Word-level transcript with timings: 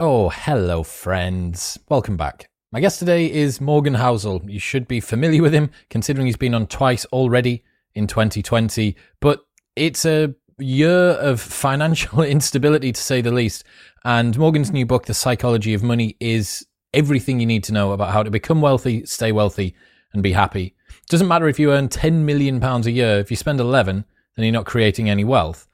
Oh, 0.00 0.28
hello, 0.28 0.84
friends. 0.84 1.76
Welcome 1.88 2.16
back. 2.16 2.48
My 2.70 2.78
guest 2.78 3.00
today 3.00 3.28
is 3.28 3.60
Morgan 3.60 3.94
Housel. 3.94 4.48
You 4.48 4.60
should 4.60 4.86
be 4.86 5.00
familiar 5.00 5.42
with 5.42 5.52
him, 5.52 5.70
considering 5.90 6.26
he's 6.26 6.36
been 6.36 6.54
on 6.54 6.68
twice 6.68 7.04
already 7.06 7.64
in 7.96 8.06
2020. 8.06 8.94
But 9.18 9.40
it's 9.74 10.04
a 10.04 10.36
year 10.56 10.94
of 10.94 11.40
financial 11.40 12.22
instability, 12.22 12.92
to 12.92 13.00
say 13.00 13.20
the 13.20 13.32
least. 13.32 13.64
And 14.04 14.38
Morgan's 14.38 14.70
new 14.70 14.86
book, 14.86 15.06
The 15.06 15.14
Psychology 15.14 15.74
of 15.74 15.82
Money, 15.82 16.16
is 16.20 16.64
everything 16.94 17.40
you 17.40 17.46
need 17.46 17.64
to 17.64 17.72
know 17.72 17.90
about 17.90 18.12
how 18.12 18.22
to 18.22 18.30
become 18.30 18.60
wealthy, 18.60 19.04
stay 19.04 19.32
wealthy, 19.32 19.74
and 20.12 20.22
be 20.22 20.30
happy. 20.30 20.76
It 20.90 21.08
doesn't 21.08 21.26
matter 21.26 21.48
if 21.48 21.58
you 21.58 21.72
earn 21.72 21.88
10 21.88 22.24
million 22.24 22.60
pounds 22.60 22.86
a 22.86 22.92
year, 22.92 23.18
if 23.18 23.32
you 23.32 23.36
spend 23.36 23.58
11, 23.58 24.04
then 24.36 24.44
you're 24.44 24.52
not 24.52 24.64
creating 24.64 25.10
any 25.10 25.24
wealth 25.24 25.67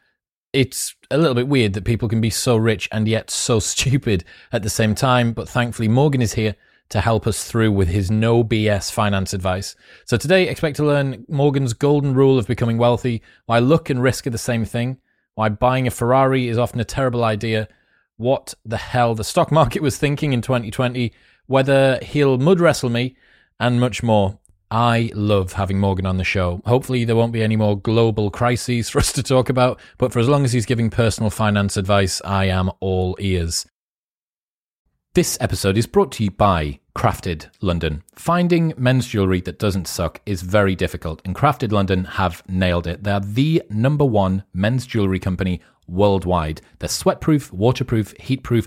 it's 0.54 0.94
a 1.10 1.18
little 1.18 1.34
bit 1.34 1.48
weird 1.48 1.72
that 1.74 1.84
people 1.84 2.08
can 2.08 2.20
be 2.20 2.30
so 2.30 2.56
rich 2.56 2.88
and 2.92 3.08
yet 3.08 3.28
so 3.28 3.58
stupid 3.72 4.24
at 4.52 4.62
the 4.62 4.70
same 4.70 4.94
time. 4.94 5.32
But 5.32 5.48
thankfully, 5.48 5.88
Morgan 5.88 6.22
is 6.22 6.34
here 6.34 6.54
to 6.90 7.00
help 7.00 7.26
us 7.26 7.44
through 7.44 7.72
with 7.72 7.88
his 7.88 8.10
no 8.10 8.44
BS 8.44 8.92
finance 8.92 9.34
advice. 9.34 9.74
So 10.04 10.16
today, 10.16 10.48
expect 10.48 10.76
to 10.76 10.84
learn 10.84 11.24
Morgan's 11.28 11.72
golden 11.72 12.14
rule 12.14 12.38
of 12.38 12.46
becoming 12.46 12.78
wealthy, 12.78 13.22
why 13.46 13.58
luck 13.58 13.90
and 13.90 14.02
risk 14.02 14.26
are 14.26 14.30
the 14.30 14.38
same 14.38 14.64
thing, 14.64 14.98
why 15.34 15.48
buying 15.48 15.86
a 15.86 15.90
Ferrari 15.90 16.46
is 16.48 16.58
often 16.58 16.78
a 16.78 16.84
terrible 16.84 17.24
idea, 17.24 17.68
what 18.16 18.54
the 18.64 18.76
hell 18.76 19.14
the 19.14 19.24
stock 19.24 19.50
market 19.50 19.82
was 19.82 19.98
thinking 19.98 20.32
in 20.32 20.40
2020, 20.40 21.12
whether 21.46 21.98
he'll 22.02 22.38
mud 22.38 22.60
wrestle 22.60 22.90
me, 22.90 23.16
and 23.58 23.80
much 23.80 24.02
more. 24.02 24.38
I 24.74 25.12
love 25.14 25.52
having 25.52 25.78
Morgan 25.78 26.04
on 26.04 26.16
the 26.16 26.24
show. 26.24 26.60
Hopefully, 26.66 27.04
there 27.04 27.14
won't 27.14 27.32
be 27.32 27.44
any 27.44 27.54
more 27.54 27.78
global 27.78 28.28
crises 28.28 28.88
for 28.90 28.98
us 28.98 29.12
to 29.12 29.22
talk 29.22 29.48
about, 29.48 29.78
but 29.98 30.12
for 30.12 30.18
as 30.18 30.28
long 30.28 30.44
as 30.44 30.52
he's 30.52 30.66
giving 30.66 30.90
personal 30.90 31.30
finance 31.30 31.76
advice, 31.76 32.20
I 32.24 32.46
am 32.46 32.72
all 32.80 33.16
ears. 33.20 33.66
This 35.14 35.38
episode 35.40 35.78
is 35.78 35.86
brought 35.86 36.10
to 36.12 36.24
you 36.24 36.32
by 36.32 36.80
Crafted 36.96 37.50
London. 37.60 38.02
Finding 38.16 38.74
men's 38.76 39.06
jewellery 39.06 39.40
that 39.42 39.60
doesn't 39.60 39.86
suck 39.86 40.20
is 40.26 40.42
very 40.42 40.74
difficult, 40.74 41.22
and 41.24 41.36
Crafted 41.36 41.70
London 41.70 42.02
have 42.02 42.42
nailed 42.48 42.88
it. 42.88 43.04
They're 43.04 43.20
the 43.20 43.62
number 43.70 44.04
one 44.04 44.42
men's 44.52 44.88
jewellery 44.88 45.20
company 45.20 45.60
worldwide. 45.86 46.62
They're 46.80 46.88
sweatproof, 46.88 47.52
waterproof, 47.52 48.12
heatproof, 48.14 48.66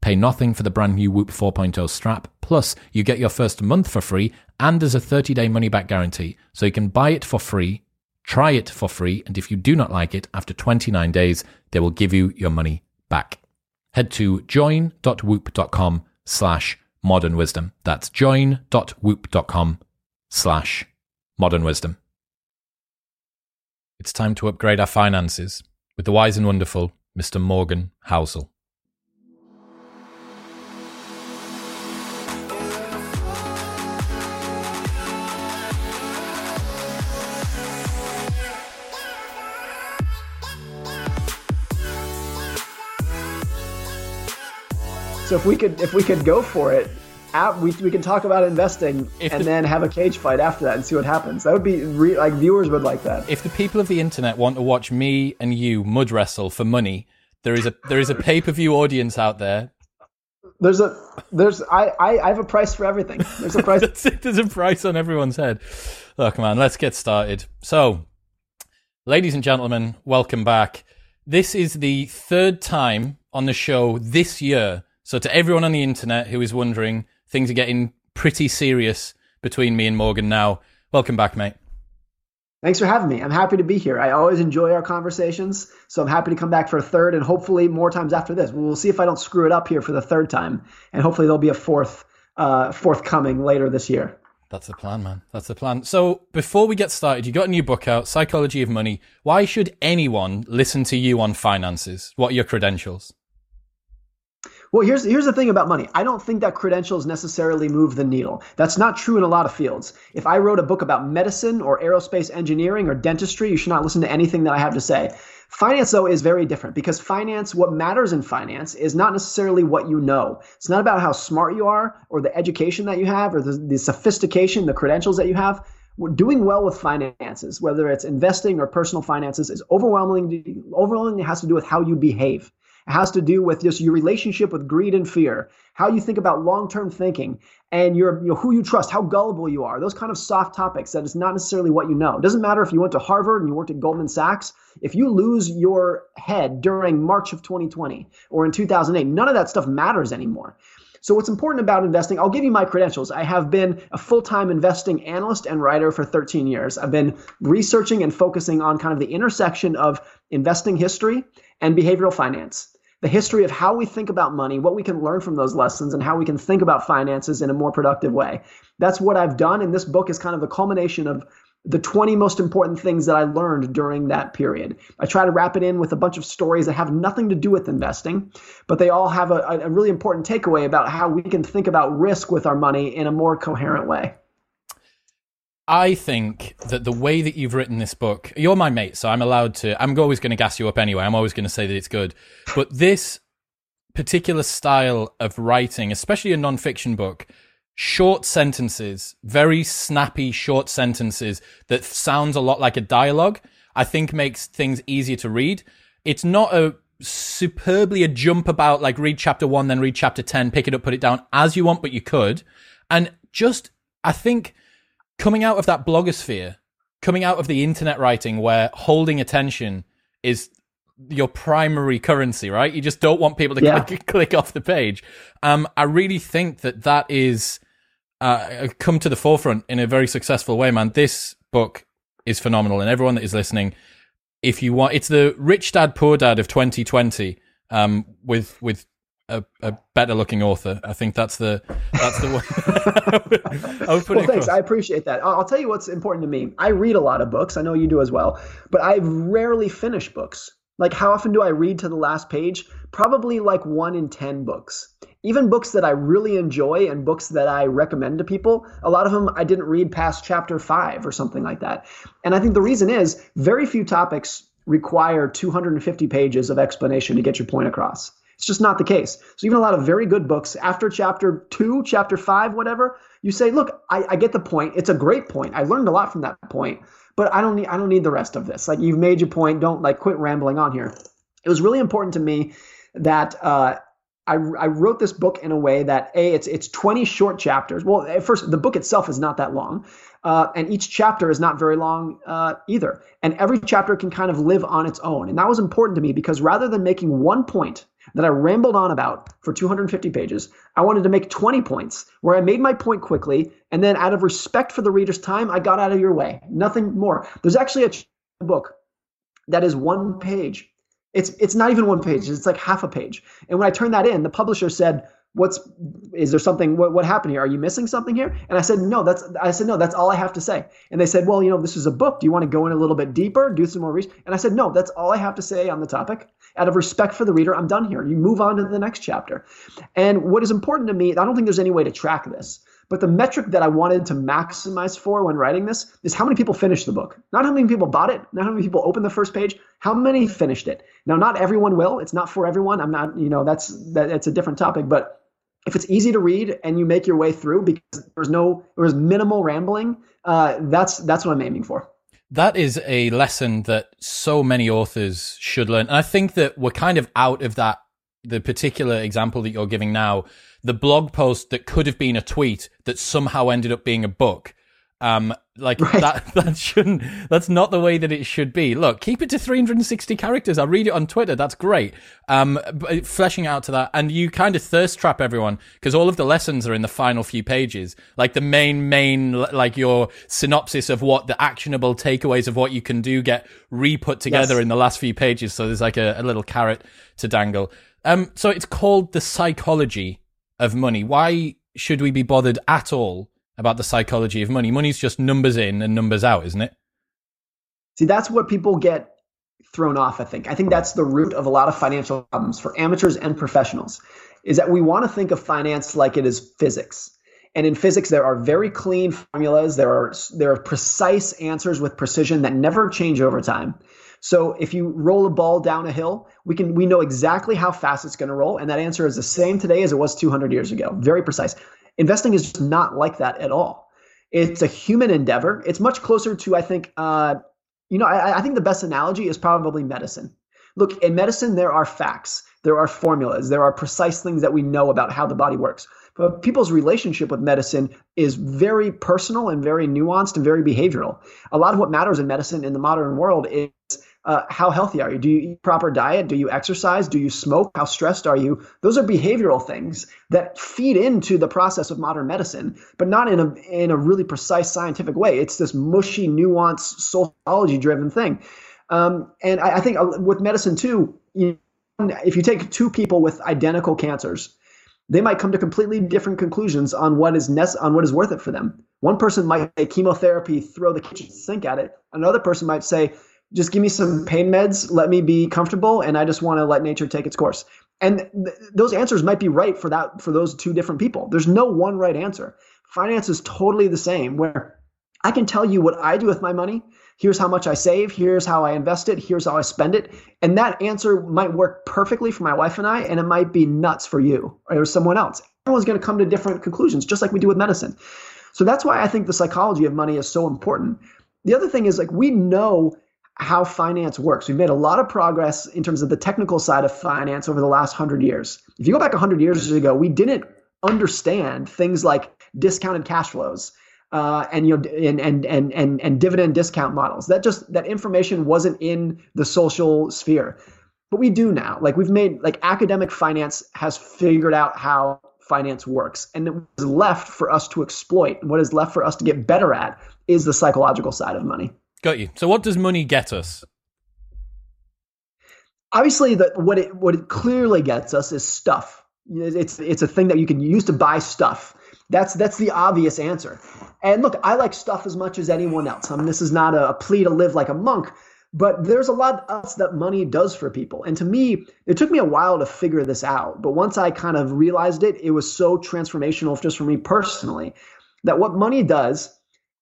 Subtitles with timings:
[0.00, 2.28] Pay nothing for the brand new Whoop 4.0 strap.
[2.40, 5.88] Plus, you get your first month for free and there's a 30 day money back
[5.88, 6.36] guarantee.
[6.52, 7.82] So you can buy it for free,
[8.24, 11.80] try it for free, and if you do not like it, after 29 days, they
[11.80, 13.38] will give you your money back.
[13.92, 17.72] Head to join.whoop.com slash modern wisdom.
[17.84, 19.78] That's join.whoop.com
[20.30, 20.86] slash
[21.38, 21.96] modern wisdom.
[23.98, 25.62] It's time to upgrade our finances
[25.96, 27.40] with the wise and wonderful Mr.
[27.40, 28.48] Morgan Housel.
[45.28, 46.90] So if we could if we could go for it,
[47.60, 50.64] we we can talk about investing if and the, then have a cage fight after
[50.64, 51.42] that and see what happens.
[51.42, 53.28] That would be re, like viewers would like that.
[53.28, 56.64] If the people of the internet want to watch me and you mud wrestle for
[56.64, 57.06] money,
[57.42, 59.70] there is a there is a pay per view audience out there.
[60.60, 60.98] There's a
[61.30, 63.20] there's I, I I have a price for everything.
[63.38, 63.82] There's a price.
[64.22, 65.60] there's a price on everyone's head.
[66.18, 67.44] Oh, Look, man, let's get started.
[67.60, 68.06] So
[69.08, 70.84] Ladies and gentlemen, welcome back.
[71.26, 74.84] This is the third time on the show this year.
[75.08, 79.74] So, to everyone on the internet who is wondering, things are getting pretty serious between
[79.74, 80.60] me and Morgan now.
[80.92, 81.54] Welcome back, mate.
[82.62, 83.22] Thanks for having me.
[83.22, 83.98] I'm happy to be here.
[83.98, 87.22] I always enjoy our conversations, so I'm happy to come back for a third and
[87.22, 88.52] hopefully more times after this.
[88.52, 91.26] We'll see if I don't screw it up here for the third time, and hopefully
[91.26, 92.04] there'll be a fourth,
[92.36, 94.20] uh, forthcoming later this year.
[94.50, 95.22] That's the plan, man.
[95.32, 95.84] That's the plan.
[95.84, 99.00] So before we get started, you got a new book out, Psychology of Money.
[99.22, 102.12] Why should anyone listen to you on finances?
[102.16, 103.14] What are your credentials?
[104.70, 105.88] Well, here's here's the thing about money.
[105.94, 108.42] I don't think that credentials necessarily move the needle.
[108.56, 109.94] That's not true in a lot of fields.
[110.12, 113.82] If I wrote a book about medicine or aerospace engineering or dentistry, you should not
[113.82, 115.16] listen to anything that I have to say.
[115.48, 119.88] Finance, though, is very different because finance, what matters in finance is not necessarily what
[119.88, 120.42] you know.
[120.56, 123.52] It's not about how smart you are or the education that you have or the,
[123.52, 125.64] the sophistication, the credentials that you have.
[126.14, 131.48] Doing well with finances, whether it's investing or personal finances, is overwhelmingly, overwhelmingly has to
[131.48, 132.52] do with how you behave.
[132.88, 136.16] It has to do with just your relationship with greed and fear, how you think
[136.16, 137.38] about long-term thinking,
[137.70, 139.78] and your you know, who you trust, how gullible you are.
[139.78, 142.16] Those kind of soft topics that is not necessarily what you know.
[142.16, 144.54] It doesn't matter if you went to Harvard and you worked at Goldman Sachs.
[144.80, 149.50] If you lose your head during March of 2020 or in 2008, none of that
[149.50, 150.56] stuff matters anymore.
[151.02, 153.10] So, what's important about investing, I'll give you my credentials.
[153.10, 156.78] I have been a full time investing analyst and writer for 13 years.
[156.78, 160.00] I've been researching and focusing on kind of the intersection of
[160.30, 161.22] investing history
[161.60, 165.20] and behavioral finance the history of how we think about money, what we can learn
[165.20, 168.40] from those lessons, and how we can think about finances in a more productive way.
[168.78, 169.62] That's what I've done.
[169.62, 171.24] And this book is kind of the culmination of
[171.64, 174.76] the 20 most important things that I learned during that period.
[174.98, 177.34] I try to wrap it in with a bunch of stories that have nothing to
[177.34, 178.32] do with investing,
[178.66, 181.98] but they all have a, a really important takeaway about how we can think about
[181.98, 184.14] risk with our money in a more coherent way.
[185.68, 189.20] I think that the way that you've written this book, you're my mate, so I'm
[189.20, 191.04] allowed to, I'm always going to gas you up anyway.
[191.04, 192.14] I'm always going to say that it's good.
[192.54, 193.20] But this
[193.94, 197.26] particular style of writing, especially a nonfiction book,
[197.74, 203.38] short sentences, very snappy short sentences that sounds a lot like a dialogue,
[203.76, 205.64] I think makes things easier to read.
[206.02, 210.50] It's not a superbly a jump about like read chapter one, then read chapter 10,
[210.50, 212.42] pick it up, put it down as you want, but you could.
[212.90, 213.70] And just,
[214.02, 214.54] I think,
[215.18, 216.56] coming out of that blogosphere,
[217.02, 219.84] coming out of the internet writing where holding attention
[220.22, 220.50] is
[221.08, 222.72] your primary currency, right?
[222.72, 223.80] You just don't want people to yeah.
[223.80, 225.02] click, click off the page.
[225.42, 227.60] Um, I really think that that is
[228.20, 230.90] uh, come to the forefront in a very successful way, man.
[230.90, 231.86] This book
[232.26, 233.74] is phenomenal, and everyone that is listening,
[234.42, 237.38] if you want, it's the Rich Dad Poor Dad of 2020,
[237.70, 238.86] um, with with
[239.28, 240.80] a, a, better looking author.
[240.84, 242.28] I think that's the that's the
[243.78, 243.88] one.
[243.88, 244.46] I would well, thanks.
[244.46, 244.48] Across.
[244.48, 245.22] I appreciate that.
[245.24, 246.52] I'll, I'll tell you what's important to me.
[246.58, 247.56] I read a lot of books.
[247.56, 248.40] I know you do as well,
[248.70, 250.50] but I rarely finish books.
[250.78, 252.66] Like how often do I read to the last page?
[252.92, 254.94] Probably like one in ten books.
[255.24, 259.06] Even books that I really enjoy and books that I recommend to people, a lot
[259.06, 261.86] of them I didn't read past chapter five or something like that.
[262.24, 267.22] And I think the reason is very few topics require 250 pages of explanation to
[267.22, 268.12] get your point across.
[268.38, 269.18] It's just not the case.
[269.36, 273.32] So even a lot of very good books after chapter two, chapter five, whatever, you
[273.32, 274.74] say, look, I, I get the point.
[274.76, 275.56] It's a great point.
[275.56, 276.80] I learned a lot from that point,
[277.16, 278.68] but I don't need I don't need the rest of this.
[278.68, 279.60] Like you've made your point.
[279.60, 280.94] Don't like quit rambling on here.
[281.44, 282.54] It was really important to me
[282.94, 283.78] that uh,
[284.28, 287.84] I, I wrote this book in a way that a it's it's 20 short chapters.
[287.84, 289.84] Well, at first the book itself is not that long,
[290.22, 293.02] uh, and each chapter is not very long uh, either.
[293.22, 295.28] And every chapter can kind of live on its own.
[295.28, 298.76] And that was important to me because rather than making one point that I rambled
[298.76, 300.48] on about for 250 pages.
[300.76, 304.14] I wanted to make 20 points where I made my point quickly, and then out
[304.14, 306.40] of respect for the reader's time, I got out of your way.
[306.48, 307.28] Nothing more.
[307.42, 307.84] There's actually
[308.40, 308.74] a book
[309.48, 310.70] that is one page.
[311.14, 312.28] It's it's not even one page.
[312.28, 313.22] It's like half a page.
[313.48, 315.58] And when I turned that in, the publisher said, "What's
[316.12, 316.76] is there something?
[316.76, 317.40] What what happened here?
[317.40, 320.10] Are you missing something here?" And I said, "No, that's." I said, "No, that's all
[320.10, 322.20] I have to say." And they said, "Well, you know, this is a book.
[322.20, 324.34] Do you want to go in a little bit deeper, do some more research?" And
[324.34, 327.14] I said, "No, that's all I have to say on the topic." Out of respect
[327.14, 328.04] for the reader, I'm done here.
[328.04, 329.44] You move on to the next chapter.
[329.96, 332.60] And what is important to me, I don't think there's any way to track this,
[332.88, 336.36] but the metric that I wanted to maximize for when writing this is how many
[336.36, 337.20] people finished the book.
[337.32, 339.94] Not how many people bought it, not how many people opened the first page, how
[339.94, 340.84] many finished it.
[341.06, 341.98] Now, not everyone will.
[341.98, 342.80] It's not for everyone.
[342.80, 345.22] I'm not, you know, that's that it's a different topic, but
[345.66, 348.94] if it's easy to read and you make your way through because there's no there's
[348.94, 351.88] minimal rambling, uh, that's that's what I'm aiming for
[352.30, 355.86] that is a lesson that so many authors should learn.
[355.86, 357.78] And I think that we're kind of out of that,
[358.22, 360.24] the particular example that you're giving now,
[360.62, 364.08] the blog post that could have been a tweet that somehow ended up being a
[364.08, 364.54] book.
[365.00, 366.00] Um, like right.
[366.00, 368.74] that, that shouldn't, that's not the way that it should be.
[368.74, 370.58] Look, keep it to 360 characters.
[370.58, 371.36] I'll read it on Twitter.
[371.36, 371.94] That's great.
[372.28, 372.58] Um,
[373.04, 373.90] fleshing out to that.
[373.94, 376.88] And you kind of thirst trap everyone because all of the lessons are in the
[376.88, 377.96] final few pages.
[378.16, 382.82] Like the main, main, like your synopsis of what the actionable takeaways of what you
[382.82, 384.62] can do get re-put together yes.
[384.62, 385.52] in the last few pages.
[385.54, 386.82] So there's like a, a little carrot
[387.18, 387.72] to dangle.
[388.04, 390.22] Um, so it's called the psychology
[390.58, 391.04] of money.
[391.04, 394.70] Why should we be bothered at all about the psychology of money.
[394.70, 396.74] Money's just numbers in and numbers out, isn't it?
[397.98, 399.10] See, that's what people get
[399.74, 400.48] thrown off, I think.
[400.48, 404.00] I think that's the root of a lot of financial problems for amateurs and professionals
[404.44, 407.10] is that we want to think of finance like it is physics.
[407.54, 409.76] And in physics, there are very clean formulas.
[409.76, 413.74] There are there are precise answers with precision that never change over time.
[414.20, 417.72] So if you roll a ball down a hill, we can we know exactly how
[417.72, 420.14] fast it's going to roll, and that answer is the same today as it was
[420.14, 420.94] 200 years ago.
[420.98, 421.54] Very precise.
[421.98, 423.90] Investing is just not like that at all.
[424.30, 425.62] It's a human endeavor.
[425.66, 427.36] It's much closer to, I think, uh,
[427.90, 430.34] you know, I, I think the best analogy is probably medicine.
[430.76, 434.62] Look, in medicine, there are facts, there are formulas, there are precise things that we
[434.62, 435.88] know about how the body works.
[436.14, 441.18] But people's relationship with medicine is very personal and very nuanced and very behavioral.
[441.52, 443.70] A lot of what matters in medicine in the modern world is
[444.28, 445.18] uh, how healthy are you?
[445.18, 446.28] Do you eat proper diet?
[446.28, 447.08] Do you exercise?
[447.08, 447.72] Do you smoke?
[447.74, 448.62] How stressed are you?
[448.82, 453.40] Those are behavioral things that feed into the process of modern medicine, but not in
[453.40, 455.38] a in a really precise scientific way.
[455.38, 458.44] It's this mushy, nuanced, sociology driven thing.
[458.90, 461.58] Um, and I, I, think uh, with medicine too, you
[461.98, 464.54] know, if you take two people with identical cancers,
[465.08, 468.32] they might come to completely different conclusions on what is nece- on what is worth
[468.32, 468.84] it for them.
[469.00, 471.92] One person might say chemotherapy, throw the kitchen sink at it.
[472.12, 473.14] Another person might say
[473.52, 476.64] just give me some pain meds, let me be comfortable, and I just want to
[476.64, 477.64] let nature take its course.
[478.00, 481.28] And th- those answers might be right for that for those two different people.
[481.30, 482.54] There's no one right answer.
[482.94, 484.78] Finance is totally the same where
[485.24, 486.82] I can tell you what I do with my money.
[487.18, 490.14] Here's how much I save, here's how I invest it, here's how I spend it.
[490.40, 493.66] And that answer might work perfectly for my wife and I, and it might be
[493.66, 495.42] nuts for you or someone else.
[495.66, 497.96] Everyone's going to come to different conclusions, just like we do with medicine.
[498.52, 500.98] So that's why I think the psychology of money is so important.
[501.44, 502.96] The other thing is like we know
[503.38, 504.48] how finance works.
[504.48, 507.60] We've made a lot of progress in terms of the technical side of finance over
[507.60, 508.60] the last hundred years.
[508.78, 510.44] If you go back hundred years ago, we didn't
[510.82, 513.72] understand things like discounted cash flows
[514.12, 517.26] uh, and you know and, and and and and dividend discount models.
[517.26, 520.58] That just that information wasn't in the social sphere,
[521.10, 521.78] but we do now.
[521.80, 526.86] Like we've made like academic finance has figured out how finance works, and what is
[526.86, 530.44] left for us to exploit, what is left for us to get better at, is
[530.44, 531.70] the psychological side of money.
[532.02, 532.30] Got you.
[532.36, 533.64] So, what does money get us?
[535.92, 539.04] Obviously, that what it what it clearly gets us is stuff.
[539.30, 541.74] It's it's a thing that you can use to buy stuff.
[542.10, 543.60] That's that's the obvious answer.
[544.02, 546.10] And look, I like stuff as much as anyone else.
[546.10, 548.10] I mean, this is not a, a plea to live like a monk,
[548.52, 551.04] but there's a lot else that money does for people.
[551.04, 553.60] And to me, it took me a while to figure this out.
[553.60, 557.74] But once I kind of realized it, it was so transformational just for me personally
[558.24, 559.37] that what money does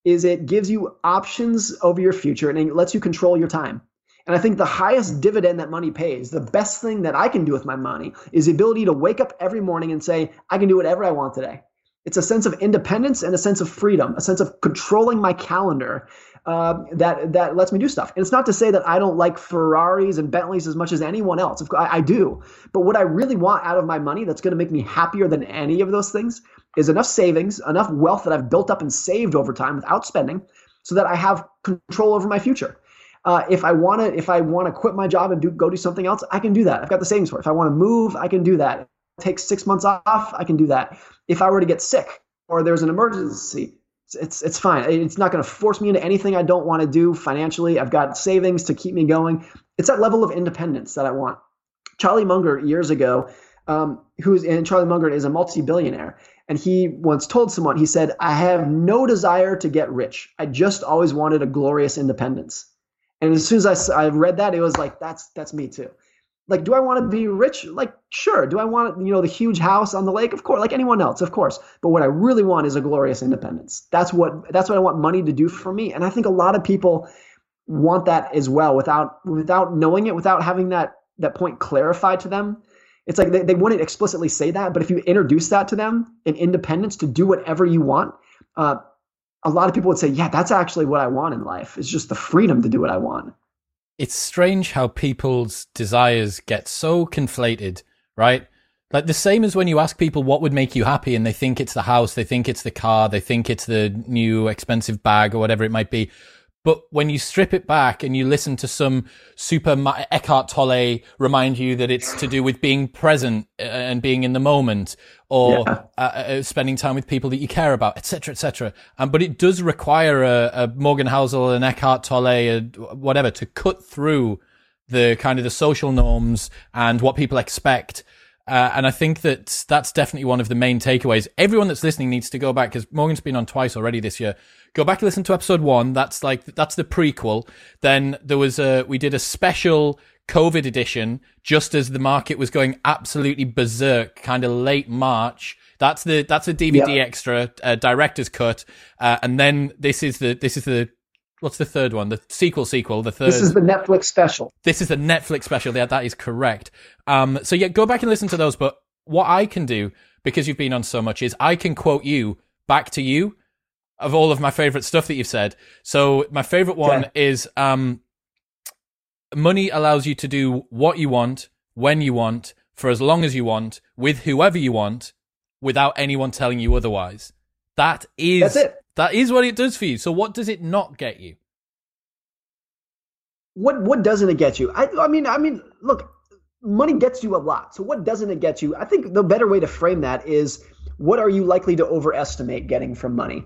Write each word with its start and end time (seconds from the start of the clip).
is 0.07 0.25
it 0.25 0.47
gives 0.47 0.71
you 0.71 0.97
options 1.03 1.77
over 1.83 2.01
your 2.01 2.13
future 2.13 2.49
and 2.49 2.57
it 2.57 2.77
lets 2.77 2.95
you 2.95 3.01
control 3.01 3.37
your 3.37 3.49
time. 3.49 3.83
And 4.25 4.37
I 4.37 4.39
think 4.39 4.57
the 4.57 4.65
highest 4.65 5.21
dividend 5.21 5.59
that 5.59 5.69
money 5.69 5.91
pays, 5.91 6.31
the 6.31 6.41
best 6.41 6.81
thing 6.81 7.03
that 7.03 7.17
I 7.17 7.29
can 7.29 7.45
do 7.45 7.53
with 7.53 7.65
my 7.65 7.75
money 7.75 8.13
is 8.31 8.47
the 8.47 8.53
ability 8.53 8.85
to 8.85 8.93
wake 8.93 9.21
up 9.21 9.33
every 9.41 9.61
morning 9.61 9.91
and 9.91 10.03
say, 10.03 10.31
I 10.49 10.59
can 10.59 10.69
do 10.69 10.77
whatever 10.77 11.03
I 11.03 11.11
want 11.11 11.35
today. 11.35 11.63
It's 12.07 12.17
a 12.17 12.23
sense 12.23 12.47
of 12.47 12.55
independence 12.61 13.23
and 13.23 13.35
a 13.35 13.39
sense 13.39 13.61
of 13.61 13.69
freedom, 13.69 14.15
a 14.17 14.21
sense 14.21 14.41
of 14.41 14.61
controlling 14.61 15.21
my 15.21 15.33
calendar 15.33 16.09
uh, 16.47 16.85
that 16.93 17.33
that 17.33 17.57
lets 17.57 17.73
me 17.73 17.79
do 17.81 17.89
stuff. 17.89 18.13
And 18.15 18.23
it's 18.23 18.31
not 18.31 18.47
to 18.47 18.53
say 18.53 18.71
that 18.71 18.87
I 18.87 19.01
don't 19.01 19.17
like 19.17 19.37
Ferraris 19.37 20.17
and 20.17 20.31
Bentleys 20.31 20.69
as 20.69 20.77
much 20.77 20.93
as 20.93 21.03
anyone 21.03 21.41
else. 21.41 21.63
I, 21.77 21.97
I 21.97 22.01
do. 22.01 22.43
But 22.73 22.83
what 22.83 22.97
I 22.97 23.01
really 23.01 23.35
want 23.35 23.65
out 23.65 23.77
of 23.77 23.85
my 23.85 23.99
money 23.99 24.25
that's 24.25 24.41
going 24.41 24.53
to 24.53 24.57
make 24.57 24.71
me 24.71 24.83
happier 24.83 25.27
than 25.27 25.43
any 25.43 25.81
of 25.81 25.91
those 25.91 26.13
things 26.13 26.43
is 26.77 26.89
enough 26.89 27.07
savings, 27.07 27.61
enough 27.69 27.91
wealth 27.91 28.25
that 28.25 28.33
I've 28.33 28.49
built 28.49 28.71
up 28.71 28.81
and 28.81 28.93
saved 28.93 29.35
over 29.35 29.53
time 29.53 29.75
without 29.75 30.07
spending, 30.07 30.43
so 30.85 30.95
that 30.95 31.07
I 31.07 31.17
have 31.17 31.49
control 31.65 32.15
over 32.15 32.29
my 32.29 32.39
future. 32.39 32.79
Uh, 33.25 33.43
if 33.51 33.65
I 33.65 33.73
want 33.73 34.01
to, 34.03 34.17
if 34.17 34.29
I 34.29 34.41
want 34.41 34.67
to 34.69 34.73
quit 34.73 34.95
my 34.95 35.09
job 35.09 35.33
and 35.33 35.43
do 35.43 35.51
go 35.51 35.69
do 35.69 35.77
something 35.77 36.07
else, 36.07 36.23
I 36.31 36.39
can 36.39 36.53
do 36.53 36.63
that. 36.65 36.83
I've 36.83 36.89
got 36.89 37.01
the 37.01 37.07
savings 37.07 37.31
for 37.31 37.39
it. 37.39 37.41
If 37.41 37.49
I 37.49 37.53
want 37.53 37.67
to 37.67 37.75
move, 37.75 38.15
I 38.15 38.29
can 38.29 38.45
do 38.45 38.57
that. 38.59 38.89
Take 39.21 39.39
six 39.39 39.67
months 39.67 39.85
off, 39.85 40.35
I 40.37 40.45
can 40.45 40.57
do 40.57 40.67
that. 40.67 40.99
If 41.27 41.41
I 41.43 41.51
were 41.51 41.61
to 41.61 41.67
get 41.67 41.81
sick 41.81 42.21
or 42.49 42.63
there's 42.63 42.83
an 42.83 42.91
emergency, 42.91 43.75
it's 44.15 44.43
it's 44.43 44.59
fine. 44.59 44.89
It's 44.89 45.19
not 45.19 45.33
going 45.33 45.43
to 45.43 45.49
force 45.49 45.81
me 45.81 45.89
into 45.89 46.03
anything 46.03 46.37
I 46.37 46.43
don't 46.43 46.67
want 46.67 46.83
to 46.83 46.89
do 46.89 47.13
financially. 47.15 47.79
I've 47.79 47.91
got 47.91 48.17
savings 48.17 48.65
to 48.65 48.75
keep 48.75 48.95
me 48.95 49.05
going. 49.05 49.45
It's 49.79 49.89
that 49.89 50.01
level 50.01 50.23
of 50.23 50.31
independence 50.31 50.95
that 50.95 51.07
I 51.07 51.11
want. 51.11 51.39
Charlie 51.99 52.25
Munger 52.25 52.59
years 52.59 52.91
ago, 52.91 53.31
um, 53.67 54.03
who's 54.23 54.45
and 54.45 54.67
Charlie 54.67 54.87
Munger 54.87 55.09
is 55.09 55.25
a 55.25 55.31
multi-billionaire, 55.31 56.19
and 56.49 56.59
he 56.59 56.89
once 56.89 57.27
told 57.27 57.51
someone, 57.51 57.77
he 57.77 57.87
said, 57.87 58.13
I 58.21 58.33
have 58.33 58.69
no 58.69 59.07
desire 59.07 59.57
to 59.57 59.69
get 59.69 59.91
rich. 59.91 60.33
I 60.39 60.47
just 60.47 60.83
always 60.83 61.13
wanted 61.13 61.43
a 61.43 61.47
glorious 61.47 61.99
independence. 61.99 62.67
And 63.21 63.35
as 63.35 63.49
soon 63.49 63.59
as 63.59 63.91
I, 63.91 64.05
I 64.05 64.09
read 64.09 64.37
that, 64.37 64.55
it 64.55 64.61
was 64.61 64.77
like, 64.77 65.01
that's, 65.01 65.29
that's 65.29 65.53
me 65.53 65.69
too. 65.69 65.91
Like, 66.49 66.65
do 66.65 66.75
I 66.75 66.81
want 66.81 67.03
to 67.03 67.09
be 67.09 67.27
rich? 67.27 67.65
Like, 67.65 67.93
sure. 68.11 68.47
Do 68.47 68.59
I 68.59 68.65
want, 68.65 69.05
you 69.05 69.13
know, 69.13 69.21
the 69.21 69.27
huge 69.27 69.59
house 69.59 69.95
on 69.95 70.05
the 70.05 70.13
lake? 70.13 70.33
Of 70.33 70.45
course, 70.45 70.61
like 70.61 70.73
anyone 70.73 71.01
else, 71.01 71.21
of 71.21 71.33
course. 71.33 71.59
But 71.81 71.89
what 71.89 72.03
I 72.03 72.07
really 72.07 72.45
want 72.45 72.67
is 72.67 72.77
a 72.77 72.81
glorious 72.81 73.23
independence. 73.23 73.87
That's 73.91 74.13
what, 74.13 74.53
that's 74.53 74.69
what 74.69 74.77
I 74.77 74.81
want 74.81 74.99
money 74.99 75.23
to 75.23 75.33
do 75.33 75.49
for 75.49 75.73
me. 75.73 75.93
And 75.93 76.05
I 76.05 76.11
think 76.11 76.27
a 76.27 76.31
lot 76.31 76.55
of 76.55 76.63
people 76.63 77.09
want 77.67 78.05
that 78.05 78.33
as 78.35 78.49
well 78.49 78.77
without, 78.77 79.27
without 79.27 79.77
knowing 79.77 80.07
it, 80.07 80.15
without 80.15 80.43
having 80.43 80.69
that, 80.69 80.95
that 81.19 81.35
point 81.35 81.59
clarified 81.59 82.21
to 82.21 82.29
them 82.29 82.63
it's 83.07 83.19
like 83.19 83.31
they, 83.31 83.43
they 83.43 83.55
wouldn't 83.55 83.81
explicitly 83.81 84.29
say 84.29 84.51
that, 84.51 84.73
but 84.73 84.83
if 84.83 84.91
you 84.91 84.99
introduce 84.99 85.49
that 85.51 85.69
to 85.69 85.77
them, 85.77 86.17
an 86.27 86.35
independence 86.35 86.97
to 86.97 87.07
do 87.07 87.27
whatever 87.27 87.65
you 87.65 87.81
want, 87.81 88.15
uh, 88.57 88.77
a 89.45 89.51
lot 89.51 89.69
of 89.69 89.75
people 89.75 89.89
would 89.89 89.99
say, 89.99 90.09
yeah, 90.09 90.29
that's 90.29 90.51
actually 90.51 90.87
what 90.87 91.01
I 91.01 91.07
want 91.07 91.35
in 91.35 91.45
life. 91.45 91.79
It's 91.79 91.89
just 91.89 92.09
the 92.09 92.17
freedom 92.17 92.63
to 92.63 92.69
do 92.69 92.81
what 92.81 92.91
I 92.91 92.97
want. 92.97 93.33
It's 93.99 94.15
strange 94.15 94.73
how 94.73 94.89
people's 94.89 95.67
desires 95.75 96.41
get 96.41 96.69
so 96.69 97.07
conflated, 97.07 97.83
right? 98.17 98.47
Like 98.93 99.07
the 99.07 99.15
same 99.15 99.43
as 99.43 99.57
when 99.57 99.69
you 99.69 99.79
ask 99.79 99.99
people 99.99 100.23
what 100.23 100.43
would 100.43 100.53
make 100.53 100.77
you 100.77 100.85
happy 100.85 101.15
and 101.17 101.27
they 101.27 101.33
think 101.33 101.61
it's 101.61 101.75
the 101.75 101.83
house, 101.83 102.15
they 102.15 102.25
think 102.25 102.49
it's 102.49 102.63
the 102.63 102.71
car, 102.71 103.09
they 103.09 103.21
think 103.21 103.51
it's 103.51 103.67
the 103.67 103.91
new 104.07 104.49
expensive 104.49 105.03
bag 105.03 105.35
or 105.35 105.39
whatever 105.39 105.65
it 105.65 105.73
might 105.73 105.91
be. 105.91 106.11
But 106.67 106.83
when 106.91 107.11
you 107.11 107.21
strip 107.21 107.55
it 107.55 107.65
back 107.65 108.03
and 108.03 108.17
you 108.17 108.27
listen 108.27 108.57
to 108.57 108.67
some 108.67 109.05
super 109.37 109.77
Eckhart 110.11 110.49
Tolle 110.49 110.99
remind 111.17 111.61
you 111.61 111.77
that 111.77 111.93
it's 111.93 112.13
to 112.17 112.27
do 112.27 112.43
with 112.43 112.61
being 112.61 112.89
present 112.89 113.47
uh, 113.61 113.63
and 113.63 114.03
being 114.03 114.25
in 114.25 114.33
the 114.33 114.41
moment 114.41 114.97
or 115.29 115.63
yeah. 115.65 115.83
uh, 115.97 116.01
uh, 116.01 116.43
spending 116.43 116.75
time 116.75 116.97
with 116.97 117.07
people 117.07 117.31
that 117.31 117.37
you 117.37 117.47
care 117.47 117.73
about, 117.73 117.97
etc., 117.97 118.33
etc. 118.33 118.75
Um, 118.99 119.11
but 119.11 119.23
it 119.23 119.39
does 119.39 119.63
require 119.63 120.25
a, 120.25 120.51
a 120.53 120.67
Morgan 120.75 121.07
Housel, 121.07 121.55
an 121.55 121.63
Eckhart 121.63 122.03
Tolle, 122.03 122.27
a, 122.27 122.61
whatever, 122.95 123.31
to 123.31 123.47
cut 123.47 123.85
through 123.85 124.41
the 124.89 125.15
kind 125.21 125.39
of 125.39 125.45
the 125.45 125.51
social 125.51 125.93
norms 125.93 126.51
and 126.75 127.01
what 127.01 127.15
people 127.15 127.39
expect 127.39 128.03
uh, 128.49 128.71
and 128.75 128.87
I 128.87 128.93
think 128.93 129.23
that 129.23 129.65
that's 129.69 129.91
definitely 129.91 130.25
one 130.25 130.41
of 130.41 130.49
the 130.49 130.55
main 130.55 130.79
takeaways. 130.79 131.27
Everyone 131.37 131.67
that's 131.67 131.83
listening 131.83 132.11
needs 132.11 132.31
to 132.31 132.39
go 132.39 132.53
back 132.53 132.71
because 132.71 132.87
Morgan's 132.93 133.21
been 133.21 133.35
on 133.35 133.45
twice 133.45 133.77
already 133.77 133.99
this 133.99 134.21
year. 134.21 134.37
Go 134.77 134.85
back 134.85 135.01
and 135.01 135.07
listen 135.07 135.23
to 135.23 135.33
episode 135.33 135.63
one. 135.63 135.95
That's 135.95 136.23
like, 136.23 136.45
that's 136.45 136.75
the 136.75 136.85
prequel. 136.85 137.49
Then 137.81 138.19
there 138.23 138.37
was 138.37 138.59
a, 138.59 138.83
we 138.83 138.99
did 138.99 139.15
a 139.15 139.19
special 139.19 139.99
COVID 140.29 140.67
edition 140.67 141.23
just 141.43 141.75
as 141.75 141.89
the 141.89 141.99
market 141.99 142.37
was 142.37 142.51
going 142.51 142.79
absolutely 142.85 143.45
berserk, 143.45 144.17
kind 144.17 144.45
of 144.45 144.51
late 144.51 144.87
March. 144.87 145.57
That's 145.79 146.05
the, 146.05 146.25
that's 146.25 146.47
a 146.47 146.53
DVD 146.53 147.01
extra, 147.01 147.53
uh, 147.63 147.77
director's 147.77 148.29
cut. 148.29 148.67
Uh, 149.01 149.17
and 149.23 149.41
then 149.41 149.73
this 149.79 150.03
is 150.03 150.19
the, 150.19 150.35
this 150.35 150.59
is 150.59 150.67
the 150.67 150.91
what's 151.41 151.57
the 151.57 151.65
third 151.65 151.95
one? 151.95 152.11
The 152.11 152.21
sequel 152.29 152.67
sequel. 152.67 153.03
The 153.03 153.13
third. 153.13 153.29
This 153.29 153.41
is 153.41 153.55
the 153.55 153.61
Netflix 153.63 154.05
special. 154.05 154.53
This 154.65 154.83
is 154.83 154.89
the 154.89 154.97
Netflix 154.97 155.45
special. 155.45 155.75
Yeah, 155.75 155.87
that 155.87 156.05
is 156.05 156.15
correct. 156.15 156.71
Um, 157.07 157.39
so 157.45 157.57
yeah, 157.57 157.69
go 157.69 157.87
back 157.87 158.03
and 158.03 158.11
listen 158.11 158.29
to 158.29 158.37
those. 158.37 158.57
But 158.57 158.77
what 159.07 159.27
I 159.27 159.47
can 159.47 159.65
do 159.65 159.93
because 160.23 160.47
you've 160.47 160.59
been 160.59 160.75
on 160.75 160.83
so 160.83 161.01
much 161.01 161.23
is 161.23 161.35
I 161.41 161.57
can 161.57 161.75
quote 161.75 162.05
you 162.05 162.37
back 162.67 162.91
to 162.91 163.01
you 163.01 163.37
of 163.99 164.15
all 164.15 164.31
of 164.31 164.41
my 164.41 164.51
favorite 164.51 164.85
stuff 164.85 165.07
that 165.07 165.15
you've 165.15 165.27
said. 165.27 165.57
So 165.83 166.27
my 166.31 166.43
favorite 166.43 166.77
one 166.77 167.11
is 167.15 167.49
um, 167.57 168.01
money 169.35 169.71
allows 169.71 170.07
you 170.07 170.15
to 170.17 170.29
do 170.29 170.67
what 170.71 170.99
you 170.99 171.09
want 171.09 171.49
when 171.75 172.01
you 172.01 172.13
want 172.15 172.55
for 172.75 172.91
as 172.91 173.01
long 173.01 173.25
as 173.25 173.35
you 173.35 173.45
want 173.45 173.81
with 173.97 174.21
whoever 174.21 174.59
you 174.59 174.73
want 174.73 175.13
without 175.61 175.95
anyone 175.97 176.31
telling 176.31 176.59
you 176.59 176.75
otherwise. 176.75 177.33
That 177.77 178.07
is 178.17 178.55
That's 178.55 178.57
it. 178.57 178.75
That 178.97 179.15
is 179.15 179.31
what 179.31 179.45
it 179.45 179.57
does 179.57 179.77
for 179.77 179.85
you. 179.85 179.99
So 179.99 180.11
what 180.13 180.35
does 180.35 180.49
it 180.49 180.63
not 180.63 180.97
get 180.97 181.21
you? 181.21 181.37
What 183.55 183.83
what 183.83 184.03
doesn't 184.03 184.29
it 184.29 184.37
get 184.37 184.59
you? 184.59 184.71
I 184.73 184.89
I 184.99 185.09
mean 185.09 185.27
I 185.27 185.39
mean 185.39 185.63
look, 185.83 186.11
money 186.63 186.95
gets 186.95 187.23
you 187.23 187.37
a 187.37 187.39
lot. 187.39 187.75
So 187.75 187.83
what 187.83 188.05
doesn't 188.05 188.31
it 188.31 188.41
get 188.41 188.61
you? 188.63 188.77
I 188.77 188.85
think 188.85 189.15
the 189.15 189.23
better 189.23 189.49
way 189.49 189.61
to 189.61 189.67
frame 189.67 190.01
that 190.03 190.27
is 190.27 190.63
what 190.99 191.19
are 191.19 191.29
you 191.29 191.45
likely 191.45 191.77
to 191.77 191.87
overestimate 191.87 192.67
getting 192.67 192.95
from 192.95 193.15
money? 193.15 193.45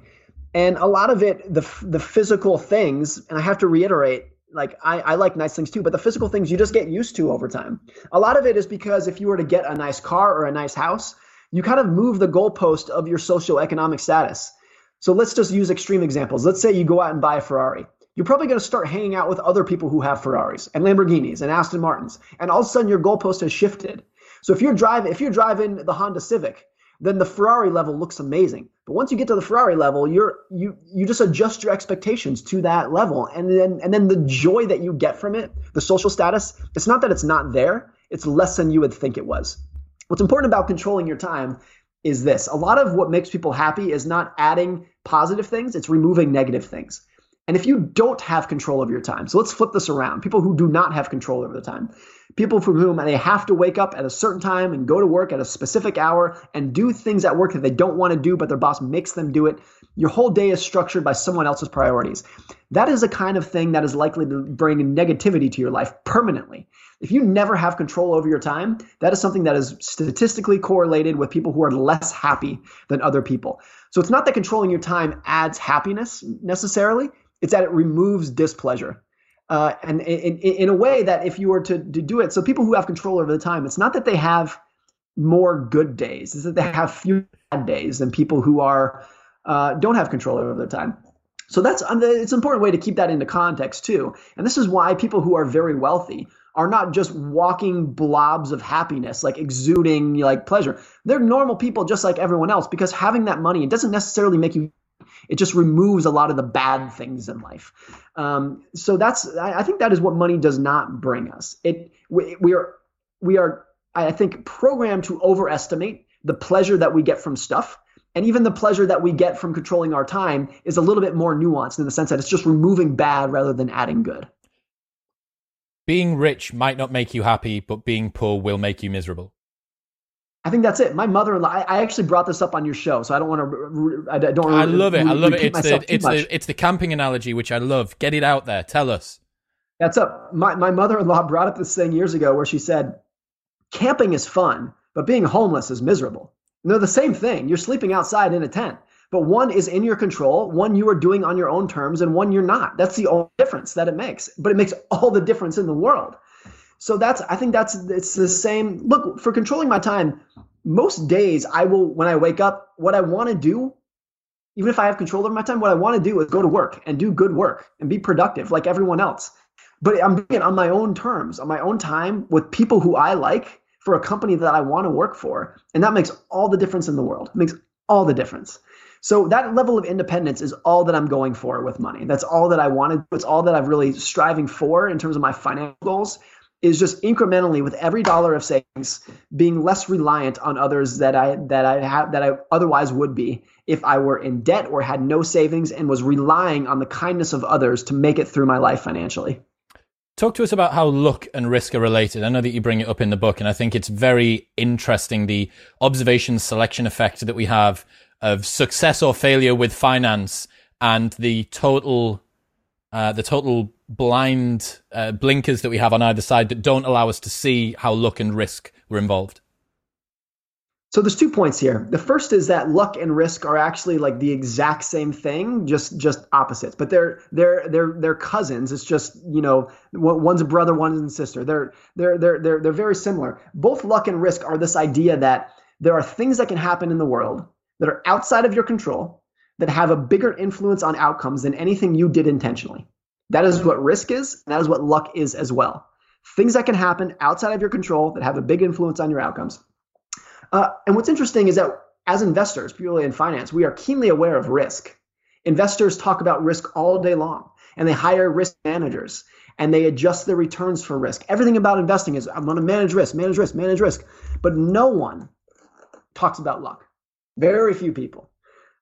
And 0.55 0.77
a 0.79 0.87
lot 0.87 1.11
of 1.11 1.23
it, 1.23 1.53
the 1.53 1.67
the 1.83 2.01
physical 2.01 2.59
things, 2.59 3.25
and 3.29 3.39
I 3.39 3.43
have 3.43 3.59
to 3.59 3.69
reiterate, 3.69 4.27
like 4.53 4.77
I, 4.83 5.01
I 5.01 5.15
like 5.15 5.37
nice 5.37 5.55
things 5.55 5.71
too, 5.71 5.83
but 5.83 5.93
the 5.93 5.99
physical 5.99 6.29
things 6.29 6.51
you 6.51 6.59
just 6.59 6.75
get 6.75 6.89
used 6.89 7.17
to 7.17 7.31
over 7.31 7.49
time. 7.49 7.81
A 8.13 8.19
lot 8.19 8.37
of 8.37 8.47
it 8.47 8.57
is 8.57 8.67
because 8.67 9.07
if 9.07 9.21
you 9.21 9.29
were 9.29 9.37
to 9.37 9.45
get 9.45 9.65
a 9.65 9.75
nice 9.75 10.01
car 10.01 10.35
or 10.35 10.47
a 10.47 10.53
nice 10.53 10.75
house, 10.75 11.15
you 11.53 11.63
kind 11.63 11.79
of 11.81 11.87
move 11.87 12.19
the 12.19 12.29
goalpost 12.29 12.91
of 12.91 13.07
your 13.07 13.19
socioeconomic 13.19 14.01
status. 14.01 14.53
So 14.99 15.13
let's 15.13 15.35
just 15.35 15.53
use 15.53 15.71
extreme 15.71 16.03
examples. 16.03 16.45
Let's 16.45 16.61
say 16.61 16.73
you 16.73 16.85
go 16.85 17.01
out 17.01 17.13
and 17.13 17.21
buy 17.21 17.37
a 17.37 17.41
Ferrari. 17.41 17.87
You're 18.17 18.27
probably 18.27 18.49
going 18.49 18.59
to 18.59 18.65
start 18.65 18.89
hanging 18.89 19.15
out 19.15 19.29
with 19.29 19.39
other 19.39 19.65
people 19.65 19.89
who 19.89 20.01
have 20.01 20.23
Ferraris 20.23 20.69
and 20.75 20.85
Lamborghinis 20.85 21.43
and 21.43 21.51
Aston 21.51 21.81
Martins, 21.81 22.19
and 22.39 22.51
all 22.51 22.61
of 22.61 22.67
a 22.67 22.69
sudden 22.69 22.89
your 22.89 22.99
goalpost 22.99 23.41
has 23.41 23.53
shifted. 23.53 24.03
So 24.43 24.53
if 24.53 24.61
you're 24.61 24.75
driving, 24.75 25.13
if 25.13 25.21
you're 25.21 25.31
driving 25.31 25.77
the 25.77 25.93
Honda 25.93 26.21
Civic, 26.21 26.67
then 27.01 27.19
the 27.19 27.25
Ferrari 27.25 27.71
level 27.71 27.99
looks 27.99 28.21
amazing. 28.21 28.69
But 28.87 28.93
once 28.93 29.11
you 29.11 29.17
get 29.17 29.29
to 29.29 29.35
the 29.35 29.43
Ferrari 29.43 29.77
level, 29.77 30.07
you're 30.07 30.39
you 30.51 30.77
you 30.85 31.07
just 31.07 31.21
adjust 31.21 31.63
your 31.63 31.73
expectations 31.73 32.43
to 32.43 32.63
that 32.63 32.93
level, 32.93 33.27
and 33.27 33.51
then 33.51 33.81
and 33.83 33.93
then 33.93 34.09
the 34.09 34.25
joy 34.27 34.67
that 34.67 34.83
you 34.83 34.93
get 34.93 35.17
from 35.17 35.35
it, 35.35 35.51
the 35.75 35.81
social 35.81 36.11
status, 36.11 36.61
it's 36.75 36.87
not 36.87 37.01
that 37.01 37.11
it's 37.11 37.25
not 37.25 37.53
there; 37.53 37.93
it's 38.11 38.27
less 38.27 38.57
than 38.57 38.71
you 38.71 38.81
would 38.81 38.93
think 38.93 39.17
it 39.17 39.27
was. 39.27 39.57
What's 40.09 40.21
important 40.21 40.53
about 40.53 40.67
controlling 40.67 41.07
your 41.07 41.17
time 41.17 41.59
is 42.05 42.25
this: 42.25 42.49
a 42.49 42.57
lot 42.57 42.79
of 42.79 42.95
what 42.95 43.11
makes 43.11 43.31
people 43.31 43.53
happy 43.53 43.93
is 43.93 44.07
not 44.07 44.35
adding 44.37 44.87
positive 45.05 45.47
things, 45.47 45.75
it's 45.75 45.89
removing 45.89 46.33
negative 46.33 46.65
things. 46.67 47.03
And 47.51 47.57
if 47.57 47.67
you 47.67 47.81
don't 47.81 48.21
have 48.21 48.47
control 48.47 48.81
of 48.81 48.91
your 48.91 49.01
time, 49.01 49.27
so 49.27 49.37
let's 49.37 49.53
flip 49.53 49.73
this 49.73 49.89
around 49.89 50.21
people 50.21 50.41
who 50.41 50.57
do 50.57 50.69
not 50.69 50.95
have 50.95 51.11
control 51.11 51.43
over 51.43 51.53
the 51.53 51.61
time, 51.61 51.91
people 52.37 52.61
for 52.61 52.73
whom 52.73 52.99
they 52.99 53.17
have 53.17 53.45
to 53.47 53.55
wake 53.55 53.77
up 53.77 53.93
at 53.97 54.05
a 54.05 54.09
certain 54.09 54.41
time 54.41 54.73
and 54.73 54.87
go 54.87 55.01
to 55.01 55.07
work 55.07 55.33
at 55.33 55.41
a 55.41 55.45
specific 55.45 55.99
hour 55.99 56.41
and 56.55 56.73
do 56.73 56.93
things 56.93 57.25
at 57.25 57.37
work 57.37 57.53
that 57.55 57.63
they 57.63 57.71
don't 57.71 57.97
want 57.97 58.15
to 58.15 58.21
do, 58.21 58.37
but 58.37 58.49
their 58.49 58.57
boss 58.57 58.81
makes 58.81 59.15
them 59.15 59.33
do 59.33 59.47
it. 59.47 59.59
Your 59.97 60.11
whole 60.11 60.31
day 60.31 60.51
is 60.51 60.63
structured 60.63 61.03
by 61.03 61.11
someone 61.11 61.49
else's 61.49 61.69
priorities. 61.69 62.23
That 62.71 62.89
is 62.89 63.03
a 63.03 63.09
kind 63.09 63.37
of 63.37 63.45
thing 63.49 63.73
that 63.73 63.83
is 63.83 63.97
likely 63.97 64.27
to 64.27 64.45
bring 64.45 64.95
negativity 64.95 65.51
to 65.51 65.61
your 65.61 65.73
life 65.73 65.93
permanently. 66.05 66.69
If 67.01 67.11
you 67.11 67.25
never 67.25 67.57
have 67.57 67.77
control 67.77 68.15
over 68.15 68.29
your 68.29 68.39
time, 68.39 68.79
that 69.01 69.13
is 69.13 69.21
something 69.21 69.43
that 69.43 69.57
is 69.57 69.75
statistically 69.81 70.61
correlated 70.61 71.17
with 71.17 71.31
people 71.31 71.53
who 71.53 71.65
are 71.65 71.73
less 71.73 72.13
happy 72.13 72.61
than 72.89 73.03
other 73.03 73.23
people. 73.23 73.59
So 73.91 74.01
it's 74.01 74.11
not 74.11 74.25
that 74.27 74.35
controlling 74.35 74.71
your 74.71 74.79
time 74.79 75.21
adds 75.27 75.59
happiness 75.59 76.23
necessarily, 76.45 77.09
it's 77.41 77.53
that 77.53 77.65
it 77.65 77.71
removes 77.71 78.31
displeasure. 78.31 79.03
Uh, 79.49 79.75
and 79.83 80.01
in, 80.03 80.39
in, 80.39 80.69
a 80.69 80.75
way 80.75 81.03
that 81.03 81.27
if 81.27 81.37
you 81.39 81.49
were 81.49 81.61
to, 81.61 81.79
to 81.79 82.01
do 82.01 82.21
it, 82.21 82.33
so 82.33 82.41
people 82.41 82.65
who 82.65 82.75
have 82.75 82.87
control 82.87 83.19
over 83.19 83.33
the 83.33 83.39
time, 83.39 83.67
it's 83.67 83.79
not 83.79 83.93
that 83.93 84.05
they 84.05 84.15
have 84.15 84.57
more 85.17 85.67
good 85.71 85.97
days, 85.97 86.37
it's 86.37 86.45
that 86.45 86.55
they 86.55 86.63
have 86.63 86.95
fewer 86.95 87.27
bad 87.51 87.67
days 87.67 87.99
than 87.99 88.13
people 88.13 88.41
who 88.41 88.61
are 88.61 89.05
uh, 89.45 89.75
don't 89.75 89.97
have 89.97 90.09
control 90.09 90.39
over 90.39 90.55
their 90.55 90.69
time. 90.69 90.97
So 91.49 91.61
that's 91.61 91.83
it's 91.83 92.33
an 92.33 92.39
important 92.39 92.63
way 92.63 92.71
to 92.71 92.79
keep 92.79 92.95
that 92.95 93.11
into 93.11 93.27
context 93.27 93.85
too. 93.85 94.15
And 94.37 94.47
this 94.47 94.57
is 94.57 94.69
why 94.69 94.95
people 94.95 95.21
who 95.21 95.35
are 95.35 95.45
very 95.45 95.75
wealthy 95.75 96.29
are 96.55 96.69
not 96.69 96.93
just 96.93 97.13
walking 97.13 97.87
blobs 97.93 98.53
of 98.53 98.63
happiness, 98.63 99.25
like 99.25 99.37
exuding 99.37 100.15
like 100.19 100.47
pleasure. 100.47 100.81
They're 101.05 101.19
normal 101.19 101.57
people 101.57 101.85
just 101.85 102.05
like 102.05 102.21
everyone 102.21 102.51
else 102.51 102.69
because 102.69 102.93
having 102.93 103.25
that 103.25 103.41
money, 103.41 103.65
it 103.65 103.71
doesn't 103.71 103.91
necessarily 103.91 104.39
make 104.39 104.55
you 104.55 104.73
it 105.29 105.37
just 105.37 105.55
removes 105.55 106.07
a 106.07 106.11
lot 106.11 106.31
of 106.31 106.37
the 106.37 106.43
bad 106.43 106.93
things 106.93 107.29
in 107.29 107.41
life. 107.41 107.73
Um, 108.17 108.65
so 108.75 108.97
that's 108.97 109.37
I, 109.37 109.61
I, 109.61 109.63
think 109.63 109.81
that 109.81 109.93
is 109.93 110.01
what 110.01 110.15
money 110.15 110.37
does 110.37 110.59
not 110.59 111.01
bring 111.01 111.31
us. 111.31 111.57
It 111.65 111.93
we, 112.09 112.37
we 112.41 112.55
are 112.55 112.75
we 113.21 113.39
are 113.39 113.65
I 113.95 114.13
think 114.13 114.45
programmed 114.45 115.05
to 115.05 115.21
overestimate 115.21 116.07
the 116.25 116.35
pleasure 116.35 116.77
that 116.77 116.95
we 116.95 117.03
get 117.03 117.21
from 117.21 117.37
stuff. 117.37 117.79
And 118.15 118.27
even 118.27 118.43
the 118.43 118.51
pleasure 118.51 118.87
that 118.87 119.03
we 119.03 119.13
get 119.13 119.39
from 119.39 119.55
controlling 119.55 119.95
our 119.95 120.05
time 120.05 120.49
is 120.65 120.77
a 120.77 120.81
little 120.81 121.01
bit 121.01 121.15
more 121.15 121.35
nuanced 121.35 121.79
in 121.79 121.85
the 121.85 121.93
sense 121.93 122.11
that 122.11 122.19
it's 122.19 122.29
just 122.29 122.45
removing 122.45 122.97
bad 122.97 123.31
rather 123.31 123.53
than 123.53 123.71
adding 123.71 124.03
good 124.03 124.27
being 125.91 126.15
rich 126.15 126.53
might 126.53 126.77
not 126.77 126.93
make 126.93 127.15
you 127.15 127.25
happy, 127.25 127.59
but 127.59 127.85
being 127.85 128.13
poor 128.13 128.41
will 128.41 128.59
make 128.59 128.81
you 128.81 128.89
miserable. 128.89 129.33
I 130.45 130.51
think 130.51 130.63
that's 130.63 130.81
it. 130.81 130.95
My 130.95 131.07
mother-in-law. 131.07 131.49
I, 131.49 131.61
I 131.69 131.83
actually 131.83 132.07
brought 132.07 132.27
this 132.27 132.41
up 132.41 132.55
on 132.55 132.65
your 132.65 132.75
show, 132.75 133.03
so 133.03 133.15
I 133.15 133.19
don't 133.19 133.29
want 133.29 133.41
to. 133.51 134.07
I 134.11 134.19
don't. 134.19 134.53
I 134.53 134.65
love 134.65 134.95
it. 134.95 135.07
I 135.07 135.13
love 135.13 135.35
it. 135.35 135.43
It's 135.43 135.61
the 135.61 135.85
it's 135.89 136.05
the 136.05 136.35
it's 136.35 136.47
the 136.47 136.55
camping 136.55 136.93
analogy, 136.93 137.35
which 137.35 137.53
I 137.53 137.59
love. 137.59 137.99
Get 137.99 138.15
it 138.15 138.25
out 138.25 138.47
there. 138.47 138.63
Tell 138.63 138.91
us. 138.91 139.21
That's 139.79 139.99
up. 139.99 140.33
My 140.33 140.55
my 140.55 140.71
mother-in-law 140.71 141.23
brought 141.29 141.49
up 141.49 141.59
this 141.59 141.75
thing 141.75 141.93
years 141.93 142.15
ago, 142.15 142.35
where 142.35 142.47
she 142.47 142.59
said, 142.59 143.01
"Camping 143.73 144.15
is 144.15 144.27
fun, 144.27 144.73
but 144.95 145.07
being 145.07 145.25
homeless 145.25 145.71
is 145.71 145.83
miserable." 145.83 146.33
And 146.65 146.71
they're 146.71 146.79
the 146.79 146.87
same 146.87 147.15
thing. 147.15 147.49
You're 147.49 147.59
sleeping 147.59 147.93
outside 147.93 148.33
in 148.35 148.43
a 148.43 148.49
tent 148.49 148.79
but 149.11 149.23
one 149.23 149.51
is 149.51 149.67
in 149.67 149.83
your 149.83 149.97
control, 149.97 150.51
one 150.51 150.77
you 150.77 150.89
are 150.89 150.95
doing 150.95 151.25
on 151.25 151.37
your 151.37 151.51
own 151.51 151.67
terms, 151.67 152.01
and 152.01 152.15
one 152.15 152.31
you're 152.31 152.43
not. 152.43 152.77
That's 152.77 152.95
the 152.95 153.09
only 153.09 153.29
difference 153.39 153.75
that 153.75 153.89
it 153.89 153.97
makes. 153.97 154.31
But 154.39 154.53
it 154.53 154.57
makes 154.57 154.73
all 154.91 155.11
the 155.11 155.21
difference 155.21 155.59
in 155.59 155.67
the 155.67 155.75
world. 155.75 156.15
So 156.81 156.97
that's 156.97 157.21
I 157.21 157.37
think 157.37 157.53
that's 157.53 157.75
it's 157.75 158.15
the 158.15 158.27
same. 158.27 158.89
Look, 158.89 159.21
for 159.21 159.33
controlling 159.33 159.69
my 159.69 159.79
time, 159.79 160.19
most 160.65 161.09
days 161.09 161.45
I 161.45 161.65
will 161.67 161.87
when 161.87 162.09
I 162.09 162.17
wake 162.17 162.41
up, 162.41 162.73
what 162.79 162.95
I 162.95 163.03
want 163.03 163.29
to 163.29 163.35
do, 163.35 163.75
even 164.57 164.71
if 164.71 164.79
I 164.79 164.87
have 164.87 164.97
control 164.97 165.27
over 165.27 165.35
my 165.35 165.43
time, 165.43 165.61
what 165.61 165.71
I 165.71 165.75
want 165.75 166.03
to 166.03 166.11
do 166.11 166.19
is 166.21 166.31
go 166.31 166.41
to 166.41 166.49
work 166.49 166.83
and 166.87 166.99
do 166.99 167.13
good 167.13 167.35
work 167.35 167.67
and 167.81 167.91
be 167.91 167.99
productive 167.99 168.51
like 168.51 168.67
everyone 168.67 168.99
else. 168.99 169.31
But 169.83 170.03
I'm 170.03 170.17
doing 170.17 170.27
it 170.31 170.43
on 170.43 170.55
my 170.55 170.71
own 170.71 170.95
terms, 170.95 171.39
on 171.39 171.49
my 171.49 171.61
own 171.61 171.77
time 171.77 172.27
with 172.31 172.51
people 172.51 172.81
who 172.81 172.97
I 172.97 173.13
like 173.13 173.61
for 173.81 173.95
a 173.95 174.01
company 174.01 174.35
that 174.37 174.55
I 174.55 174.63
want 174.63 174.87
to 174.87 174.91
work 174.91 175.17
for. 175.17 175.61
And 175.75 175.85
that 175.85 175.93
makes 175.93 176.11
all 176.31 176.49
the 176.49 176.57
difference 176.57 176.89
in 176.89 176.97
the 176.97 177.03
world. 177.03 177.29
It 177.29 177.37
makes 177.37 177.55
all 177.91 178.07
the 178.07 178.15
difference. 178.15 178.59
So 179.03 179.29
that 179.29 179.55
level 179.55 179.77
of 179.77 179.85
independence 179.85 180.41
is 180.41 180.55
all 180.65 180.85
that 180.85 180.95
I'm 180.95 181.07
going 181.07 181.35
for 181.35 181.63
with 181.63 181.79
money. 181.79 182.07
That's 182.07 182.25
all 182.25 182.49
that 182.49 182.61
I 182.61 182.69
wanted. 182.69 183.05
It's 183.13 183.25
all 183.25 183.43
that 183.43 183.55
I'm 183.55 183.67
really 183.67 183.93
striving 183.93 184.47
for 184.47 184.89
in 184.89 184.99
terms 184.99 185.17
of 185.17 185.23
my 185.23 185.33
financial 185.33 185.77
goals 185.83 186.19
is 186.63 186.79
just 186.79 187.03
incrementally 187.03 187.63
with 187.63 187.75
every 187.75 188.03
dollar 188.03 188.35
of 188.35 188.45
savings 188.45 189.01
being 189.35 189.63
less 189.63 189.89
reliant 189.89 190.39
on 190.39 190.59
others 190.59 190.99
that 190.99 191.17
I 191.17 191.37
that 191.49 191.65
I 191.65 191.81
have 191.81 192.13
that 192.13 192.23
I 192.23 192.33
otherwise 192.51 192.93
would 192.93 193.15
be 193.15 193.45
if 193.67 193.85
I 193.85 193.99
were 193.99 194.19
in 194.19 194.43
debt 194.43 194.67
or 194.69 194.83
had 194.83 195.01
no 195.01 195.23
savings 195.23 195.73
and 195.73 195.89
was 195.89 196.03
relying 196.03 196.67
on 196.67 196.79
the 196.79 196.87
kindness 196.87 197.33
of 197.33 197.45
others 197.45 197.85
to 197.85 197.95
make 197.95 198.19
it 198.19 198.29
through 198.29 198.47
my 198.47 198.59
life 198.59 198.81
financially. 198.83 199.41
Talk 200.17 200.35
to 200.35 200.43
us 200.43 200.53
about 200.53 200.75
how 200.75 200.87
luck 200.87 201.29
and 201.33 201.51
risk 201.51 201.75
are 201.75 201.81
related. 201.81 202.25
I 202.25 202.29
know 202.29 202.43
that 202.43 202.51
you 202.51 202.61
bring 202.61 202.81
it 202.81 202.89
up 202.89 203.01
in 203.01 203.09
the 203.09 203.17
book, 203.17 203.41
and 203.41 203.49
I 203.49 203.55
think 203.55 203.75
it's 203.75 203.89
very 203.89 204.51
interesting 204.59 205.27
the 205.27 205.51
observation 205.81 206.39
selection 206.39 206.87
effect 206.87 207.21
that 207.21 207.35
we 207.35 207.47
have 207.47 207.87
of 208.21 208.45
success 208.45 209.03
or 209.03 209.15
failure 209.15 209.55
with 209.55 209.73
finance 209.73 210.47
and 210.79 211.13
the 211.13 211.45
total 211.45 212.23
uh, 212.93 213.13
the 213.13 213.23
total 213.23 213.73
blind 213.89 214.81
uh, 214.93 215.13
blinkers 215.13 215.63
that 215.63 215.71
we 215.71 215.79
have 215.79 215.93
on 215.93 216.03
either 216.03 216.23
side 216.23 216.49
that 216.49 216.63
don't 216.63 216.85
allow 216.85 217.09
us 217.09 217.21
to 217.21 217.31
see 217.31 217.75
how 217.79 217.93
luck 217.93 218.21
and 218.21 218.37
risk 218.37 218.73
were 218.89 218.99
involved. 218.99 219.41
So 220.93 221.01
there's 221.01 221.15
two 221.15 221.31
points 221.31 221.61
here. 221.61 221.87
The 221.89 221.99
first 221.99 222.33
is 222.33 222.49
that 222.49 222.69
luck 222.69 222.97
and 222.97 223.17
risk 223.17 223.45
are 223.45 223.57
actually 223.57 223.99
like 223.99 224.19
the 224.19 224.33
exact 224.33 224.83
same 224.83 225.13
thing, 225.13 225.69
just 225.69 225.97
just 225.97 226.27
opposites. 226.33 226.75
But 226.75 226.91
they're 226.91 227.21
they're 227.31 227.69
they're 227.69 227.95
they're 227.97 228.15
cousins. 228.17 228.73
It's 228.73 228.85
just 228.85 229.15
you 229.25 229.41
know 229.41 229.71
one's 229.93 230.41
a 230.41 230.45
brother, 230.45 230.75
one's 230.75 231.01
a 231.01 231.15
sister. 231.15 231.45
They're 231.45 231.73
they're 231.95 232.19
they're 232.19 232.41
they're 232.41 232.61
they're 232.61 232.73
very 232.73 232.97
similar. 232.97 233.41
Both 233.55 233.85
luck 233.85 234.09
and 234.09 234.21
risk 234.21 234.45
are 234.45 234.59
this 234.59 234.75
idea 234.75 235.17
that 235.17 235.53
there 235.79 235.95
are 235.95 236.03
things 236.03 236.39
that 236.39 236.49
can 236.49 236.57
happen 236.57 236.91
in 236.91 236.99
the 236.99 237.07
world 237.07 237.47
that 237.79 237.89
are 237.89 238.03
outside 238.05 238.45
of 238.45 238.53
your 238.53 238.65
control 238.65 239.20
that 239.61 239.69
have 239.69 239.91
a 239.91 239.97
bigger 239.97 240.33
influence 240.37 240.83
on 240.83 240.97
outcomes 240.97 241.43
than 241.43 241.55
anything 241.55 241.95
you 241.95 242.09
did 242.09 242.27
intentionally. 242.27 242.87
That 243.31 243.45
is 243.45 243.63
what 243.63 243.83
risk 243.83 244.11
is, 244.11 244.43
and 244.45 244.53
that 244.53 244.61
is 244.61 244.69
what 244.69 244.83
luck 244.83 245.13
is 245.15 245.35
as 245.35 245.53
well. 245.53 245.87
Things 246.35 246.55
that 246.55 246.67
can 246.67 246.75
happen 246.75 247.15
outside 247.21 247.53
of 247.53 247.61
your 247.61 247.71
control 247.71 248.13
that 248.13 248.25
have 248.25 248.37
a 248.37 248.43
big 248.43 248.63
influence 248.63 248.99
on 248.99 249.11
your 249.11 249.21
outcomes. 249.21 249.63
Uh, 250.53 250.71
and 250.87 250.97
what's 250.97 251.09
interesting 251.09 251.47
is 251.47 251.55
that 251.55 251.71
as 252.07 252.23
investors, 252.23 252.73
purely 252.73 253.05
in 253.05 253.13
finance, 253.13 253.53
we 253.53 253.65
are 253.65 253.71
keenly 253.71 254.09
aware 254.09 254.37
of 254.37 254.49
risk. 254.49 254.97
Investors 255.45 255.97
talk 255.97 256.21
about 256.21 256.43
risk 256.43 256.77
all 256.77 257.01
day 257.01 257.15
long, 257.15 257.51
and 257.77 257.87
they 257.87 257.93
hire 257.93 258.31
risk 258.31 258.57
managers 258.65 259.25
and 259.59 259.75
they 259.75 259.85
adjust 259.85 260.25
their 260.25 260.37
returns 260.37 260.83
for 260.83 260.99
risk. 260.99 261.23
Everything 261.29 261.59
about 261.59 261.79
investing 261.79 262.15
is 262.15 262.27
I'm 262.27 262.47
going 262.47 262.57
to 262.57 262.63
manage 262.63 262.95
risk, 262.95 263.15
manage 263.15 263.37
risk, 263.37 263.55
manage 263.55 263.81
risk. 263.81 264.03
But 264.41 264.57
no 264.57 264.89
one 264.89 265.29
talks 266.15 266.39
about 266.39 266.63
luck. 266.63 266.87
Very 267.37 267.75
few 267.75 267.93
people. 267.93 268.30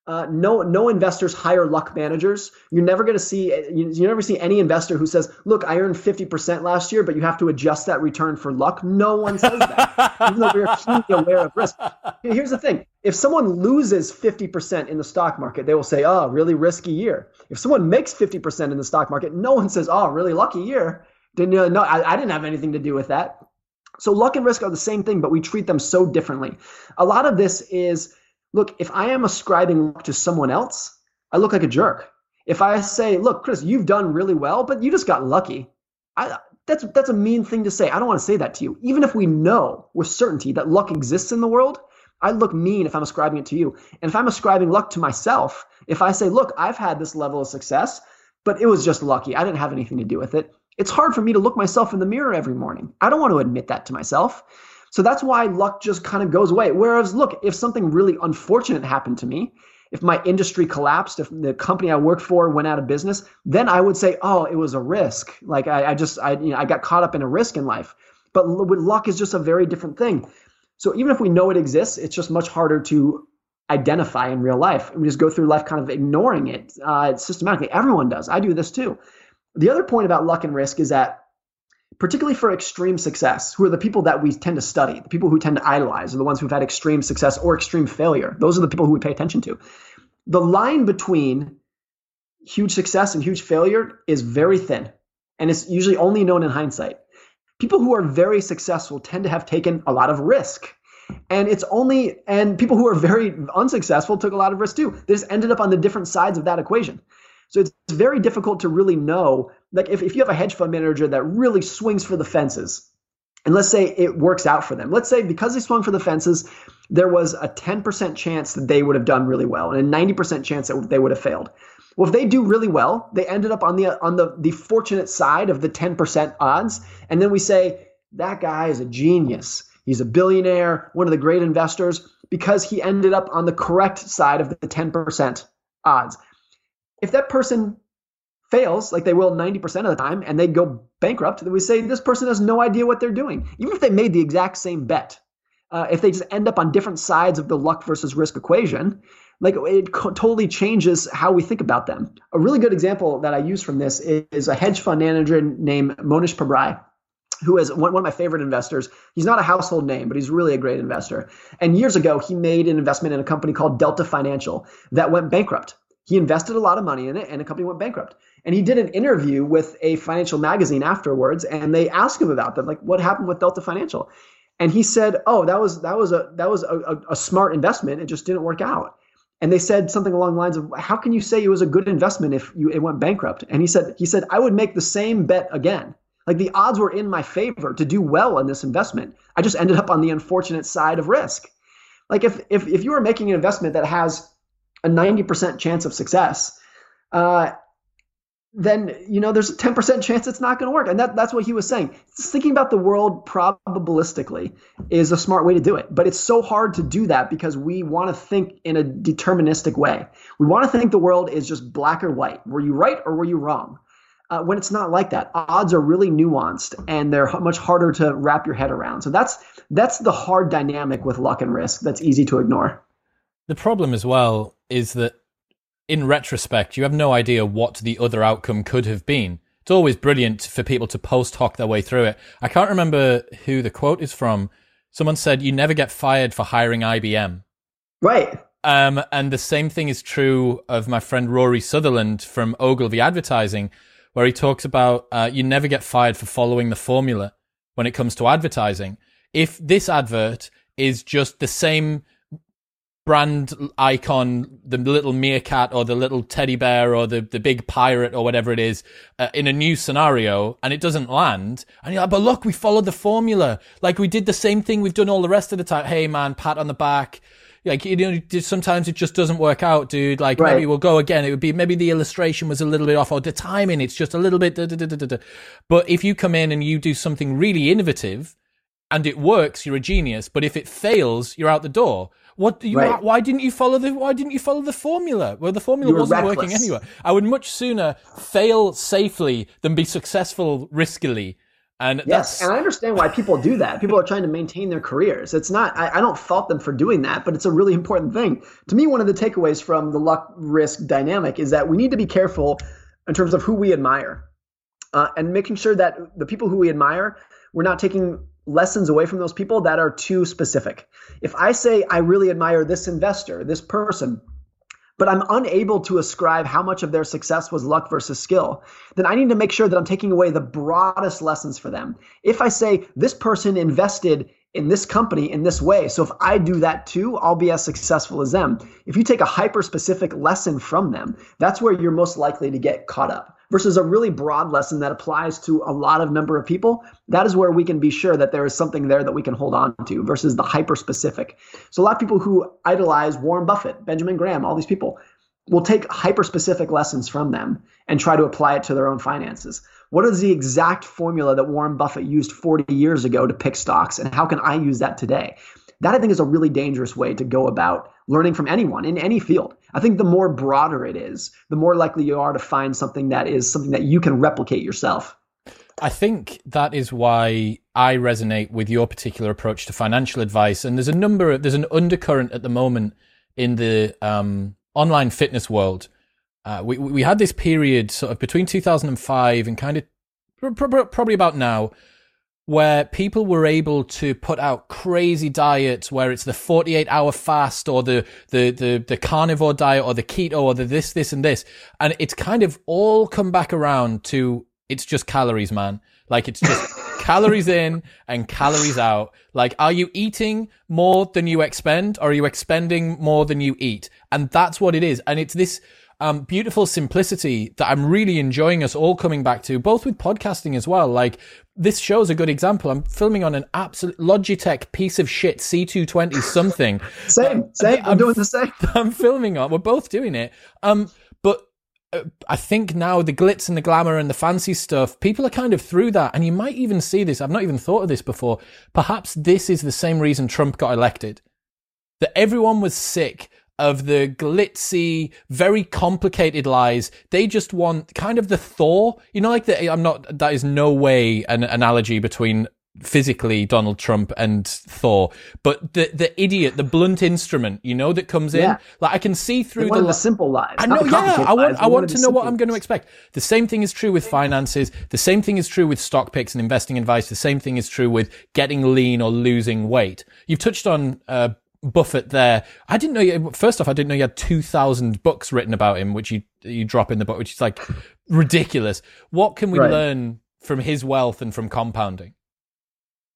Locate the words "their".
231.57-231.67, 294.69-294.81, 316.91-317.05, 348.75-348.87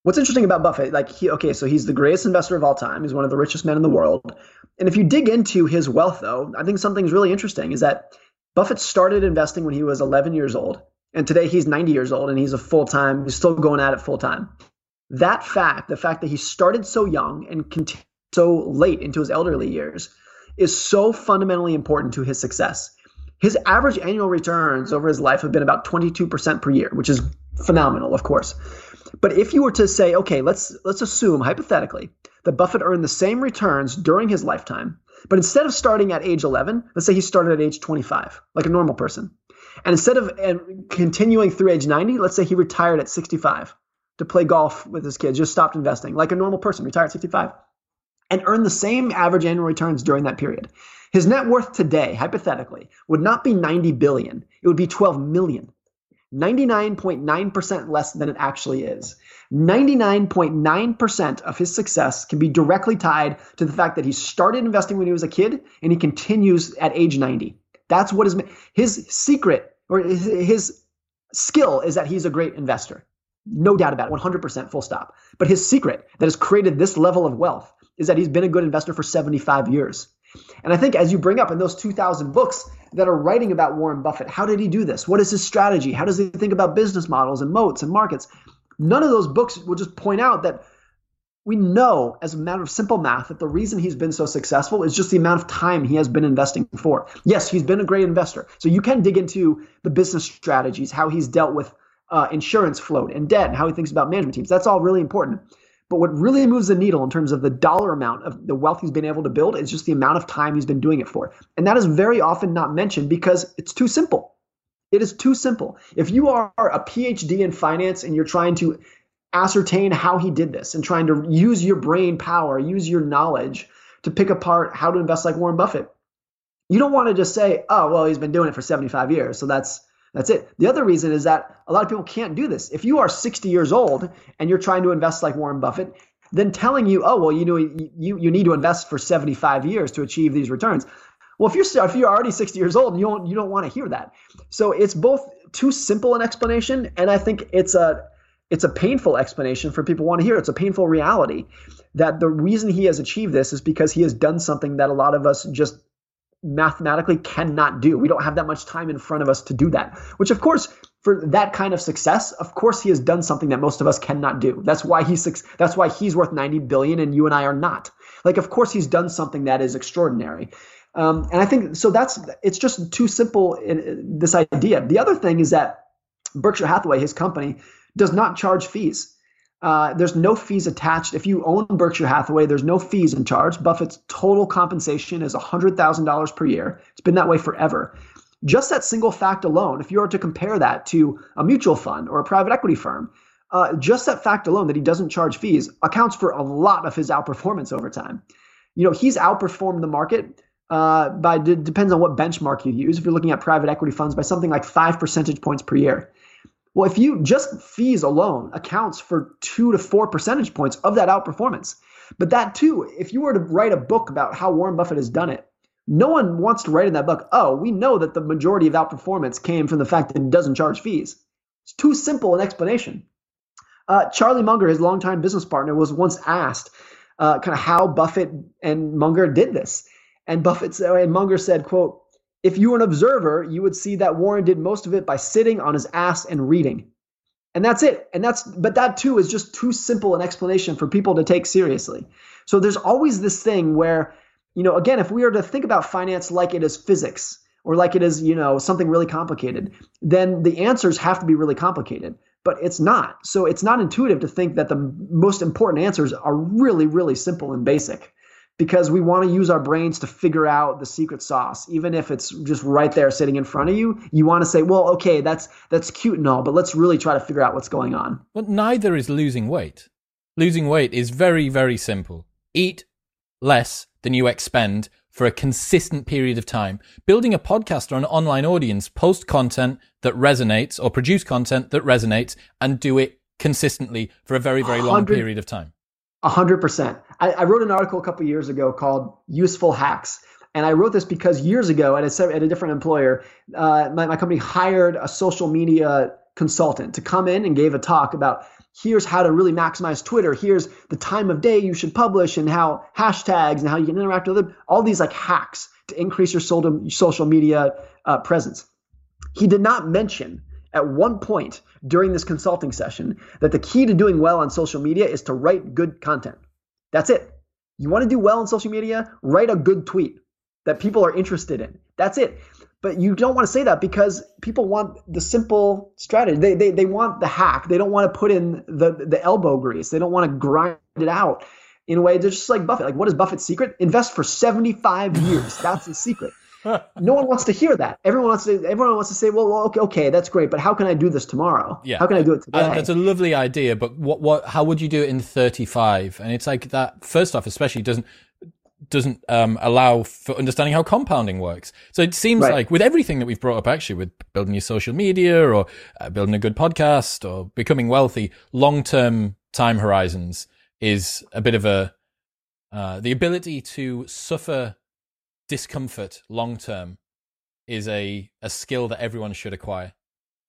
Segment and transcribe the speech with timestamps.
[0.05, 3.03] What's interesting about Buffett, like he, okay, so he's the greatest investor of all time.
[3.03, 4.37] He's one of the richest men in the world.
[4.79, 8.13] And if you dig into his wealth, though, I think something's really interesting is that
[8.57, 10.83] Buffett started investing when he was 11 years old,
[11.15, 13.23] and today he's 90 years old, and he's a full time.
[13.23, 14.49] He's still going at it full time.
[15.11, 19.31] That fact, the fact that he started so young and continued so late into his
[19.31, 20.09] elderly years
[20.57, 22.95] is so fundamentally important to his success.
[23.41, 27.21] His average annual returns over his life have been about 22% per year, which is
[27.65, 28.55] phenomenal, of course.
[29.21, 32.11] But if you were to say, okay, let's let's assume hypothetically
[32.45, 36.45] that Buffett earned the same returns during his lifetime, but instead of starting at age
[36.45, 39.33] 11, let's say he started at age 25, like a normal person.
[39.85, 43.75] And instead of and continuing through age 90, let's say he retired at 65
[44.19, 47.13] to play golf with his kids, just stopped investing, like a normal person, retired at
[47.13, 47.53] 65
[48.33, 50.71] and earn the same average annual returns during that period.
[51.13, 54.43] His net worth today, hypothetically, would not be 90 billion.
[54.63, 55.71] It would be 12 million.
[56.35, 59.17] 99.9% less than it actually is.
[59.53, 64.97] 99.9% of his success can be directly tied to the fact that he started investing
[64.97, 67.55] when he was a kid and he continues at age 90.
[67.89, 68.41] That's what his
[68.73, 70.81] his secret or his
[71.35, 73.05] skill is that he's a great investor.
[73.45, 75.15] No doubt about it, 100% full stop.
[75.37, 77.71] But his secret that has created this level of wealth
[78.03, 80.09] is that he's been a good investor for 75 years.
[80.65, 83.77] And I think as you bring up in those 2,000 books that are writing about
[83.77, 85.09] Warren Buffett, how did he do this?
[85.09, 85.93] What is his strategy?
[85.93, 88.29] How does he think about business models and moats and markets?
[88.79, 90.65] None of those books will just point out that
[91.45, 94.85] we know as a matter of simple math that the reason he's been so successful
[94.85, 97.09] is just the amount of time he has been investing for.
[97.25, 98.47] Yes, he's been a great investor.
[98.59, 101.75] So you can dig into the business strategies, how he's dealt with
[102.11, 104.49] uh, insurance float and debt, and how he thinks about management teams.
[104.49, 105.41] That's all really important.
[105.93, 108.81] But what really moves the needle in terms of the dollar amount of the wealth
[108.81, 111.09] he's been able to build is just the amount of time he's been doing it
[111.09, 111.35] for.
[111.59, 114.33] And that is very often not mentioned because it's too simple.
[114.91, 115.77] It is too simple.
[115.95, 118.81] If you are a PhD in finance and you're trying to
[119.35, 123.69] ascertain how he did this and trying to use your brain power, use your knowledge
[124.05, 125.91] to pick apart how to invest like Warren Buffett,
[126.71, 129.39] you don't want to just say, "Oh, well, he's been doing it for 75 years,
[129.39, 132.49] so that's that's it." The other reason is that a lot of people can't do
[132.49, 132.71] this.
[132.71, 135.95] If you are 60 years old and you're trying to invest like Warren Buffett,
[136.33, 139.93] then telling you, "Oh, well, you know, you you need to invest for 75 years
[139.93, 140.87] to achieve these returns."
[141.39, 143.73] Well, if you're if you're already 60 years old, you don't you don't want to
[143.73, 144.13] hear that.
[144.51, 148.05] So it's both too simple an explanation, and I think it's a
[148.51, 150.37] it's a painful explanation for people want to hear.
[150.37, 151.47] It's a painful reality
[151.95, 154.93] that the reason he has achieved this is because he has done something that a
[154.93, 155.79] lot of us just
[156.43, 157.97] mathematically cannot do.
[157.99, 159.99] We don't have that much time in front of us to do that.
[160.17, 160.69] Which of course
[161.03, 163.99] for that kind of success, of course he has done something that most of us
[163.99, 164.63] cannot do.
[164.65, 165.25] That's why he's
[165.57, 167.91] that's why he's worth 90 billion and you and I are not.
[168.25, 170.51] Like of course he's done something that is extraordinary.
[170.95, 171.91] Um, and I think so.
[171.91, 173.55] That's it's just too simple.
[173.55, 174.87] In, this idea.
[174.87, 175.85] The other thing is that
[176.35, 177.57] Berkshire Hathaway, his company,
[177.97, 179.15] does not charge fees.
[179.63, 181.15] Uh, there's no fees attached.
[181.15, 183.63] If you own Berkshire Hathaway, there's no fees in charge.
[183.63, 186.81] Buffett's total compensation is $100,000 per year.
[186.91, 187.97] It's been that way forever.
[188.45, 192.09] Just that single fact alone, if you were to compare that to a mutual fund
[192.09, 193.13] or a private equity firm,
[193.53, 196.97] uh, just that fact alone that he doesn't charge fees accounts for a lot of
[196.97, 198.23] his outperformance over time.
[198.75, 202.99] You know, he's outperformed the market uh, by d- depends on what benchmark you use.
[202.99, 206.11] If you're looking at private equity funds, by something like five percentage points per year.
[206.75, 211.09] Well, if you just fees alone accounts for two to four percentage points of that
[211.09, 211.77] outperformance.
[212.19, 215.11] But that too, if you were to write a book about how Warren Buffett has
[215.11, 215.47] done it,
[215.87, 218.75] no one wants to write in that book, oh, we know that the majority of
[218.75, 221.17] outperformance came from the fact that it doesn't charge fees.
[221.65, 223.07] It's too simple an explanation.
[223.89, 226.71] Uh, Charlie Munger, his longtime business partner, was once asked
[227.19, 228.31] uh, kind of how Buffett
[228.63, 229.89] and Munger did this.
[230.27, 232.02] And Buffett and Munger said, quote,
[232.43, 235.17] if you were an observer, you would see that Warren did most of it by
[235.17, 236.91] sitting on his ass and reading.
[237.55, 238.09] And that's it.
[238.13, 241.47] And that's, but that too is just too simple an explanation for people to take
[241.47, 242.07] seriously.
[242.47, 244.15] So there's always this thing where,
[244.55, 247.77] you know, again, if we are to think about finance like it is physics or
[247.77, 251.55] like it is, you know, something really complicated, then the answers have to be really
[251.55, 252.17] complicated.
[252.45, 253.25] But it's not.
[253.25, 257.53] So it's not intuitive to think that the most important answers are really, really simple
[257.53, 258.13] and basic
[258.63, 261.69] because we want to use our brains to figure out the secret sauce.
[261.69, 264.63] Even if it's just right there sitting in front of you you want to say
[264.63, 267.69] well okay that's that's cute and all but let's really try to figure out what's
[267.69, 268.21] going on.
[268.33, 269.89] But neither is losing weight.
[270.37, 272.25] Losing weight is very very simple.
[272.55, 272.85] Eat
[273.41, 276.79] less than you expend for a consistent period of time.
[277.05, 281.85] Building a podcast or an online audience post content that resonates or produce content that
[281.85, 285.73] resonates and do it consistently for a very very long period of time.
[286.25, 290.73] 100% I, I wrote an article a couple years ago called "Useful Hacks." And I
[290.73, 294.39] wrote this because years ago at a, at a different employer, uh, my, my company
[294.39, 298.45] hired a social media consultant to come in and gave a talk about
[298.83, 302.51] here's how to really maximize Twitter, here's the time of day you should publish, and
[302.51, 306.35] how hashtags and how you can interact with them, all these like hacks to increase
[306.35, 308.67] your social media uh, presence.
[309.35, 310.43] He did not mention
[310.75, 314.81] at one point during this consulting session that the key to doing well on social
[314.81, 316.37] media is to write good content.
[316.93, 317.31] That's it.
[317.79, 319.13] You want to do well on social media?
[319.23, 320.17] Write a good tweet
[320.67, 321.79] that people are interested in.
[321.97, 322.39] That's it.
[322.83, 326.39] But you don't want to say that because people want the simple strategy.
[326.39, 327.69] They, they, they want the hack.
[327.69, 329.91] They don't want to put in the, the elbow grease.
[329.91, 331.45] They don't want to grind it out
[331.87, 332.19] in a way.
[332.19, 332.87] They're just like Buffett.
[332.87, 333.77] Like, what is Buffett's secret?
[333.79, 335.59] Invest for 75 years.
[335.59, 336.33] That's his secret
[337.01, 337.99] no one wants to hear that.
[338.05, 338.65] Everyone wants to.
[338.65, 341.25] Everyone wants to say, "Well, okay, okay, that's great, but how can I do this
[341.25, 341.81] tomorrow?
[341.85, 341.99] Yeah.
[341.99, 344.65] How can I do it today?" Uh, that's a lovely idea, but what, what, how
[344.65, 346.21] would you do it in thirty-five?
[346.21, 347.05] And it's like that.
[347.05, 348.07] First off, especially doesn't
[348.91, 351.73] doesn't um, allow for understanding how compounding works.
[351.93, 352.53] So it seems right.
[352.53, 355.67] like with everything that we've brought up, actually, with building your social media or
[356.01, 360.47] uh, building a good podcast or becoming wealthy, long term time horizons
[360.81, 361.95] is a bit of a
[362.73, 364.77] uh, the ability to suffer
[365.53, 366.97] discomfort long term
[367.67, 369.93] is a, a skill that everyone should acquire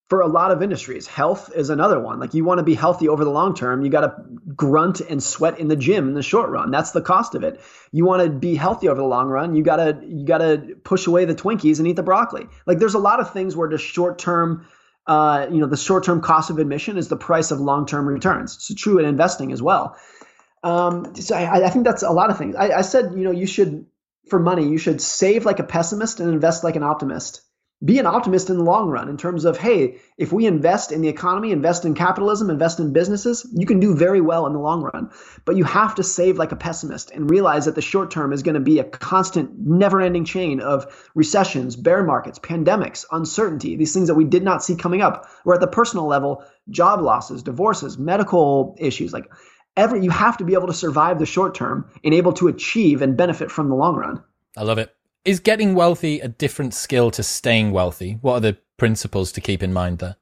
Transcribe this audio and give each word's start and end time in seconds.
for 0.08 0.22
a 0.22 0.28
lot 0.28 0.52
of 0.52 0.64
industries. 0.64 1.08
Health 1.08 1.52
is 1.54 1.70
another 1.70 2.00
one. 2.00 2.22
Like 2.22 2.34
you 2.34 2.46
want 2.46 2.60
to 2.60 2.64
be 2.64 2.74
healthy 2.74 3.10
over 3.10 3.26
the 3.26 3.30
long 3.30 3.54
term, 3.54 3.84
you 3.84 3.92
got 3.92 4.02
to 4.02 4.16
grunt 4.56 5.02
and 5.02 5.22
sweat 5.22 5.60
in 5.60 5.68
the 5.68 5.76
gym 5.76 6.08
in 6.08 6.14
the 6.14 6.24
short 6.24 6.50
run. 6.50 6.72
That's 6.72 6.92
the 6.92 7.02
cost 7.02 7.36
of 7.36 7.44
it. 7.44 7.60
You 7.92 8.06
want 8.06 8.24
to 8.24 8.30
be 8.30 8.56
healthy 8.56 8.88
over 8.88 9.02
the 9.02 9.08
long 9.08 9.28
run, 9.28 9.56
you 9.56 9.62
got 9.64 9.78
to 9.78 10.00
you 10.08 10.26
got 10.26 10.38
to 10.38 10.78
push 10.86 11.06
away 11.06 11.26
the 11.26 11.36
Twinkies 11.36 11.80
and 11.80 11.88
eat 11.90 11.98
the 11.98 12.04
broccoli. 12.04 12.48
Like 12.66 12.80
there's 12.80 12.94
a 12.94 13.00
lot 13.00 13.20
of 13.20 13.34
things 13.34 13.58
where 13.58 13.68
the 13.68 13.78
short 13.78 14.20
term 14.20 14.66
uh, 15.06 15.48
you 15.52 15.60
know, 15.60 15.68
the 15.68 15.76
short-term 15.76 16.22
cost 16.22 16.50
of 16.50 16.60
admission 16.60 16.98
is 16.98 17.10
the 17.10 17.18
price 17.18 17.52
of 17.52 17.60
long-term 17.60 18.08
returns. 18.08 18.56
It's 18.56 18.82
true 18.82 19.00
in 19.00 19.06
investing 19.06 19.52
as 19.52 19.62
well. 19.62 19.98
Um, 20.64 21.14
so 21.16 21.36
I, 21.36 21.66
I, 21.66 21.70
think 21.70 21.84
that's 21.84 22.04
a 22.04 22.12
lot 22.12 22.30
of 22.30 22.38
things. 22.38 22.56
I, 22.56 22.72
I 22.72 22.82
said, 22.84 23.12
you 23.14 23.26
know, 23.26 23.32
you 23.32 23.46
should 23.46 23.86
for 24.28 24.40
money, 24.40 24.68
you 24.68 24.78
should 24.78 25.02
save 25.02 25.46
like 25.46 25.60
a 25.60 25.64
pessimist 25.64 26.20
and 26.20 26.34
invest 26.34 26.64
like 26.64 26.76
an 26.76 26.84
optimist. 26.84 27.42
Be 27.84 28.00
an 28.00 28.06
optimist 28.06 28.50
in 28.50 28.58
the 28.58 28.64
long 28.64 28.88
run 28.88 29.10
in 29.10 29.18
terms 29.18 29.44
of 29.44 29.58
hey 29.58 29.98
if 30.18 30.32
we 30.32 30.46
invest 30.46 30.94
in 30.94 31.02
the 31.02 31.10
economy 31.10 31.52
invest 31.52 31.84
in 31.84 31.96
capitalism 31.96 32.50
invest 32.50 32.80
in 32.80 32.94
businesses 32.94 33.46
you 33.54 33.66
can 33.66 33.82
do 33.82 33.94
very 33.94 34.22
well 34.22 34.48
in 34.48 34.54
the 34.54 34.60
long 34.60 34.84
run. 34.84 35.10
But 35.44 35.58
you 35.58 35.66
have 35.66 35.96
to 35.96 36.04
save 36.04 36.38
like 36.38 36.54
a 36.54 36.56
pessimist 36.56 37.12
and 37.12 37.30
realize 37.30 37.66
that 37.66 37.76
the 37.76 37.82
short 37.82 38.10
term 38.10 38.32
is 38.32 38.42
going 38.42 38.54
to 38.54 38.62
be 38.62 38.80
a 38.80 38.86
constant 38.86 39.60
never 39.60 40.00
ending 40.00 40.24
chain 40.24 40.62
of 40.62 41.10
recessions 41.14 41.76
bear 41.76 42.04
markets 42.06 42.40
pandemics 42.40 43.06
uncertainty 43.12 43.76
these 43.76 43.94
things 43.94 44.08
that 44.08 44.16
we 44.16 44.24
did 44.24 44.44
not 44.44 44.64
see 44.64 44.76
coming 44.78 45.02
up. 45.02 45.28
Or 45.44 45.54
at 45.56 45.60
the 45.60 45.68
personal 45.68 46.08
level 46.08 46.46
job 46.70 47.02
losses 47.02 47.44
divorces 47.44 47.98
medical 47.98 48.78
issues 48.80 49.12
like 49.12 49.30
every 49.76 50.04
you 50.04 50.10
have 50.10 50.38
to 50.38 50.44
be 50.44 50.54
able 50.54 50.68
to 50.68 50.74
survive 50.74 51.20
the 51.20 51.26
short 51.26 51.56
term 51.56 51.90
and 52.04 52.14
able 52.14 52.34
to 52.34 52.48
achieve 52.48 53.02
and 53.02 53.18
benefit 53.18 53.52
from 53.52 53.70
the 53.70 53.76
long 53.76 53.96
run 53.96 54.24
i 54.58 54.64
love 54.64 54.78
it 54.78 54.96
is 55.26 55.40
getting 55.40 55.74
wealthy 55.74 56.20
a 56.20 56.28
different 56.28 56.74
skill 56.74 57.12
to 57.12 57.24
staying 57.24 57.72
wealthy? 57.72 58.18
What 58.22 58.34
are 58.36 58.40
the 58.42 58.58
principles 58.78 59.32
to 59.34 59.42
keep 59.42 59.64
in 59.64 59.74
mind 59.74 60.00
there? 60.00 60.18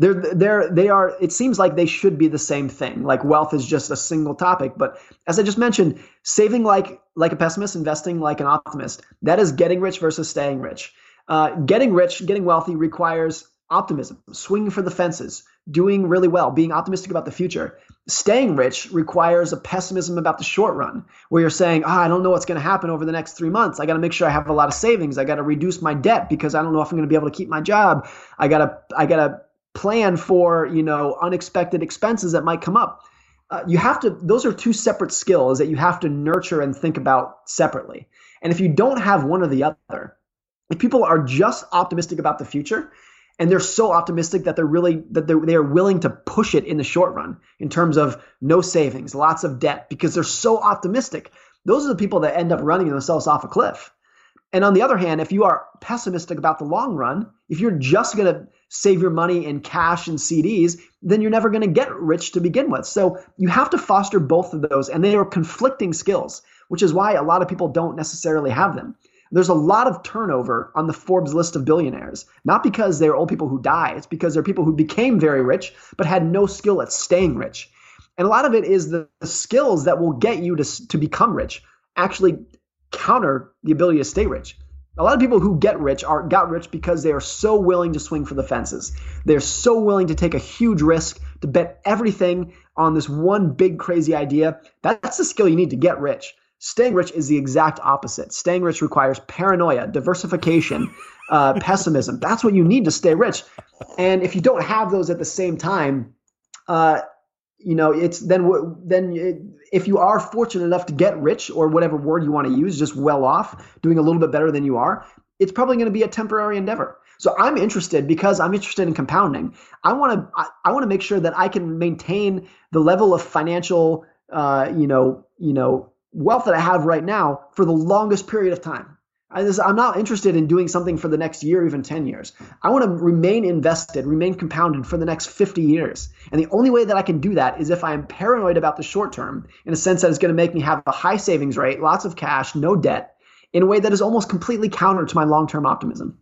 They're, 0.00 0.14
they're, 0.14 0.70
they 0.70 0.88
are, 0.90 1.16
it 1.20 1.32
seems 1.32 1.58
like 1.58 1.74
they 1.74 1.86
should 1.86 2.18
be 2.18 2.28
the 2.28 2.38
same 2.38 2.68
thing. 2.68 3.02
Like 3.02 3.24
wealth 3.24 3.52
is 3.52 3.66
just 3.66 3.90
a 3.90 3.96
single 3.96 4.34
topic. 4.34 4.74
But 4.76 4.98
as 5.26 5.38
I 5.38 5.42
just 5.42 5.58
mentioned, 5.58 6.00
saving 6.22 6.62
like, 6.62 7.00
like 7.16 7.32
a 7.32 7.36
pessimist, 7.36 7.74
investing 7.74 8.20
like 8.20 8.40
an 8.40 8.46
optimist, 8.46 9.02
that 9.22 9.40
is 9.40 9.52
getting 9.52 9.80
rich 9.80 9.98
versus 9.98 10.28
staying 10.28 10.60
rich. 10.60 10.94
Uh, 11.26 11.50
getting 11.56 11.92
rich, 11.92 12.24
getting 12.24 12.44
wealthy 12.44 12.76
requires 12.76 13.48
optimism, 13.70 14.22
swinging 14.32 14.70
for 14.70 14.82
the 14.82 14.90
fences, 14.90 15.44
doing 15.70 16.08
really 16.08 16.28
well, 16.28 16.50
being 16.50 16.72
optimistic 16.72 17.10
about 17.10 17.24
the 17.24 17.32
future. 17.32 17.78
Staying 18.06 18.56
rich 18.56 18.90
requires 18.90 19.52
a 19.52 19.58
pessimism 19.58 20.16
about 20.16 20.38
the 20.38 20.44
short 20.44 20.74
run, 20.74 21.04
where 21.28 21.42
you're 21.42 21.50
saying, 21.50 21.84
oh, 21.84 21.88
I 21.88 22.08
don't 22.08 22.22
know 22.22 22.30
what's 22.30 22.46
going 22.46 22.60
to 22.60 22.66
happen 22.66 22.88
over 22.88 23.04
the 23.04 23.12
next 23.12 23.32
three 23.32 23.50
months. 23.50 23.80
I 23.80 23.86
got 23.86 23.94
to 23.94 23.98
make 23.98 24.14
sure 24.14 24.26
I 24.26 24.30
have 24.30 24.48
a 24.48 24.54
lot 24.54 24.68
of 24.68 24.74
savings. 24.74 25.18
I 25.18 25.24
got 25.24 25.34
to 25.34 25.42
reduce 25.42 25.82
my 25.82 25.92
debt 25.92 26.30
because 26.30 26.54
I 26.54 26.62
don't 26.62 26.72
know 26.72 26.80
if 26.80 26.90
I'm 26.90 26.96
going 26.96 27.08
to 27.08 27.12
be 27.12 27.16
able 27.16 27.30
to 27.30 27.36
keep 27.36 27.48
my 27.48 27.60
job. 27.60 28.08
I 28.38 28.48
got 28.48 28.58
to, 28.58 28.78
I 28.96 29.04
got 29.04 29.16
to 29.16 29.40
plan 29.74 30.16
for, 30.16 30.66
you 30.66 30.82
know, 30.82 31.18
unexpected 31.20 31.82
expenses 31.82 32.32
that 32.32 32.44
might 32.44 32.62
come 32.62 32.76
up. 32.76 33.02
Uh, 33.50 33.64
you 33.66 33.78
have 33.78 34.00
to, 34.00 34.10
those 34.10 34.44
are 34.46 34.52
two 34.52 34.72
separate 34.72 35.12
skills 35.12 35.58
that 35.58 35.68
you 35.68 35.76
have 35.76 36.00
to 36.00 36.08
nurture 36.08 36.60
and 36.60 36.74
think 36.74 36.96
about 36.96 37.38
separately. 37.46 38.08
And 38.42 38.52
if 38.52 38.60
you 38.60 38.68
don't 38.68 39.00
have 39.00 39.24
one 39.24 39.42
or 39.42 39.46
the 39.46 39.64
other, 39.64 40.16
if 40.70 40.78
people 40.78 41.04
are 41.04 41.18
just 41.18 41.64
optimistic 41.72 42.18
about 42.18 42.38
the 42.38 42.44
future, 42.44 42.92
and 43.38 43.50
they're 43.50 43.60
so 43.60 43.92
optimistic 43.92 44.44
that 44.44 44.56
they're 44.56 44.66
really 44.66 45.02
that 45.10 45.26
they're, 45.26 45.40
they 45.40 45.54
are 45.54 45.62
willing 45.62 46.00
to 46.00 46.10
push 46.10 46.54
it 46.54 46.64
in 46.64 46.76
the 46.76 46.84
short 46.84 47.14
run 47.14 47.38
in 47.58 47.68
terms 47.68 47.96
of 47.96 48.22
no 48.40 48.60
savings 48.60 49.14
lots 49.14 49.44
of 49.44 49.58
debt 49.58 49.88
because 49.88 50.14
they're 50.14 50.24
so 50.24 50.58
optimistic. 50.58 51.30
Those 51.64 51.84
are 51.84 51.88
the 51.88 51.96
people 51.96 52.20
that 52.20 52.36
end 52.36 52.52
up 52.52 52.60
running 52.62 52.88
themselves 52.88 53.26
off 53.26 53.44
a 53.44 53.48
cliff. 53.48 53.92
And 54.52 54.64
on 54.64 54.74
the 54.74 54.82
other 54.82 54.96
hand 54.96 55.20
if 55.20 55.32
you 55.32 55.44
are 55.44 55.66
pessimistic 55.80 56.38
about 56.38 56.58
the 56.58 56.64
long 56.64 56.94
run 56.94 57.30
if 57.48 57.60
you're 57.60 57.70
just 57.70 58.16
going 58.16 58.32
to 58.32 58.48
save 58.70 59.00
your 59.00 59.10
money 59.10 59.46
in 59.46 59.60
cash 59.60 60.08
and 60.08 60.18
cds 60.18 60.78
then 61.00 61.22
you're 61.22 61.30
never 61.30 61.48
going 61.48 61.62
to 61.62 61.68
get 61.68 61.94
rich 61.94 62.32
to 62.32 62.40
begin 62.40 62.70
with. 62.70 62.86
So 62.86 63.22
you 63.36 63.48
have 63.48 63.70
to 63.70 63.78
foster 63.78 64.18
both 64.18 64.52
of 64.52 64.62
those 64.62 64.88
and 64.88 65.04
they 65.04 65.14
are 65.14 65.24
conflicting 65.24 65.92
skills 65.92 66.42
which 66.68 66.82
is 66.82 66.92
why 66.92 67.12
a 67.12 67.22
lot 67.22 67.40
of 67.40 67.48
people 67.48 67.68
don't 67.68 67.96
necessarily 67.96 68.50
have 68.50 68.74
them 68.74 68.94
there's 69.30 69.48
a 69.48 69.54
lot 69.54 69.86
of 69.86 70.02
turnover 70.02 70.72
on 70.74 70.86
the 70.86 70.92
Forbes 70.92 71.34
list 71.34 71.56
of 71.56 71.64
billionaires, 71.64 72.26
not 72.44 72.62
because 72.62 72.98
they're 72.98 73.16
old 73.16 73.28
people 73.28 73.48
who 73.48 73.60
die, 73.60 73.94
it's 73.96 74.06
because 74.06 74.34
they're 74.34 74.42
people 74.42 74.64
who 74.64 74.74
became 74.74 75.20
very 75.20 75.42
rich 75.42 75.74
but 75.96 76.06
had 76.06 76.24
no 76.24 76.46
skill 76.46 76.80
at 76.82 76.92
staying 76.92 77.36
rich. 77.36 77.70
And 78.16 78.26
a 78.26 78.30
lot 78.30 78.44
of 78.44 78.54
it 78.54 78.64
is 78.64 78.90
the, 78.90 79.08
the 79.20 79.26
skills 79.26 79.84
that 79.84 80.00
will 80.00 80.12
get 80.12 80.38
you 80.38 80.56
to, 80.56 80.88
to 80.88 80.98
become 80.98 81.34
rich 81.34 81.62
actually 81.96 82.38
counter 82.90 83.52
the 83.62 83.72
ability 83.72 83.98
to 83.98 84.04
stay 84.04 84.26
rich. 84.26 84.56
A 84.96 85.04
lot 85.04 85.14
of 85.14 85.20
people 85.20 85.38
who 85.38 85.58
get 85.58 85.78
rich 85.78 86.02
are 86.02 86.26
got 86.26 86.50
rich 86.50 86.72
because 86.72 87.04
they 87.04 87.12
are 87.12 87.20
so 87.20 87.56
willing 87.56 87.92
to 87.92 88.00
swing 88.00 88.24
for 88.24 88.34
the 88.34 88.42
fences. 88.42 88.92
They're 89.24 89.38
so 89.38 89.78
willing 89.78 90.08
to 90.08 90.16
take 90.16 90.34
a 90.34 90.40
huge 90.40 90.82
risk 90.82 91.20
to 91.40 91.46
bet 91.46 91.80
everything 91.84 92.54
on 92.76 92.94
this 92.94 93.08
one 93.08 93.52
big 93.52 93.78
crazy 93.78 94.16
idea. 94.16 94.60
That's 94.82 95.18
the 95.18 95.24
skill 95.24 95.48
you 95.48 95.54
need 95.54 95.70
to 95.70 95.76
get 95.76 96.00
rich. 96.00 96.34
Staying 96.58 96.94
rich 96.94 97.12
is 97.12 97.28
the 97.28 97.36
exact 97.36 97.78
opposite. 97.80 98.32
Staying 98.32 98.62
rich 98.62 98.82
requires 98.82 99.20
paranoia, 99.20 99.86
diversification, 99.86 100.92
uh, 101.30 101.54
pessimism. 101.60 102.18
That's 102.18 102.42
what 102.42 102.54
you 102.54 102.64
need 102.64 102.86
to 102.86 102.90
stay 102.90 103.14
rich. 103.14 103.44
And 103.96 104.22
if 104.22 104.34
you 104.34 104.40
don't 104.40 104.62
have 104.62 104.90
those 104.90 105.10
at 105.10 105.18
the 105.18 105.24
same 105.24 105.56
time, 105.56 106.14
uh, 106.66 107.00
you 107.58 107.74
know, 107.74 107.92
it's 107.92 108.20
then 108.20 108.76
then 108.84 109.16
it, 109.16 109.36
if 109.72 109.88
you 109.88 109.98
are 109.98 110.20
fortunate 110.20 110.64
enough 110.64 110.86
to 110.86 110.92
get 110.92 111.20
rich 111.20 111.50
or 111.50 111.68
whatever 111.68 111.96
word 111.96 112.22
you 112.24 112.32
want 112.32 112.46
to 112.46 112.54
use, 112.54 112.78
just 112.78 112.96
well 112.96 113.24
off, 113.24 113.78
doing 113.82 113.98
a 113.98 114.02
little 114.02 114.20
bit 114.20 114.30
better 114.30 114.50
than 114.50 114.64
you 114.64 114.76
are, 114.76 115.04
it's 115.38 115.52
probably 115.52 115.76
going 115.76 115.86
to 115.86 115.92
be 115.92 116.02
a 116.02 116.08
temporary 116.08 116.56
endeavor. 116.56 116.98
So 117.18 117.34
I'm 117.36 117.56
interested 117.56 118.06
because 118.06 118.38
I'm 118.38 118.54
interested 118.54 118.86
in 118.86 118.94
compounding. 118.94 119.56
I 119.82 119.92
want 119.92 120.12
to 120.12 120.30
I, 120.36 120.48
I 120.66 120.72
want 120.72 120.84
to 120.84 120.88
make 120.88 121.02
sure 121.02 121.18
that 121.18 121.36
I 121.36 121.48
can 121.48 121.78
maintain 121.78 122.48
the 122.70 122.80
level 122.80 123.12
of 123.12 123.22
financial, 123.22 124.06
uh, 124.32 124.72
you 124.76 124.86
know, 124.86 125.26
you 125.36 125.52
know, 125.52 125.92
wealth 126.12 126.46
that 126.46 126.54
I 126.54 126.60
have 126.60 126.84
right 126.84 127.04
now 127.04 127.46
for 127.52 127.64
the 127.64 127.72
longest 127.72 128.26
period 128.28 128.52
of 128.52 128.60
time. 128.60 128.98
I, 129.30 129.42
am 129.42 129.76
not 129.76 129.98
interested 129.98 130.36
in 130.36 130.46
doing 130.46 130.68
something 130.68 130.96
for 130.96 131.08
the 131.08 131.18
next 131.18 131.42
year, 131.42 131.66
even 131.66 131.82
10 131.82 132.06
years. 132.06 132.32
I 132.62 132.70
want 132.70 132.84
to 132.84 132.90
remain 132.90 133.44
invested, 133.44 134.06
remain 134.06 134.34
compounded 134.34 134.86
for 134.86 134.96
the 134.96 135.04
next 135.04 135.26
50 135.26 135.60
years. 135.60 136.08
And 136.32 136.40
the 136.40 136.48
only 136.50 136.70
way 136.70 136.86
that 136.86 136.96
I 136.96 137.02
can 137.02 137.20
do 137.20 137.34
that 137.34 137.60
is 137.60 137.68
if 137.68 137.84
I 137.84 137.92
am 137.92 138.06
paranoid 138.06 138.56
about 138.56 138.78
the 138.78 138.82
short 138.82 139.12
term 139.12 139.46
in 139.66 139.72
a 139.74 139.76
sense 139.76 140.00
that 140.00 140.08
it's 140.08 140.18
going 140.18 140.30
to 140.30 140.36
make 140.36 140.54
me 140.54 140.62
have 140.62 140.82
a 140.86 140.92
high 140.92 141.18
savings 141.18 141.58
rate, 141.58 141.80
lots 141.80 142.06
of 142.06 142.16
cash, 142.16 142.54
no 142.54 142.74
debt, 142.74 143.16
in 143.52 143.62
a 143.62 143.66
way 143.66 143.80
that 143.80 143.92
is 143.92 144.00
almost 144.00 144.30
completely 144.30 144.70
counter 144.70 145.04
to 145.04 145.14
my 145.14 145.24
long 145.24 145.46
term 145.46 145.66
optimism. 145.66 146.18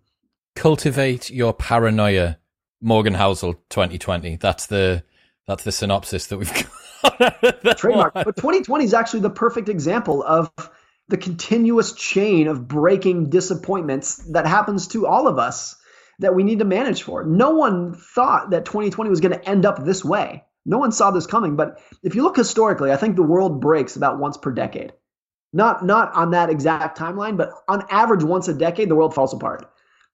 Cultivate 0.56 1.30
your 1.30 1.52
paranoia, 1.52 2.38
Morgan 2.80 3.14
Housel 3.14 3.54
2020. 3.70 4.36
That's 4.36 4.66
the 4.66 5.04
that's 5.46 5.64
the 5.64 5.72
synopsis 5.72 6.26
that 6.26 6.38
we've 6.38 6.52
got. 7.02 7.78
Trademark. 7.78 8.14
But 8.14 8.36
2020 8.36 8.84
is 8.84 8.94
actually 8.94 9.20
the 9.20 9.30
perfect 9.30 9.68
example 9.68 10.22
of 10.22 10.50
the 11.08 11.16
continuous 11.16 11.92
chain 11.92 12.48
of 12.48 12.66
breaking 12.66 13.30
disappointments 13.30 14.16
that 14.32 14.46
happens 14.46 14.88
to 14.88 15.06
all 15.06 15.28
of 15.28 15.38
us 15.38 15.76
that 16.18 16.34
we 16.34 16.42
need 16.42 16.58
to 16.58 16.64
manage 16.64 17.02
for. 17.02 17.24
No 17.24 17.50
one 17.50 17.94
thought 17.94 18.50
that 18.50 18.64
2020 18.64 19.10
was 19.10 19.20
going 19.20 19.38
to 19.38 19.48
end 19.48 19.64
up 19.64 19.84
this 19.84 20.04
way. 20.04 20.44
No 20.64 20.78
one 20.78 20.90
saw 20.90 21.10
this 21.10 21.26
coming. 21.26 21.54
But 21.54 21.80
if 22.02 22.14
you 22.14 22.22
look 22.22 22.36
historically, 22.36 22.90
I 22.90 22.96
think 22.96 23.14
the 23.14 23.22
world 23.22 23.60
breaks 23.60 23.94
about 23.94 24.18
once 24.18 24.36
per 24.36 24.50
decade. 24.50 24.92
Not 25.52 25.84
not 25.84 26.12
on 26.14 26.32
that 26.32 26.50
exact 26.50 26.98
timeline, 26.98 27.36
but 27.36 27.50
on 27.68 27.84
average 27.88 28.24
once 28.24 28.48
a 28.48 28.54
decade, 28.54 28.88
the 28.88 28.96
world 28.96 29.14
falls 29.14 29.32
apart. 29.32 29.70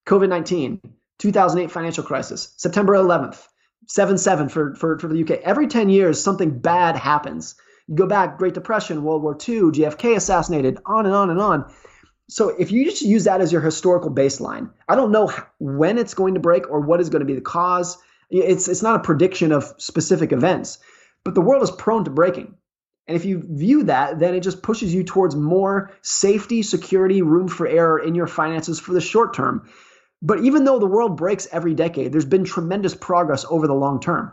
COVID 0.06 0.28
19, 0.28 0.80
2008 1.18 1.70
financial 1.70 2.04
crisis, 2.04 2.52
September 2.58 2.92
11th, 2.92 3.46
7 3.86 4.18
7 4.18 4.48
for, 4.48 4.74
for, 4.74 4.98
for 4.98 5.08
the 5.08 5.22
UK. 5.22 5.40
Every 5.42 5.66
10 5.66 5.88
years, 5.88 6.22
something 6.22 6.58
bad 6.58 6.96
happens. 6.96 7.54
You 7.88 7.96
go 7.96 8.06
back, 8.06 8.38
Great 8.38 8.54
Depression, 8.54 9.02
World 9.02 9.22
War 9.22 9.34
II, 9.34 9.72
JFK 9.72 10.16
assassinated, 10.16 10.78
on 10.86 11.06
and 11.06 11.14
on 11.14 11.30
and 11.30 11.40
on. 11.40 11.72
So 12.28 12.48
if 12.48 12.72
you 12.72 12.84
just 12.84 13.02
use 13.02 13.24
that 13.24 13.40
as 13.40 13.52
your 13.52 13.60
historical 13.60 14.10
baseline, 14.10 14.70
I 14.88 14.94
don't 14.94 15.12
know 15.12 15.32
when 15.58 15.98
it's 15.98 16.14
going 16.14 16.34
to 16.34 16.40
break 16.40 16.70
or 16.70 16.80
what 16.80 17.00
is 17.00 17.10
going 17.10 17.20
to 17.20 17.26
be 17.26 17.34
the 17.34 17.40
cause. 17.40 17.98
It's, 18.30 18.68
it's 18.68 18.82
not 18.82 18.96
a 18.96 19.02
prediction 19.02 19.52
of 19.52 19.74
specific 19.76 20.32
events, 20.32 20.78
but 21.24 21.34
the 21.34 21.42
world 21.42 21.62
is 21.62 21.70
prone 21.70 22.04
to 22.04 22.10
breaking. 22.10 22.54
And 23.06 23.16
if 23.16 23.24
you 23.24 23.42
view 23.44 23.84
that, 23.84 24.18
then 24.18 24.34
it 24.34 24.40
just 24.40 24.62
pushes 24.62 24.94
you 24.94 25.02
towards 25.02 25.34
more 25.34 25.92
safety, 26.02 26.62
security, 26.62 27.20
room 27.20 27.48
for 27.48 27.66
error 27.66 27.98
in 27.98 28.14
your 28.14 28.28
finances 28.28 28.78
for 28.78 28.92
the 28.94 29.00
short 29.00 29.34
term. 29.34 29.68
But 30.22 30.40
even 30.40 30.64
though 30.64 30.78
the 30.78 30.86
world 30.86 31.16
breaks 31.16 31.48
every 31.52 31.74
decade, 31.74 32.12
there's 32.12 32.24
been 32.24 32.44
tremendous 32.44 32.94
progress 32.94 33.44
over 33.50 33.66
the 33.66 33.74
long 33.74 34.00
term. 34.00 34.32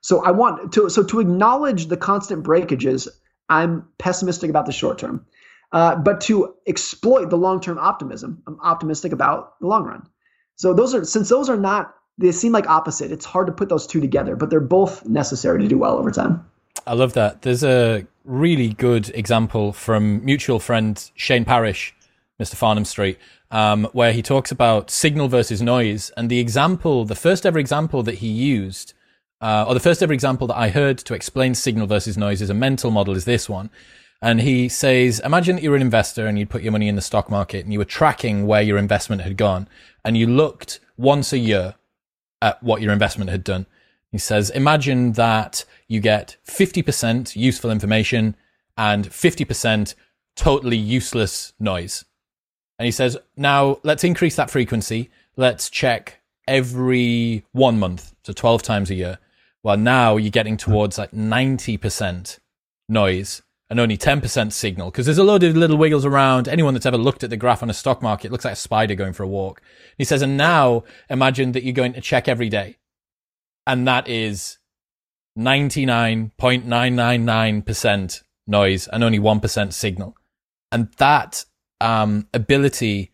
So 0.00 0.24
I 0.24 0.30
want 0.32 0.72
to 0.72 0.90
so 0.90 1.02
to 1.02 1.20
acknowledge 1.20 1.86
the 1.86 1.96
constant 1.96 2.42
breakages, 2.42 3.08
I'm 3.48 3.86
pessimistic 3.98 4.50
about 4.50 4.66
the 4.66 4.72
short 4.72 4.98
term. 4.98 5.24
uh, 5.72 5.96
but 5.96 6.20
to 6.22 6.54
exploit 6.66 7.30
the 7.30 7.36
long-term 7.36 7.78
optimism. 7.78 8.42
I'm 8.46 8.58
optimistic 8.60 9.12
about 9.12 9.58
the 9.60 9.66
long 9.66 9.84
run. 9.84 10.08
So 10.56 10.72
those 10.74 10.94
are 10.94 11.04
since 11.04 11.28
those 11.28 11.48
are 11.48 11.56
not 11.56 11.94
they 12.16 12.32
seem 12.32 12.52
like 12.52 12.68
opposite. 12.68 13.12
It's 13.12 13.24
hard 13.24 13.46
to 13.46 13.52
put 13.52 13.68
those 13.68 13.86
two 13.86 14.00
together, 14.00 14.34
but 14.34 14.50
they're 14.50 14.60
both 14.60 15.06
necessary 15.06 15.62
to 15.62 15.68
do 15.68 15.78
well 15.78 15.98
over 15.98 16.10
time. 16.10 16.44
I 16.86 16.94
love 16.94 17.12
that. 17.12 17.42
There's 17.42 17.62
a 17.62 18.06
really 18.24 18.70
good 18.70 19.10
example 19.10 19.72
from 19.72 20.24
mutual 20.24 20.58
friend 20.58 21.10
Shane 21.14 21.44
Parrish, 21.44 21.94
Mr. 22.40 22.56
Farnam 22.56 22.86
Street, 22.86 23.18
um, 23.50 23.84
where 23.92 24.12
he 24.12 24.22
talks 24.22 24.50
about 24.50 24.90
signal 24.90 25.28
versus 25.28 25.62
noise. 25.62 26.10
And 26.16 26.28
the 26.28 26.38
example, 26.38 27.04
the 27.04 27.14
first 27.14 27.46
ever 27.46 27.58
example 27.58 28.02
that 28.02 28.16
he 28.16 28.28
used, 28.28 28.94
uh, 29.40 29.64
or 29.66 29.74
the 29.74 29.80
first 29.80 30.02
ever 30.02 30.12
example 30.12 30.46
that 30.48 30.56
I 30.56 30.68
heard 30.68 30.98
to 30.98 31.14
explain 31.14 31.54
signal 31.54 31.86
versus 31.86 32.18
noise 32.18 32.42
as 32.42 32.50
a 32.50 32.54
mental 32.54 32.90
model 32.90 33.14
is 33.14 33.24
this 33.24 33.48
one. 33.48 33.70
And 34.20 34.40
he 34.40 34.68
says, 34.68 35.20
imagine 35.20 35.56
that 35.56 35.62
you're 35.62 35.76
an 35.76 35.82
investor 35.82 36.26
and 36.26 36.38
you'd 36.38 36.50
put 36.50 36.62
your 36.62 36.72
money 36.72 36.88
in 36.88 36.96
the 36.96 37.02
stock 37.02 37.30
market 37.30 37.64
and 37.64 37.72
you 37.72 37.78
were 37.78 37.84
tracking 37.84 38.46
where 38.46 38.62
your 38.62 38.76
investment 38.76 39.22
had 39.22 39.36
gone 39.36 39.68
and 40.04 40.16
you 40.16 40.26
looked 40.26 40.80
once 40.96 41.32
a 41.32 41.38
year 41.38 41.76
at 42.42 42.60
what 42.62 42.82
your 42.82 42.92
investment 42.92 43.30
had 43.30 43.44
done. 43.44 43.66
He 44.10 44.18
says, 44.18 44.50
imagine 44.50 45.12
that 45.12 45.64
you 45.86 46.00
get 46.00 46.36
50% 46.46 47.36
useful 47.36 47.70
information 47.70 48.36
and 48.76 49.08
50% 49.08 49.94
totally 50.34 50.76
useless 50.76 51.52
noise. 51.60 52.04
And 52.78 52.86
he 52.86 52.92
says, 52.92 53.16
now 53.36 53.80
let's 53.82 54.04
increase 54.04 54.36
that 54.36 54.50
frequency. 54.50 55.10
Let's 55.36 55.68
check 55.68 56.20
every 56.46 57.44
one 57.52 57.78
month, 57.78 58.14
so 58.24 58.32
12 58.32 58.62
times 58.62 58.90
a 58.90 58.94
year. 58.94 59.18
Well, 59.62 59.76
now 59.76 60.16
you're 60.16 60.30
getting 60.30 60.56
towards 60.56 60.98
like 60.98 61.10
90% 61.10 62.38
noise 62.88 63.42
and 63.68 63.78
only 63.78 63.98
10% 63.98 64.52
signal 64.52 64.90
because 64.90 65.06
there's 65.06 65.18
a 65.18 65.24
load 65.24 65.42
of 65.42 65.56
little 65.56 65.76
wiggles 65.76 66.06
around. 66.06 66.48
Anyone 66.48 66.74
that's 66.74 66.86
ever 66.86 66.96
looked 66.96 67.24
at 67.24 67.30
the 67.30 67.36
graph 67.36 67.62
on 67.62 67.70
a 67.70 67.74
stock 67.74 68.00
market 68.00 68.32
looks 68.32 68.44
like 68.44 68.54
a 68.54 68.56
spider 68.56 68.94
going 68.94 69.12
for 69.12 69.24
a 69.24 69.28
walk. 69.28 69.60
He 69.98 70.04
says, 70.04 70.22
and 70.22 70.36
now 70.36 70.84
imagine 71.10 71.52
that 71.52 71.64
you're 71.64 71.72
going 71.72 71.92
to 71.94 72.00
check 72.00 72.28
every 72.28 72.48
day. 72.48 72.76
And 73.66 73.86
that 73.86 74.08
is 74.08 74.58
99.999% 75.38 78.22
noise 78.46 78.88
and 78.88 79.04
only 79.04 79.18
1% 79.18 79.72
signal. 79.72 80.16
And 80.72 80.90
that 80.94 81.44
um, 81.80 82.26
ability 82.34 83.12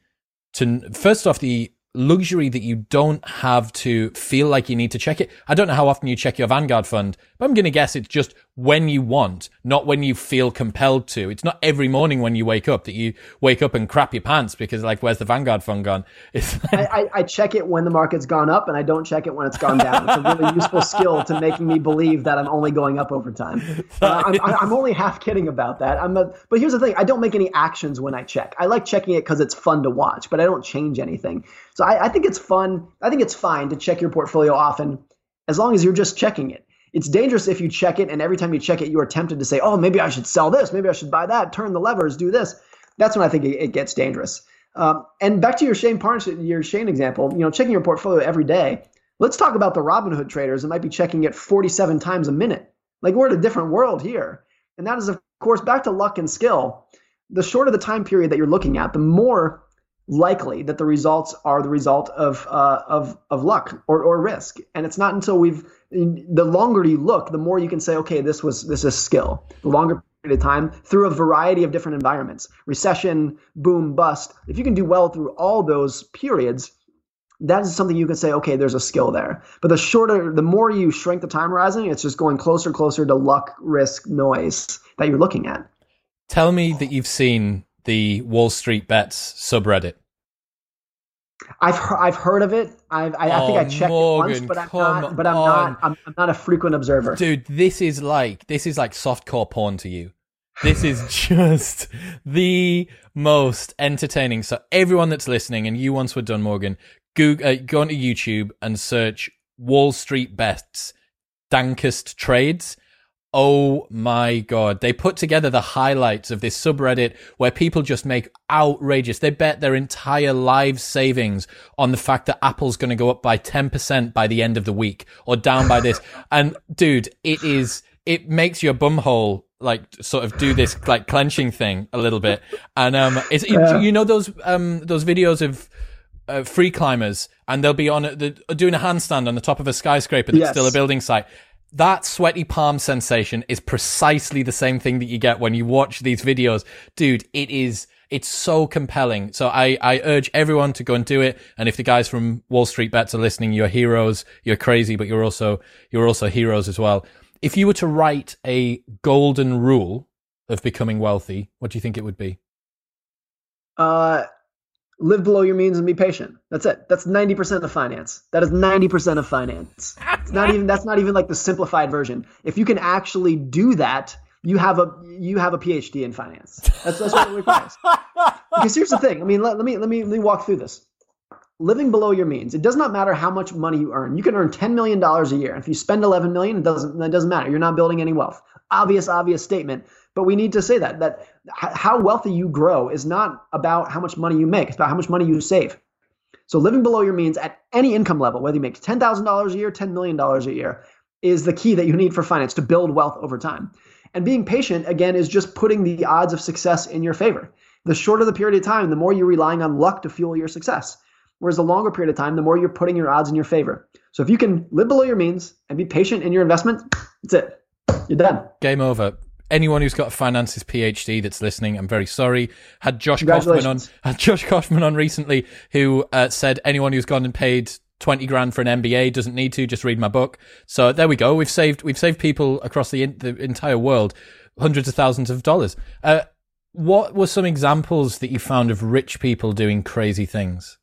to, 0.55 0.81
first 0.93 1.27
off, 1.27 1.39
the 1.39 1.73
luxury 1.95 2.49
that 2.49 2.63
you 2.63 2.77
don't 2.77 3.27
have 3.29 3.73
to 3.73 4.11
feel 4.11 4.49
like 4.49 4.69
you 4.69 4.77
need 4.77 4.91
to 4.91 4.99
check 4.99 5.21
it. 5.21 5.31
I 5.47 5.55
don't 5.55 5.69
know 5.69 5.75
how 5.75 5.89
often 5.89 6.09
you 6.09 6.17
check 6.17 6.39
your 6.39 6.49
Vanguard 6.49 6.87
fund, 6.87 7.17
but 7.39 7.45
I'm 7.45 7.55
going 7.55 7.65
to 7.65 7.71
guess 7.71 7.95
it's 7.95 8.09
just 8.09 8.35
when 8.57 8.89
you 8.89 9.03
want, 9.03 9.49
not 9.65 9.85
when 9.85 10.03
you 10.05 10.15
feel 10.15 10.51
compelled 10.51 11.09
to. 11.09 11.29
It's 11.29 11.43
not 11.43 11.59
every 11.61 11.89
morning 11.89 12.21
when 12.21 12.37
you 12.37 12.45
wake 12.47 12.69
up 12.69 12.85
that 12.85 12.95
you 12.95 13.15
wake 13.41 13.63
up 13.63 13.75
and 13.75 13.89
crap 13.89 14.15
your 14.15 14.21
pants 14.21 14.55
because 14.55 14.85
like, 14.85 15.03
where's 15.03 15.19
the 15.19 15.25
Vanguard 15.25 15.63
fund 15.63 15.85
gone? 15.85 16.05
It's 16.33 16.59
I, 16.73 16.85
I, 16.85 17.11
I, 17.15 17.23
check 17.23 17.55
it 17.55 17.67
when 17.67 17.85
the 17.85 17.91
market's 17.91 18.27
gone 18.27 18.51
up 18.51 18.67
and 18.69 18.77
I 18.77 18.83
don't 18.83 19.05
check 19.05 19.27
it 19.27 19.35
when 19.35 19.47
it's 19.47 19.59
gone 19.59 19.79
down. 19.79 20.09
It's 20.09 20.19
a 20.19 20.37
really 20.37 20.55
useful 20.57 20.83
skill 20.83 21.23
to 21.25 21.41
making 21.41 21.67
me 21.67 21.79
believe 21.79 22.25
that 22.25 22.39
I'm 22.39 22.49
only 22.49 22.71
going 22.71 22.99
up 22.99 23.13
over 23.13 23.31
time. 23.33 23.63
Uh, 24.03 24.23
I'm, 24.27 24.41
I'm, 24.41 24.73
only 24.73 24.93
half 24.93 25.21
kidding 25.21 25.49
about 25.49 25.79
that. 25.79 26.03
I'm 26.03 26.17
a, 26.17 26.35
but 26.51 26.59
here's 26.59 26.73
the 26.73 26.81
thing. 26.81 26.95
I 26.97 27.05
don't 27.05 27.21
make 27.21 27.35
any 27.35 27.53
actions 27.55 28.01
when 28.01 28.15
I 28.15 28.23
check. 28.23 28.55
I 28.59 28.67
like 28.67 28.85
checking 28.85 29.15
it 29.15 29.21
because 29.21 29.41
it's 29.41 29.55
fun 29.55 29.85
to 29.85 29.91
watch, 29.91 30.31
but 30.31 30.41
I 30.41 30.45
don't 30.45 30.65
change 30.65 30.99
anything. 30.99 31.45
So 31.75 31.85
I, 31.85 32.07
I 32.07 32.09
think 32.09 32.27
it's 32.27 32.39
fun. 32.39 32.89
I 33.01 33.09
think 33.09 33.23
it's 33.23 33.35
fine 33.35 33.71
to 33.71 33.77
check 33.77 34.01
your 34.01 34.11
portfolio 34.11 34.53
often 34.53 34.99
as 35.49 35.59
long 35.59 35.75
as 35.75 35.85
you're 35.85 35.93
just 35.93 36.17
checking 36.17 36.51
it. 36.51 36.67
It's 36.95 37.09
dangerous 37.09 37.49
if 37.49 37.61
you 37.61 37.69
check 37.69 37.99
it 37.99 38.09
and 38.09 38.23
every 38.23 38.37
time 38.37 38.55
you 38.55 38.61
check 38.61 38.81
it, 38.81 38.89
you 38.89 39.01
are 39.01 39.07
tempted 39.07 39.41
to 39.41 39.45
say, 39.45 39.59
oh, 39.59 39.77
maybe 39.77 40.01
I 40.01 40.09
should 40.09 40.29
sell 40.29 40.49
this. 40.53 40.73
Maybe 40.73 40.89
I 40.89 40.93
should 40.93 41.11
buy 41.11 41.27
that, 41.27 41.53
turn 41.53 41.73
the 41.73 41.81
levers, 41.81 42.17
do 42.17 42.31
this. 42.31 42.55
That's 42.99 43.17
when 43.17 43.27
I 43.27 43.29
think 43.29 43.45
it, 43.45 43.57
it 43.59 43.73
gets 43.73 43.95
dangerous. 43.95 44.43
Um, 44.77 45.05
and 45.21 45.43
back 45.43 45.59
to 45.59 45.65
your 45.65 45.75
Shane 45.75 45.99
Parrish, 45.99 46.29
your 46.29 46.63
Shane 46.63 46.89
example, 46.89 47.33
you 47.33 47.41
know, 47.41 47.51
checking 47.51 47.73
your 47.73 47.81
portfolio 47.81 48.25
every 48.25 48.45
day. 48.45 48.85
Let's 49.19 49.37
talk 49.37 49.57
about 49.57 49.75
the 49.75 49.81
Robinhood 49.81 50.29
traders 50.29 50.63
that 50.63 50.69
might 50.69 50.83
be 50.83 50.89
checking 50.89 51.25
it 51.25 51.35
47 51.35 51.99
times 51.99 52.29
a 52.29 52.33
minute. 52.33 52.73
Like 53.03 53.15
we're 53.15 53.27
in 53.27 53.37
a 53.37 53.43
different 53.43 53.71
world 53.71 54.01
here. 54.01 54.45
And 54.79 54.87
that 54.87 54.99
is, 54.99 55.09
of 55.09 55.21
course, 55.41 55.61
back 55.61 55.83
to 55.85 55.91
luck 55.91 56.19
and 56.19 56.31
skill. 56.31 56.87
The 57.31 57.43
shorter 57.43 57.73
the 57.73 57.79
time 57.79 58.05
period 58.05 58.31
that 58.31 58.39
you're 58.39 58.47
looking 58.47 58.79
at, 58.79 58.93
the 58.93 59.01
more 59.01 59.64
likely 60.07 60.63
that 60.63 60.79
the 60.79 60.85
results 60.85 61.35
are 61.45 61.63
the 61.63 61.69
result 61.69 62.11
of 62.11 62.47
uh, 62.49 62.83
of 62.87 63.17
of 63.31 63.45
luck 63.45 63.83
or, 63.87 64.03
or 64.03 64.21
risk. 64.21 64.59
And 64.75 64.85
it's 64.85 64.99
not 64.99 65.15
until 65.15 65.39
we've 65.39 65.65
the 65.91 66.45
longer 66.45 66.87
you 66.87 66.99
look, 66.99 67.31
the 67.31 67.39
more 67.39 67.59
you 67.59 67.69
can 67.69 67.81
say, 67.81 67.97
okay, 67.97 68.21
this 68.21 68.43
was 68.43 68.67
this 68.67 68.85
is 68.85 68.97
skill. 68.97 69.45
The 69.63 69.69
longer 69.69 70.03
period 70.23 70.39
of 70.39 70.43
time 70.43 70.71
through 70.71 71.07
a 71.07 71.11
variety 71.11 71.65
of 71.65 71.71
different 71.71 71.97
environments, 71.97 72.49
recession, 72.67 73.39
boom, 73.55 73.95
bust. 73.95 74.33
If 74.49 74.59
you 74.59 74.65
can 74.65 74.75
do 74.75 74.85
well 74.85 75.09
through 75.09 75.31
all 75.31 75.63
those 75.63 76.03
periods, 76.03 76.73
that 77.41 77.63
is 77.63 77.75
something 77.75 77.97
you 77.97 78.07
can 78.07 78.17
say, 78.17 78.33
okay, 78.33 78.57
there's 78.57 78.75
a 78.75 78.81
skill 78.81 79.11
there. 79.11 79.43
But 79.61 79.69
the 79.69 79.77
shorter, 79.77 80.33
the 80.33 80.43
more 80.43 80.71
you 80.71 80.91
shrink 80.91 81.21
the 81.21 81.29
time 81.29 81.51
horizon, 81.51 81.91
it's 81.91 82.03
just 82.03 82.17
going 82.17 82.39
closer, 82.39 82.73
closer 82.73 83.05
to 83.05 83.15
luck, 83.15 83.55
risk, 83.61 84.07
noise 84.07 84.81
that 84.99 85.09
you're 85.09 85.19
looking 85.19 85.47
at. 85.47 85.69
Tell 86.29 86.53
me 86.53 86.73
that 86.73 86.91
you've 86.91 87.07
seen 87.07 87.65
the 87.85 88.23
Wall 88.23 88.51
Street 88.51 88.89
Bets 88.89 89.35
subreddit. 89.35 89.95
I've 91.61 91.77
he- 91.77 91.95
I've 91.99 92.17
heard 92.17 92.43
of 92.43 92.53
it. 92.53 92.71
I've, 92.91 93.15
I, 93.17 93.31
oh, 93.31 93.43
I 93.43 93.47
think 93.47 93.59
I 93.59 93.65
checked 93.65 93.91
Morgan, 93.91 94.31
it 94.37 94.41
once, 94.41 94.49
but 94.49 94.59
I'm 94.59 95.03
not. 95.03 95.17
But 95.17 95.27
I'm 95.27 95.37
on. 95.37 95.49
not. 95.49 95.79
I'm, 95.83 95.97
I'm, 96.07 96.15
not 96.17 96.31
a 96.31 96.35
frequent 96.35 96.75
observer. 96.75 97.17
Dude, 97.17 97.45
this 97.47 97.81
is 97.81 98.03
like 98.03 98.47
this 98.47 98.67
is 98.67 98.79
like 98.79 98.93
softcore 98.93 99.51
porn 99.51 99.77
to 99.79 99.89
you. 99.89 100.13
This 100.63 100.85
is 100.85 101.05
just 101.11 101.89
the 102.25 102.89
most 103.15 103.75
entertaining. 103.79 104.43
So 104.43 104.61
everyone 104.73 105.09
that's 105.09 105.29
listening, 105.29 105.67
and 105.67 105.77
you 105.77 105.93
once 105.93 106.15
were 106.17 106.23
done, 106.23 106.43
Morgan, 106.43 106.79
go, 107.15 107.37
uh, 107.45 107.57
go 107.67 107.81
onto 107.81 107.95
YouTube 107.95 108.51
and 108.63 108.79
search 108.79 109.31
Wall 109.59 109.93
Street 109.93 110.37
Bets 110.37 110.93
dankest 111.51 112.17
trades 112.17 112.77
Oh 113.37 113.89
my 113.91 114.39
god. 114.39 114.81
They 114.81 114.93
put 114.93 115.17
together 115.17 115.51
the 115.51 115.61
highlights 115.61 116.31
of 116.31 116.41
this 116.41 116.57
subreddit 116.57 117.17
where 117.37 117.51
people 117.51 117.83
just 117.83 118.07
make 118.07 118.29
outrageous. 118.49 119.19
They 119.19 119.31
bet 119.31 119.61
their 119.61 119.75
entire 119.75 120.33
life 120.33 120.79
savings 120.79 121.49
on 121.77 121.91
the 121.91 121.97
fact 121.97 122.27
that 122.27 122.39
Apple's 122.43 122.77
going 122.77 122.91
to 122.91 122.95
go 122.95 123.11
up 123.11 123.25
by 123.25 123.37
10% 123.37 124.15
by 124.15 124.29
the 124.29 124.41
end 124.41 124.57
of 124.57 124.65
the 124.65 124.73
week 124.73 125.07
or 125.27 125.37
down 125.37 125.67
by 125.67 125.81
this. 125.81 126.01
and 126.31 126.57
dude, 126.73 127.09
it 127.25 127.43
is, 127.43 127.83
it 128.07 128.29
makes 128.29 128.63
your 128.63 128.73
bumhole 128.73 129.43
like 129.59 129.83
sort 130.01 130.23
of 130.23 130.39
do 130.39 130.55
this 130.55 130.77
like 130.87 131.09
clenching 131.09 131.51
thing 131.51 131.89
a 131.93 131.99
little 131.99 132.21
bit. 132.21 132.41
And, 132.77 132.95
um, 132.95 133.21
it's, 133.33 133.51
yeah. 133.51 133.81
you 133.81 133.91
know, 133.91 134.05
those, 134.05 134.31
um, 134.45 134.79
those 134.79 135.05
videos 135.05 135.43
of, 135.43 135.69
uh, 136.29 136.45
free 136.45 136.71
climbers 136.71 137.29
and 137.49 137.65
they'll 137.65 137.75
be 137.75 137.89
on 137.89 138.05
a, 138.05 138.15
the, 138.15 138.31
doing 138.55 138.75
a 138.75 138.79
handstand 138.79 139.27
on 139.27 139.35
the 139.35 139.41
top 139.41 139.59
of 139.61 139.67
a 139.67 139.73
skyscraper 139.73 140.33
that's 140.33 140.41
yes. 140.41 140.51
still 140.51 140.67
a 140.67 140.73
building 140.73 141.01
site 141.01 141.27
that 141.75 142.05
sweaty 142.05 142.45
palm 142.45 142.79
sensation 142.79 143.45
is 143.49 143.61
precisely 143.61 144.43
the 144.43 144.53
same 144.53 144.79
thing 144.79 145.01
that 145.01 145.07
you 145.07 145.19
get 145.19 145.41
when 145.41 145.55
you 145.55 145.67
watch 145.67 146.01
these 146.01 146.23
videos. 146.23 146.65
Dude, 146.97 147.25
it 147.33 147.51
is, 147.51 147.87
it's 148.11 148.29
so 148.29 148.67
compelling. 148.67 149.33
So 149.33 149.49
I, 149.49 149.77
I 149.81 150.01
urge 150.05 150.31
everyone 150.33 150.73
to 150.75 150.85
go 150.85 150.95
and 150.95 151.05
do 151.05 151.21
it. 151.21 151.39
And 151.59 151.69
if 151.69 151.77
the 151.77 151.83
guys 151.83 152.09
from 152.09 152.43
Wall 152.49 152.65
Street 152.65 152.93
Bets 152.93 153.15
are 153.15 153.19
listening, 153.19 153.53
you're 153.53 153.69
heroes. 153.69 154.25
You're 154.45 154.57
crazy, 154.57 154.97
but 154.97 155.09
you're 155.09 155.25
also, 155.25 155.61
you're 155.91 156.07
also 156.07 156.29
heroes 156.29 156.69
as 156.69 156.79
well. 156.79 157.05
If 157.43 157.57
you 157.57 157.67
were 157.67 157.75
to 157.75 157.87
write 157.87 158.37
a 158.47 158.83
golden 159.03 159.59
rule 159.59 160.09
of 160.49 160.63
becoming 160.63 161.01
wealthy, 161.01 161.51
what 161.59 161.73
do 161.73 161.77
you 161.77 161.81
think 161.81 161.99
it 161.99 162.05
would 162.05 162.17
be? 162.17 162.39
Uh, 163.77 164.25
live 165.05 165.23
below 165.23 165.43
your 165.43 165.55
means 165.55 165.77
and 165.77 165.87
be 165.87 165.93
patient. 165.93 166.35
That's 166.51 166.65
it. 166.65 166.89
That's 166.89 167.07
90% 167.07 167.63
of 167.63 167.71
finance. 167.71 168.23
That 168.33 168.43
is 168.43 168.51
90% 168.51 169.19
of 169.19 169.27
finance. 169.27 169.97
It's 170.23 170.33
not 170.33 170.49
even 170.49 170.67
that's 170.67 170.87
not 170.87 170.99
even 170.99 171.13
like 171.13 171.29
the 171.29 171.35
simplified 171.35 171.91
version. 171.91 172.27
If 172.43 172.57
you 172.57 172.65
can 172.65 172.79
actually 172.79 173.37
do 173.37 173.75
that, 173.75 174.17
you 174.43 174.57
have 174.57 174.79
a 174.79 174.93
you 175.07 175.39
have 175.39 175.53
a 175.53 175.59
PhD 175.59 176.05
in 176.05 176.13
finance. 176.13 176.57
That's 176.83 176.99
that's 176.99 177.13
what 177.13 177.29
it 177.29 177.35
requires. 177.35 177.77
because 178.55 178.75
here's 178.75 178.89
the 178.89 178.99
thing. 178.99 179.21
I 179.21 179.25
mean, 179.25 179.43
let, 179.43 179.57
let 179.57 179.65
me 179.67 179.77
let 179.77 179.89
me 179.91 180.03
let 180.03 180.13
me 180.13 180.19
walk 180.19 180.47
through 180.47 180.57
this. 180.57 180.87
Living 181.61 181.91
below 181.91 182.11
your 182.11 182.27
means. 182.27 182.55
It 182.55 182.63
does 182.63 182.75
not 182.75 182.91
matter 182.91 183.13
how 183.13 183.31
much 183.31 183.53
money 183.53 183.79
you 183.79 183.93
earn. 183.93 184.17
You 184.17 184.25
can 184.25 184.35
earn 184.35 184.49
$10 184.49 184.73
million 184.73 185.03
a 185.03 185.25
year. 185.37 185.55
If 185.55 185.69
you 185.69 185.75
spend 185.75 186.03
11 186.03 186.33
million, 186.33 186.57
it 186.59 186.65
doesn't 186.65 187.01
it 187.01 187.11
doesn't 187.11 187.29
matter. 187.29 187.51
You're 187.51 187.59
not 187.59 187.77
building 187.77 188.01
any 188.01 188.15
wealth. 188.15 188.41
Obvious 188.71 189.09
obvious 189.09 189.45
statement. 189.45 189.85
But 190.15 190.25
we 190.25 190.37
need 190.37 190.53
to 190.53 190.63
say 190.63 190.79
that 190.79 191.01
that 191.01 191.27
how 191.53 192.01
wealthy 192.01 192.33
you 192.33 192.49
grow 192.49 192.89
is 192.89 193.05
not 193.05 193.47
about 193.53 193.91
how 193.91 194.01
much 194.01 194.17
money 194.17 194.39
you 194.39 194.47
make. 194.47 194.69
It's 194.69 194.77
about 194.77 194.89
how 194.89 194.95
much 194.95 195.09
money 195.09 195.27
you 195.27 195.41
save. 195.41 195.79
So 196.47 196.59
living 196.59 196.83
below 196.83 197.01
your 197.01 197.15
means 197.15 197.37
at 197.37 197.61
any 197.73 197.95
income 197.95 198.21
level, 198.21 198.41
whether 198.41 198.55
you 198.55 198.61
make 198.61 198.81
$10,000 198.81 199.53
a 199.53 199.57
year, 199.57 199.71
$10 199.71 199.91
million 199.93 200.21
a 200.21 200.41
year, 200.51 200.85
is 201.23 201.45
the 201.45 201.53
key 201.53 201.75
that 201.75 201.87
you 201.87 201.95
need 201.95 202.15
for 202.15 202.23
finance 202.23 202.55
to 202.55 202.63
build 202.63 202.91
wealth 202.91 203.17
over 203.23 203.39
time. 203.39 203.71
And 204.13 204.25
being 204.25 204.45
patient, 204.45 204.87
again, 204.87 205.17
is 205.17 205.29
just 205.29 205.55
putting 205.55 205.83
the 205.83 206.05
odds 206.05 206.33
of 206.33 206.41
success 206.41 206.87
in 206.87 207.03
your 207.03 207.15
favor. 207.15 207.51
The 207.87 207.95
shorter 207.95 208.25
the 208.25 208.33
period 208.33 208.57
of 208.57 208.65
time, 208.65 208.91
the 208.91 208.97
more 208.97 209.13
you're 209.13 209.27
relying 209.27 209.63
on 209.63 209.79
luck 209.79 210.03
to 210.03 210.11
fuel 210.11 210.37
your 210.37 210.49
success. 210.49 210.99
Whereas 211.39 211.57
the 211.57 211.65
longer 211.65 211.91
period 211.91 212.11
of 212.11 212.17
time, 212.17 212.37
the 212.37 212.43
more 212.43 212.57
you're 212.57 212.69
putting 212.69 212.97
your 212.97 213.11
odds 213.11 213.29
in 213.29 213.35
your 213.35 213.45
favor. 213.45 213.89
So 214.13 214.23
if 214.23 214.31
you 214.31 214.39
can 214.39 214.67
live 214.71 214.89
below 214.89 215.03
your 215.03 215.17
means 215.17 215.55
and 215.69 215.77
be 215.77 215.85
patient 215.85 216.23
in 216.23 216.33
your 216.33 216.43
investment, 216.43 216.83
that's 217.23 217.35
it. 217.35 217.61
You're 218.09 218.19
done. 218.19 218.49
Game 218.61 218.81
over 218.81 219.17
anyone 219.51 219.83
who's 219.83 219.95
got 219.95 220.09
a 220.09 220.11
finances 220.11 220.63
PhD 220.63 221.23
that's 221.23 221.41
listening, 221.41 221.77
I'm 221.77 221.89
very 221.89 222.07
sorry. 222.07 222.51
Had 222.81 222.99
Josh 222.99 223.23
Kaufman 223.23 223.67
on, 223.67 223.79
had 224.03 224.19
Josh 224.19 224.45
Kaufman 224.45 224.83
on 224.83 224.95
recently, 224.95 225.47
who 225.73 226.05
uh, 226.13 226.29
said 226.29 226.61
anyone 226.65 226.93
who's 226.93 227.05
gone 227.05 227.25
and 227.25 227.35
paid 227.35 227.71
20 228.01 228.27
grand 228.27 228.55
for 228.55 228.61
an 228.61 228.83
MBA 228.83 229.13
doesn't 229.13 229.35
need 229.35 229.53
to 229.55 229.67
just 229.67 229.85
read 229.85 229.99
my 229.99 230.09
book. 230.09 230.39
So 230.67 230.93
there 230.93 231.09
we 231.09 231.17
go. 231.17 231.35
We've 231.35 231.51
saved, 231.51 231.83
we've 231.83 231.99
saved 231.99 232.19
people 232.19 232.61
across 232.63 232.91
the, 232.91 233.07
the 233.07 233.37
entire 233.37 233.79
world 233.79 234.15
hundreds 234.59 234.89
of 234.89 234.95
thousands 234.95 235.31
of 235.31 235.43
dollars. 235.43 235.77
Uh, 236.03 236.23
what 236.73 237.15
were 237.15 237.27
some 237.27 237.45
examples 237.45 238.19
that 238.19 238.31
you 238.31 238.39
found 238.39 238.71
of 238.71 238.83
rich 238.83 239.21
people 239.21 239.53
doing 239.53 239.83
crazy 239.83 240.27
things? 240.27 240.79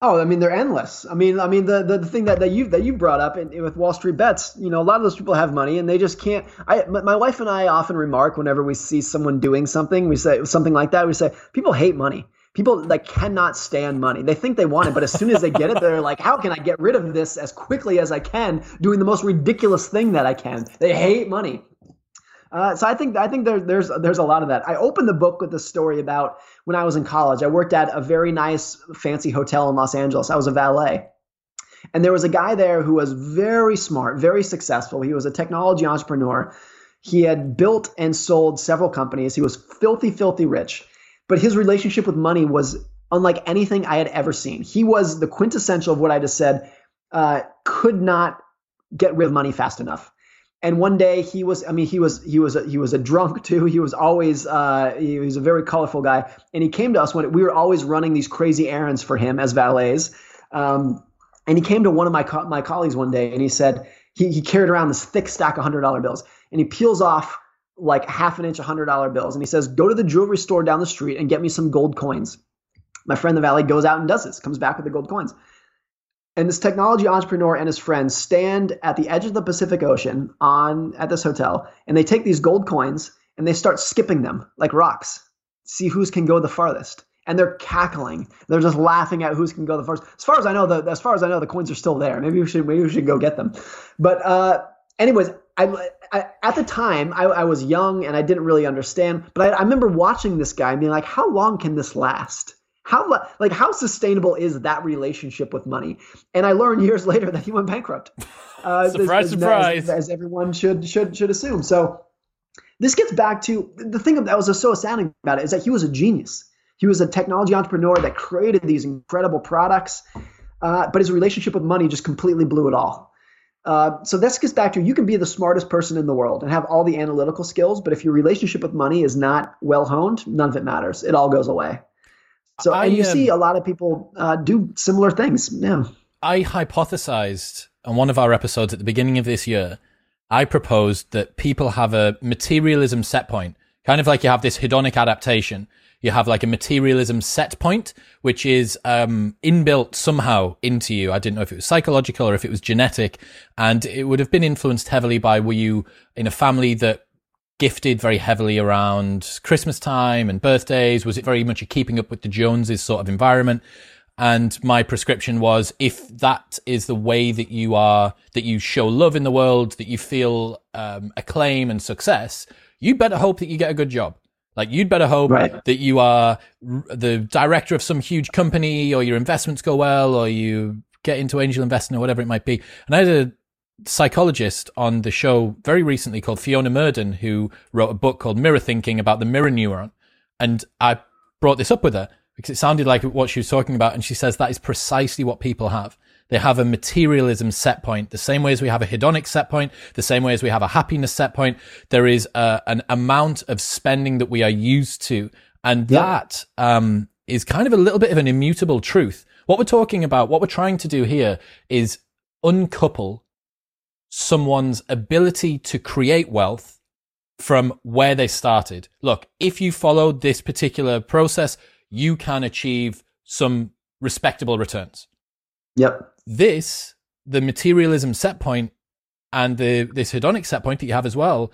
Oh, 0.00 0.20
I 0.20 0.24
mean, 0.24 0.38
they're 0.38 0.52
endless. 0.52 1.06
I 1.10 1.14
mean, 1.14 1.40
I 1.40 1.48
mean, 1.48 1.66
the, 1.66 1.82
the, 1.82 2.06
thing 2.06 2.26
that, 2.26 2.38
that 2.38 2.52
you 2.52 2.68
that 2.68 2.84
you 2.84 2.92
brought 2.92 3.18
up 3.18 3.36
in, 3.36 3.52
in, 3.52 3.64
with 3.64 3.76
Wall 3.76 3.92
Street 3.92 4.16
bets, 4.16 4.56
you 4.56 4.70
know, 4.70 4.80
a 4.80 4.84
lot 4.84 4.96
of 4.96 5.02
those 5.02 5.16
people 5.16 5.34
have 5.34 5.52
money 5.52 5.78
and 5.78 5.88
they 5.88 5.98
just 5.98 6.20
can't. 6.20 6.46
I, 6.68 6.84
my 6.84 7.16
wife 7.16 7.40
and 7.40 7.50
I 7.50 7.66
often 7.66 7.96
remark 7.96 8.36
whenever 8.36 8.62
we 8.62 8.74
see 8.74 9.00
someone 9.00 9.40
doing 9.40 9.66
something, 9.66 10.08
we 10.08 10.14
say 10.14 10.44
something 10.44 10.72
like 10.72 10.92
that. 10.92 11.08
We 11.08 11.14
say 11.14 11.34
people 11.52 11.72
hate 11.72 11.96
money. 11.96 12.26
People 12.54 12.84
like 12.84 13.08
cannot 13.08 13.56
stand 13.56 14.00
money. 14.00 14.22
They 14.22 14.34
think 14.34 14.56
they 14.56 14.66
want 14.66 14.88
it, 14.88 14.94
but 14.94 15.02
as 15.02 15.10
soon 15.10 15.30
as 15.30 15.40
they 15.40 15.50
get 15.50 15.70
it, 15.70 15.80
they're 15.80 16.00
like, 16.00 16.20
"How 16.20 16.36
can 16.36 16.52
I 16.52 16.56
get 16.56 16.78
rid 16.78 16.94
of 16.94 17.12
this 17.12 17.36
as 17.36 17.50
quickly 17.50 17.98
as 17.98 18.12
I 18.12 18.20
can, 18.20 18.64
doing 18.80 19.00
the 19.00 19.04
most 19.04 19.24
ridiculous 19.24 19.88
thing 19.88 20.12
that 20.12 20.26
I 20.26 20.34
can?" 20.34 20.64
They 20.78 20.94
hate 20.94 21.28
money. 21.28 21.64
Uh, 22.50 22.74
so 22.74 22.86
I 22.86 22.94
think 22.94 23.16
I 23.16 23.28
think 23.28 23.44
there, 23.44 23.60
there's 23.60 23.90
there's 24.00 24.18
a 24.18 24.22
lot 24.22 24.42
of 24.42 24.48
that. 24.48 24.66
I 24.66 24.76
opened 24.76 25.08
the 25.08 25.14
book 25.14 25.40
with 25.40 25.52
a 25.54 25.58
story 25.58 26.00
about 26.00 26.38
when 26.68 26.76
I 26.76 26.84
was 26.84 26.96
in 26.96 27.04
college. 27.04 27.42
I 27.42 27.46
worked 27.46 27.72
at 27.72 27.96
a 27.96 28.02
very 28.02 28.30
nice, 28.30 28.76
fancy 28.94 29.30
hotel 29.30 29.70
in 29.70 29.74
Los 29.74 29.94
Angeles. 29.94 30.28
I 30.28 30.36
was 30.36 30.48
a 30.48 30.50
valet. 30.50 31.06
And 31.94 32.04
there 32.04 32.12
was 32.12 32.24
a 32.24 32.28
guy 32.28 32.56
there 32.56 32.82
who 32.82 32.92
was 32.92 33.10
very 33.10 33.74
smart, 33.74 34.18
very 34.18 34.42
successful. 34.42 35.00
He 35.00 35.14
was 35.14 35.24
a 35.24 35.30
technology 35.30 35.86
entrepreneur. 35.86 36.54
He 37.00 37.22
had 37.22 37.56
built 37.56 37.88
and 37.96 38.14
sold 38.14 38.60
several 38.60 38.90
companies. 38.90 39.34
He 39.34 39.40
was 39.40 39.56
filthy, 39.56 40.10
filthy 40.10 40.44
rich. 40.44 40.84
But 41.26 41.38
his 41.38 41.56
relationship 41.56 42.06
with 42.06 42.16
money 42.16 42.44
was 42.44 42.76
unlike 43.10 43.48
anything 43.48 43.86
I 43.86 43.96
had 43.96 44.08
ever 44.08 44.34
seen. 44.34 44.62
He 44.62 44.84
was 44.84 45.20
the 45.20 45.26
quintessential 45.26 45.94
of 45.94 46.00
what 46.00 46.10
I 46.10 46.18
just 46.18 46.36
said, 46.36 46.70
uh, 47.10 47.44
could 47.64 47.98
not 47.98 48.42
get 48.94 49.16
rid 49.16 49.24
of 49.24 49.32
money 49.32 49.52
fast 49.52 49.80
enough 49.80 50.12
and 50.62 50.78
one 50.78 50.96
day 50.98 51.22
he 51.22 51.44
was 51.44 51.64
i 51.66 51.72
mean 51.72 51.86
he 51.86 51.98
was 51.98 52.22
he 52.24 52.38
was 52.38 52.56
a, 52.56 52.64
he 52.64 52.78
was 52.78 52.92
a 52.92 52.98
drunk 52.98 53.42
too. 53.44 53.64
He 53.64 53.80
was 53.80 53.94
always 53.94 54.46
uh, 54.46 54.96
he 54.98 55.18
was 55.18 55.36
a 55.36 55.40
very 55.40 55.62
colorful 55.62 56.02
guy. 56.02 56.30
And 56.52 56.62
he 56.62 56.68
came 56.68 56.94
to 56.94 57.02
us 57.02 57.14
when 57.14 57.32
we 57.32 57.42
were 57.42 57.52
always 57.52 57.84
running 57.84 58.12
these 58.14 58.28
crazy 58.28 58.68
errands 58.68 59.02
for 59.02 59.16
him 59.16 59.38
as 59.38 59.52
valets. 59.52 60.10
Um, 60.52 61.02
and 61.46 61.56
he 61.56 61.64
came 61.64 61.84
to 61.84 61.90
one 61.90 62.06
of 62.06 62.12
my 62.12 62.22
co- 62.22 62.46
my 62.48 62.62
colleagues 62.62 62.96
one 62.96 63.10
day 63.10 63.32
and 63.32 63.40
he 63.40 63.48
said 63.48 63.88
he, 64.14 64.30
he 64.32 64.42
carried 64.42 64.70
around 64.70 64.88
this 64.88 65.04
thick 65.04 65.28
stack 65.28 65.56
of 65.56 65.62
hundred 65.62 65.82
dollar 65.82 66.00
bills 66.00 66.24
and 66.50 66.60
he 66.60 66.64
peels 66.64 67.00
off 67.00 67.38
like 67.76 68.08
half 68.08 68.38
an 68.38 68.44
inch 68.44 68.58
hundred 68.58 68.86
dollar 68.86 69.08
bills 69.08 69.34
and 69.34 69.42
he 69.42 69.46
says 69.46 69.68
go 69.68 69.88
to 69.88 69.94
the 69.94 70.04
jewelry 70.04 70.38
store 70.38 70.62
down 70.62 70.80
the 70.80 70.86
street 70.86 71.18
and 71.18 71.28
get 71.28 71.40
me 71.40 71.48
some 71.48 71.70
gold 71.70 71.96
coins. 71.96 72.38
My 73.06 73.14
friend 73.14 73.36
the 73.36 73.40
valet 73.40 73.62
goes 73.62 73.84
out 73.84 73.98
and 73.98 74.08
does 74.08 74.24
this 74.24 74.40
comes 74.40 74.58
back 74.58 74.76
with 74.76 74.84
the 74.84 74.90
gold 74.90 75.08
coins 75.08 75.32
and 76.38 76.48
this 76.48 76.60
technology 76.60 77.08
entrepreneur 77.08 77.56
and 77.56 77.66
his 77.66 77.78
friends 77.78 78.16
stand 78.16 78.78
at 78.84 78.94
the 78.94 79.08
edge 79.08 79.26
of 79.26 79.34
the 79.34 79.42
Pacific 79.42 79.82
Ocean 79.82 80.32
on 80.40 80.94
at 80.94 81.10
this 81.10 81.24
hotel, 81.24 81.68
and 81.88 81.96
they 81.96 82.04
take 82.04 82.22
these 82.22 82.38
gold 82.38 82.64
coins 82.68 83.10
and 83.36 83.46
they 83.46 83.52
start 83.52 83.80
skipping 83.80 84.22
them 84.22 84.48
like 84.56 84.72
rocks. 84.72 85.28
See 85.64 85.88
who's 85.88 86.12
can 86.12 86.26
go 86.26 86.38
the 86.38 86.48
farthest. 86.48 87.04
And 87.26 87.36
they're 87.36 87.56
cackling. 87.56 88.28
They're 88.46 88.60
just 88.60 88.76
laughing 88.76 89.24
at 89.24 89.34
who's 89.34 89.52
can 89.52 89.64
go 89.64 89.76
the 89.76 89.84
first. 89.84 90.04
As 90.16 90.24
far 90.24 90.38
as 90.38 90.46
I 90.46 90.52
know, 90.52 90.66
the 90.66 90.88
as 90.88 91.00
far 91.00 91.14
as 91.14 91.24
I 91.24 91.28
know, 91.28 91.40
the 91.40 91.46
coins 91.46 91.72
are 91.72 91.74
still 91.74 91.98
there. 91.98 92.20
Maybe 92.20 92.40
we 92.40 92.46
should 92.46 92.66
maybe 92.66 92.84
we 92.84 92.88
should 92.88 93.04
go 93.04 93.18
get 93.18 93.36
them. 93.36 93.52
But 93.98 94.24
uh, 94.24 94.64
anyways, 94.98 95.30
I, 95.56 95.88
I, 96.12 96.26
at 96.44 96.54
the 96.54 96.64
time 96.64 97.12
I, 97.12 97.24
I, 97.24 97.44
was 97.44 97.64
young 97.64 98.06
and 98.06 98.16
I 98.16 98.22
didn't 98.22 98.44
really 98.44 98.64
understand. 98.64 99.24
But 99.34 99.52
I, 99.52 99.56
I 99.56 99.62
remember 99.62 99.88
watching 99.88 100.38
this 100.38 100.52
guy 100.52 100.76
being 100.76 100.92
like, 100.92 101.04
how 101.04 101.28
long 101.28 101.58
can 101.58 101.74
this 101.74 101.96
last? 101.96 102.54
How 102.88 103.28
like 103.38 103.52
how 103.52 103.72
sustainable 103.72 104.34
is 104.34 104.62
that 104.62 104.82
relationship 104.82 105.52
with 105.52 105.66
money? 105.66 105.98
And 106.32 106.46
I 106.46 106.52
learned 106.52 106.80
years 106.80 107.06
later 107.06 107.30
that 107.30 107.44
he 107.44 107.52
went 107.52 107.66
bankrupt. 107.66 108.10
Uh, 108.64 108.90
surprise, 108.90 109.26
as, 109.26 109.30
surprise! 109.30 109.82
As, 109.84 109.90
as, 109.90 110.10
everyone 110.10 110.52
should 110.52 110.84
should 110.84 111.16
should 111.16 111.30
assume. 111.30 111.62
So 111.62 112.04
this 112.80 112.96
gets 112.96 113.12
back 113.12 113.42
to 113.42 113.70
the 113.76 114.00
thing 114.00 114.24
that 114.24 114.36
was 114.36 114.60
so 114.60 114.72
astounding 114.72 115.14
about 115.22 115.38
it 115.38 115.44
is 115.44 115.52
that 115.52 115.62
he 115.62 115.70
was 115.70 115.84
a 115.84 115.88
genius. 115.88 116.44
He 116.76 116.88
was 116.88 117.00
a 117.00 117.06
technology 117.06 117.54
entrepreneur 117.54 117.94
that 117.98 118.16
created 118.16 118.62
these 118.62 118.84
incredible 118.84 119.38
products, 119.38 120.02
uh, 120.60 120.88
but 120.92 120.98
his 120.98 121.12
relationship 121.12 121.54
with 121.54 121.62
money 121.62 121.86
just 121.86 122.02
completely 122.02 122.44
blew 122.44 122.66
it 122.66 122.74
all. 122.74 123.12
Uh, 123.64 124.02
so 124.02 124.18
this 124.18 124.40
gets 124.40 124.52
back 124.52 124.72
to 124.72 124.82
you 124.82 124.92
can 124.92 125.06
be 125.06 125.16
the 125.16 125.24
smartest 125.24 125.70
person 125.70 125.96
in 125.96 126.06
the 126.06 126.14
world 126.14 126.42
and 126.42 126.50
have 126.50 126.64
all 126.64 126.82
the 126.82 126.98
analytical 126.98 127.44
skills, 127.44 127.80
but 127.80 127.92
if 127.92 128.04
your 128.04 128.12
relationship 128.12 128.60
with 128.60 128.72
money 128.72 129.04
is 129.04 129.14
not 129.14 129.54
well 129.62 129.84
honed, 129.84 130.26
none 130.26 130.48
of 130.48 130.56
it 130.56 130.64
matters. 130.64 131.04
It 131.04 131.14
all 131.14 131.28
goes 131.28 131.46
away. 131.46 131.78
So, 132.60 132.72
I, 132.72 132.86
and 132.86 132.96
you 132.96 133.04
um, 133.04 133.08
see 133.08 133.28
a 133.28 133.36
lot 133.36 133.56
of 133.56 133.64
people 133.64 134.12
uh, 134.16 134.36
do 134.36 134.72
similar 134.76 135.10
things. 135.10 135.50
Yeah. 135.52 135.84
I 136.22 136.42
hypothesized 136.42 137.68
on 137.84 137.96
one 137.96 138.10
of 138.10 138.18
our 138.18 138.32
episodes 138.32 138.72
at 138.72 138.78
the 138.78 138.84
beginning 138.84 139.18
of 139.18 139.24
this 139.24 139.46
year. 139.46 139.78
I 140.30 140.44
proposed 140.44 141.12
that 141.12 141.36
people 141.36 141.70
have 141.70 141.94
a 141.94 142.16
materialism 142.20 143.02
set 143.02 143.28
point, 143.28 143.56
kind 143.84 144.00
of 144.00 144.06
like 144.06 144.24
you 144.24 144.30
have 144.30 144.42
this 144.42 144.58
hedonic 144.58 144.96
adaptation. 144.96 145.68
You 146.00 146.12
have 146.12 146.28
like 146.28 146.44
a 146.44 146.46
materialism 146.46 147.20
set 147.20 147.58
point, 147.58 147.92
which 148.22 148.46
is 148.46 148.78
um, 148.84 149.36
inbuilt 149.42 149.96
somehow 149.96 150.56
into 150.62 150.94
you. 150.94 151.12
I 151.12 151.18
didn't 151.18 151.36
know 151.36 151.42
if 151.42 151.50
it 151.50 151.56
was 151.56 151.66
psychological 151.66 152.28
or 152.28 152.34
if 152.34 152.44
it 152.44 152.50
was 152.50 152.60
genetic, 152.60 153.18
and 153.56 153.84
it 153.84 154.04
would 154.04 154.20
have 154.20 154.30
been 154.30 154.44
influenced 154.44 154.88
heavily 154.88 155.18
by 155.18 155.40
were 155.40 155.54
you 155.54 155.86
in 156.14 156.26
a 156.26 156.30
family 156.30 156.74
that 156.74 157.07
gifted 157.58 158.00
very 158.00 158.18
heavily 158.18 158.58
around 158.58 159.40
Christmas 159.42 159.78
time 159.78 160.30
and 160.30 160.40
birthdays? 160.40 161.04
Was 161.04 161.18
it 161.18 161.24
very 161.24 161.44
much 161.44 161.62
a 161.62 161.66
keeping 161.66 161.98
up 161.98 162.10
with 162.10 162.22
the 162.22 162.28
Joneses 162.28 162.82
sort 162.82 163.00
of 163.00 163.08
environment? 163.08 163.62
And 164.16 164.62
my 164.64 164.82
prescription 164.82 165.38
was 165.38 165.72
if 165.78 166.08
that 166.08 166.58
is 166.66 166.86
the 166.86 166.94
way 166.94 167.30
that 167.30 167.50
you 167.50 167.76
are, 167.76 168.14
that 168.34 168.42
you 168.42 168.58
show 168.58 168.88
love 168.88 169.14
in 169.14 169.22
the 169.22 169.30
world, 169.30 169.72
that 169.78 169.86
you 169.86 169.96
feel 169.96 170.60
um, 170.74 171.12
acclaim 171.16 171.70
and 171.70 171.80
success, 171.80 172.46
you 172.80 172.96
better 172.96 173.16
hope 173.16 173.38
that 173.38 173.48
you 173.48 173.56
get 173.56 173.70
a 173.70 173.74
good 173.74 173.90
job. 173.90 174.16
Like 174.56 174.72
you'd 174.72 174.88
better 174.88 175.06
hope 175.06 175.30
right. 175.30 175.64
that 175.64 175.76
you 175.76 176.00
are 176.00 176.38
the 176.60 177.18
director 177.30 177.76
of 177.76 177.82
some 177.82 178.00
huge 178.00 178.32
company 178.32 178.92
or 178.92 179.04
your 179.04 179.16
investments 179.16 179.62
go 179.62 179.76
well 179.76 180.16
or 180.16 180.28
you 180.28 180.82
get 181.04 181.20
into 181.20 181.40
angel 181.40 181.62
investing 181.62 181.96
or 181.96 182.00
whatever 182.00 182.20
it 182.20 182.26
might 182.26 182.44
be. 182.44 182.60
And 182.86 182.96
I 182.96 182.98
had 182.98 183.08
a 183.08 183.32
psychologist 183.86 184.70
on 184.76 185.02
the 185.02 185.10
show 185.10 185.56
very 185.64 185.82
recently 185.82 186.20
called 186.20 186.40
Fiona 186.40 186.70
Murden, 186.70 187.14
who 187.14 187.50
wrote 187.72 187.90
a 187.90 187.94
book 187.94 188.18
called 188.18 188.38
Mirror 188.38 188.60
Thinking 188.60 188.98
about 188.98 189.20
the 189.20 189.24
mirror 189.24 189.50
neuron. 189.50 189.92
And 190.40 190.64
I 190.80 190.98
brought 191.40 191.58
this 191.58 191.70
up 191.70 191.82
with 191.82 191.94
her 191.94 192.08
because 192.36 192.50
it 192.50 192.56
sounded 192.56 192.86
like 192.86 193.02
what 193.02 193.30
she 193.30 193.40
was 193.40 193.48
talking 193.48 193.74
about. 193.74 193.94
And 193.94 194.04
she 194.04 194.14
says 194.14 194.36
that 194.36 194.50
is 194.50 194.58
precisely 194.58 195.24
what 195.24 195.40
people 195.40 195.70
have. 195.70 195.98
They 196.28 196.38
have 196.38 196.58
a 196.58 196.64
materialism 196.64 197.50
set 197.50 197.82
point, 197.82 198.10
the 198.10 198.18
same 198.18 198.42
way 198.42 198.52
as 198.52 198.60
we 198.60 198.68
have 198.68 198.82
a 198.82 198.86
hedonic 198.86 199.26
set 199.26 199.48
point, 199.48 199.72
the 199.94 200.02
same 200.02 200.22
way 200.22 200.34
as 200.34 200.42
we 200.42 200.50
have 200.50 200.62
a 200.62 200.68
happiness 200.68 201.10
set 201.10 201.32
point. 201.32 201.56
There 201.88 202.06
is 202.06 202.28
a, 202.34 202.60
an 202.66 202.82
amount 202.88 203.44
of 203.48 203.60
spending 203.60 204.18
that 204.18 204.28
we 204.28 204.42
are 204.42 204.50
used 204.50 205.02
to. 205.02 205.30
And 205.64 205.90
yeah. 205.90 206.00
that 206.00 206.44
um, 206.58 207.08
is 207.26 207.44
kind 207.44 207.66
of 207.66 207.72
a 207.72 207.78
little 207.78 207.98
bit 207.98 208.12
of 208.12 208.18
an 208.18 208.28
immutable 208.28 208.80
truth. 208.80 209.24
What 209.46 209.58
we're 209.58 209.64
talking 209.64 210.04
about, 210.04 210.28
what 210.28 210.42
we're 210.42 210.48
trying 210.48 210.76
to 210.78 210.88
do 210.88 211.04
here 211.04 211.38
is 211.70 211.98
uncouple 212.44 213.24
someone's 214.08 214.82
ability 214.88 215.58
to 215.58 215.78
create 215.78 216.30
wealth 216.30 216.80
from 217.38 217.78
where 217.82 218.14
they 218.14 218.26
started. 218.26 218.88
Look, 219.02 219.26
if 219.38 219.60
you 219.60 219.70
followed 219.72 220.20
this 220.20 220.40
particular 220.40 221.00
process, 221.00 221.56
you 221.90 222.16
can 222.16 222.44
achieve 222.44 223.04
some 223.24 223.70
respectable 224.00 224.58
returns. 224.58 225.06
Yep. 225.76 226.14
This, 226.26 226.94
the 227.26 227.40
materialism 227.40 228.14
set 228.14 228.40
point 228.40 228.72
and 229.32 229.58
the 229.58 229.82
this 229.82 230.12
hedonic 230.12 230.46
set 230.46 230.64
point 230.64 230.80
that 230.80 230.86
you 230.86 230.94
have 230.94 231.06
as 231.06 231.16
well, 231.16 231.52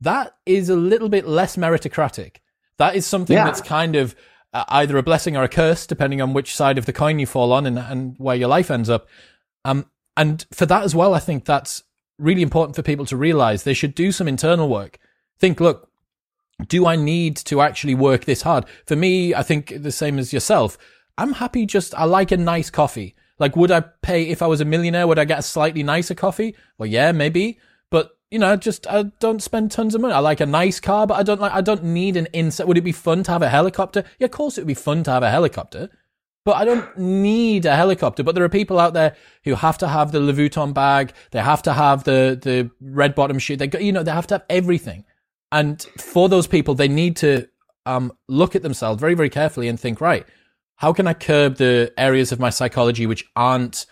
that 0.00 0.36
is 0.44 0.68
a 0.68 0.76
little 0.76 1.08
bit 1.08 1.26
less 1.26 1.56
meritocratic. 1.56 2.36
That 2.78 2.96
is 2.96 3.06
something 3.06 3.36
yeah. 3.36 3.44
that's 3.44 3.60
kind 3.60 3.94
of 3.94 4.16
uh, 4.52 4.64
either 4.68 4.98
a 4.98 5.02
blessing 5.02 5.36
or 5.36 5.44
a 5.44 5.48
curse, 5.48 5.86
depending 5.86 6.20
on 6.20 6.34
which 6.34 6.54
side 6.54 6.78
of 6.78 6.86
the 6.86 6.92
coin 6.92 7.18
you 7.18 7.26
fall 7.26 7.52
on 7.52 7.66
and, 7.66 7.78
and 7.78 8.16
where 8.18 8.36
your 8.36 8.48
life 8.48 8.70
ends 8.70 8.90
up. 8.90 9.08
Um, 9.64 9.86
and 10.16 10.44
for 10.52 10.66
that 10.66 10.82
as 10.82 10.94
well, 10.94 11.14
I 11.14 11.20
think 11.20 11.44
that's 11.44 11.84
really 12.18 12.42
important 12.42 12.76
for 12.76 12.82
people 12.82 13.06
to 13.06 13.16
realize 13.16 13.62
they 13.62 13.74
should 13.74 13.94
do 13.94 14.12
some 14.12 14.28
internal 14.28 14.68
work. 14.68 14.98
Think, 15.38 15.60
look, 15.60 15.90
do 16.68 16.86
I 16.86 16.96
need 16.96 17.36
to 17.36 17.60
actually 17.60 17.94
work 17.94 18.24
this 18.24 18.42
hard? 18.42 18.64
For 18.86 18.96
me, 18.96 19.34
I 19.34 19.42
think 19.42 19.82
the 19.82 19.92
same 19.92 20.18
as 20.18 20.32
yourself. 20.32 20.78
I'm 21.18 21.34
happy 21.34 21.66
just, 21.66 21.94
I 21.94 22.04
like 22.04 22.30
a 22.30 22.36
nice 22.36 22.70
coffee. 22.70 23.14
Like, 23.38 23.56
would 23.56 23.70
I 23.70 23.80
pay, 23.80 24.28
if 24.28 24.42
I 24.42 24.46
was 24.46 24.60
a 24.60 24.64
millionaire, 24.64 25.06
would 25.06 25.18
I 25.18 25.24
get 25.24 25.40
a 25.40 25.42
slightly 25.42 25.82
nicer 25.82 26.14
coffee? 26.14 26.54
Well, 26.78 26.88
yeah, 26.88 27.12
maybe. 27.12 27.58
But, 27.90 28.12
you 28.30 28.38
know, 28.38 28.56
just, 28.56 28.86
I 28.86 29.04
don't 29.20 29.42
spend 29.42 29.70
tons 29.70 29.94
of 29.94 30.00
money. 30.00 30.14
I 30.14 30.20
like 30.20 30.40
a 30.40 30.46
nice 30.46 30.78
car, 30.78 31.06
but 31.06 31.14
I 31.14 31.22
don't 31.22 31.40
like, 31.40 31.52
I 31.52 31.60
don't 31.60 31.84
need 31.84 32.16
an 32.16 32.26
insect. 32.26 32.68
Would 32.68 32.78
it 32.78 32.82
be 32.82 32.92
fun 32.92 33.24
to 33.24 33.32
have 33.32 33.42
a 33.42 33.48
helicopter? 33.48 34.04
Yeah, 34.18 34.26
of 34.26 34.30
course 34.30 34.56
it 34.56 34.62
would 34.62 34.68
be 34.68 34.74
fun 34.74 35.02
to 35.04 35.10
have 35.10 35.22
a 35.22 35.30
helicopter. 35.30 35.90
But 36.44 36.56
I 36.56 36.64
don't 36.64 36.98
need 36.98 37.66
a 37.66 37.76
helicopter. 37.76 38.22
But 38.22 38.34
there 38.34 38.44
are 38.44 38.48
people 38.48 38.80
out 38.80 38.94
there 38.94 39.16
who 39.44 39.54
have 39.54 39.78
to 39.78 39.88
have 39.88 40.12
the 40.12 40.18
Vuitton 40.18 40.74
bag. 40.74 41.12
They 41.30 41.40
have 41.40 41.62
to 41.62 41.72
have 41.72 42.04
the, 42.04 42.38
the 42.40 42.70
red 42.80 43.14
bottom 43.14 43.38
shoe. 43.38 43.56
They 43.56 43.70
you 43.80 43.92
know, 43.92 44.02
they 44.02 44.10
have 44.10 44.26
to 44.28 44.34
have 44.34 44.44
everything. 44.50 45.04
And 45.52 45.82
for 45.98 46.28
those 46.28 46.46
people, 46.46 46.74
they 46.74 46.88
need 46.88 47.16
to, 47.16 47.48
um, 47.84 48.12
look 48.28 48.56
at 48.56 48.62
themselves 48.62 49.00
very, 49.00 49.14
very 49.14 49.28
carefully 49.28 49.68
and 49.68 49.78
think, 49.78 50.00
right, 50.00 50.26
how 50.76 50.92
can 50.92 51.06
I 51.06 51.14
curb 51.14 51.56
the 51.56 51.92
areas 51.96 52.32
of 52.32 52.40
my 52.40 52.50
psychology 52.50 53.06
which 53.06 53.24
aren't 53.36 53.86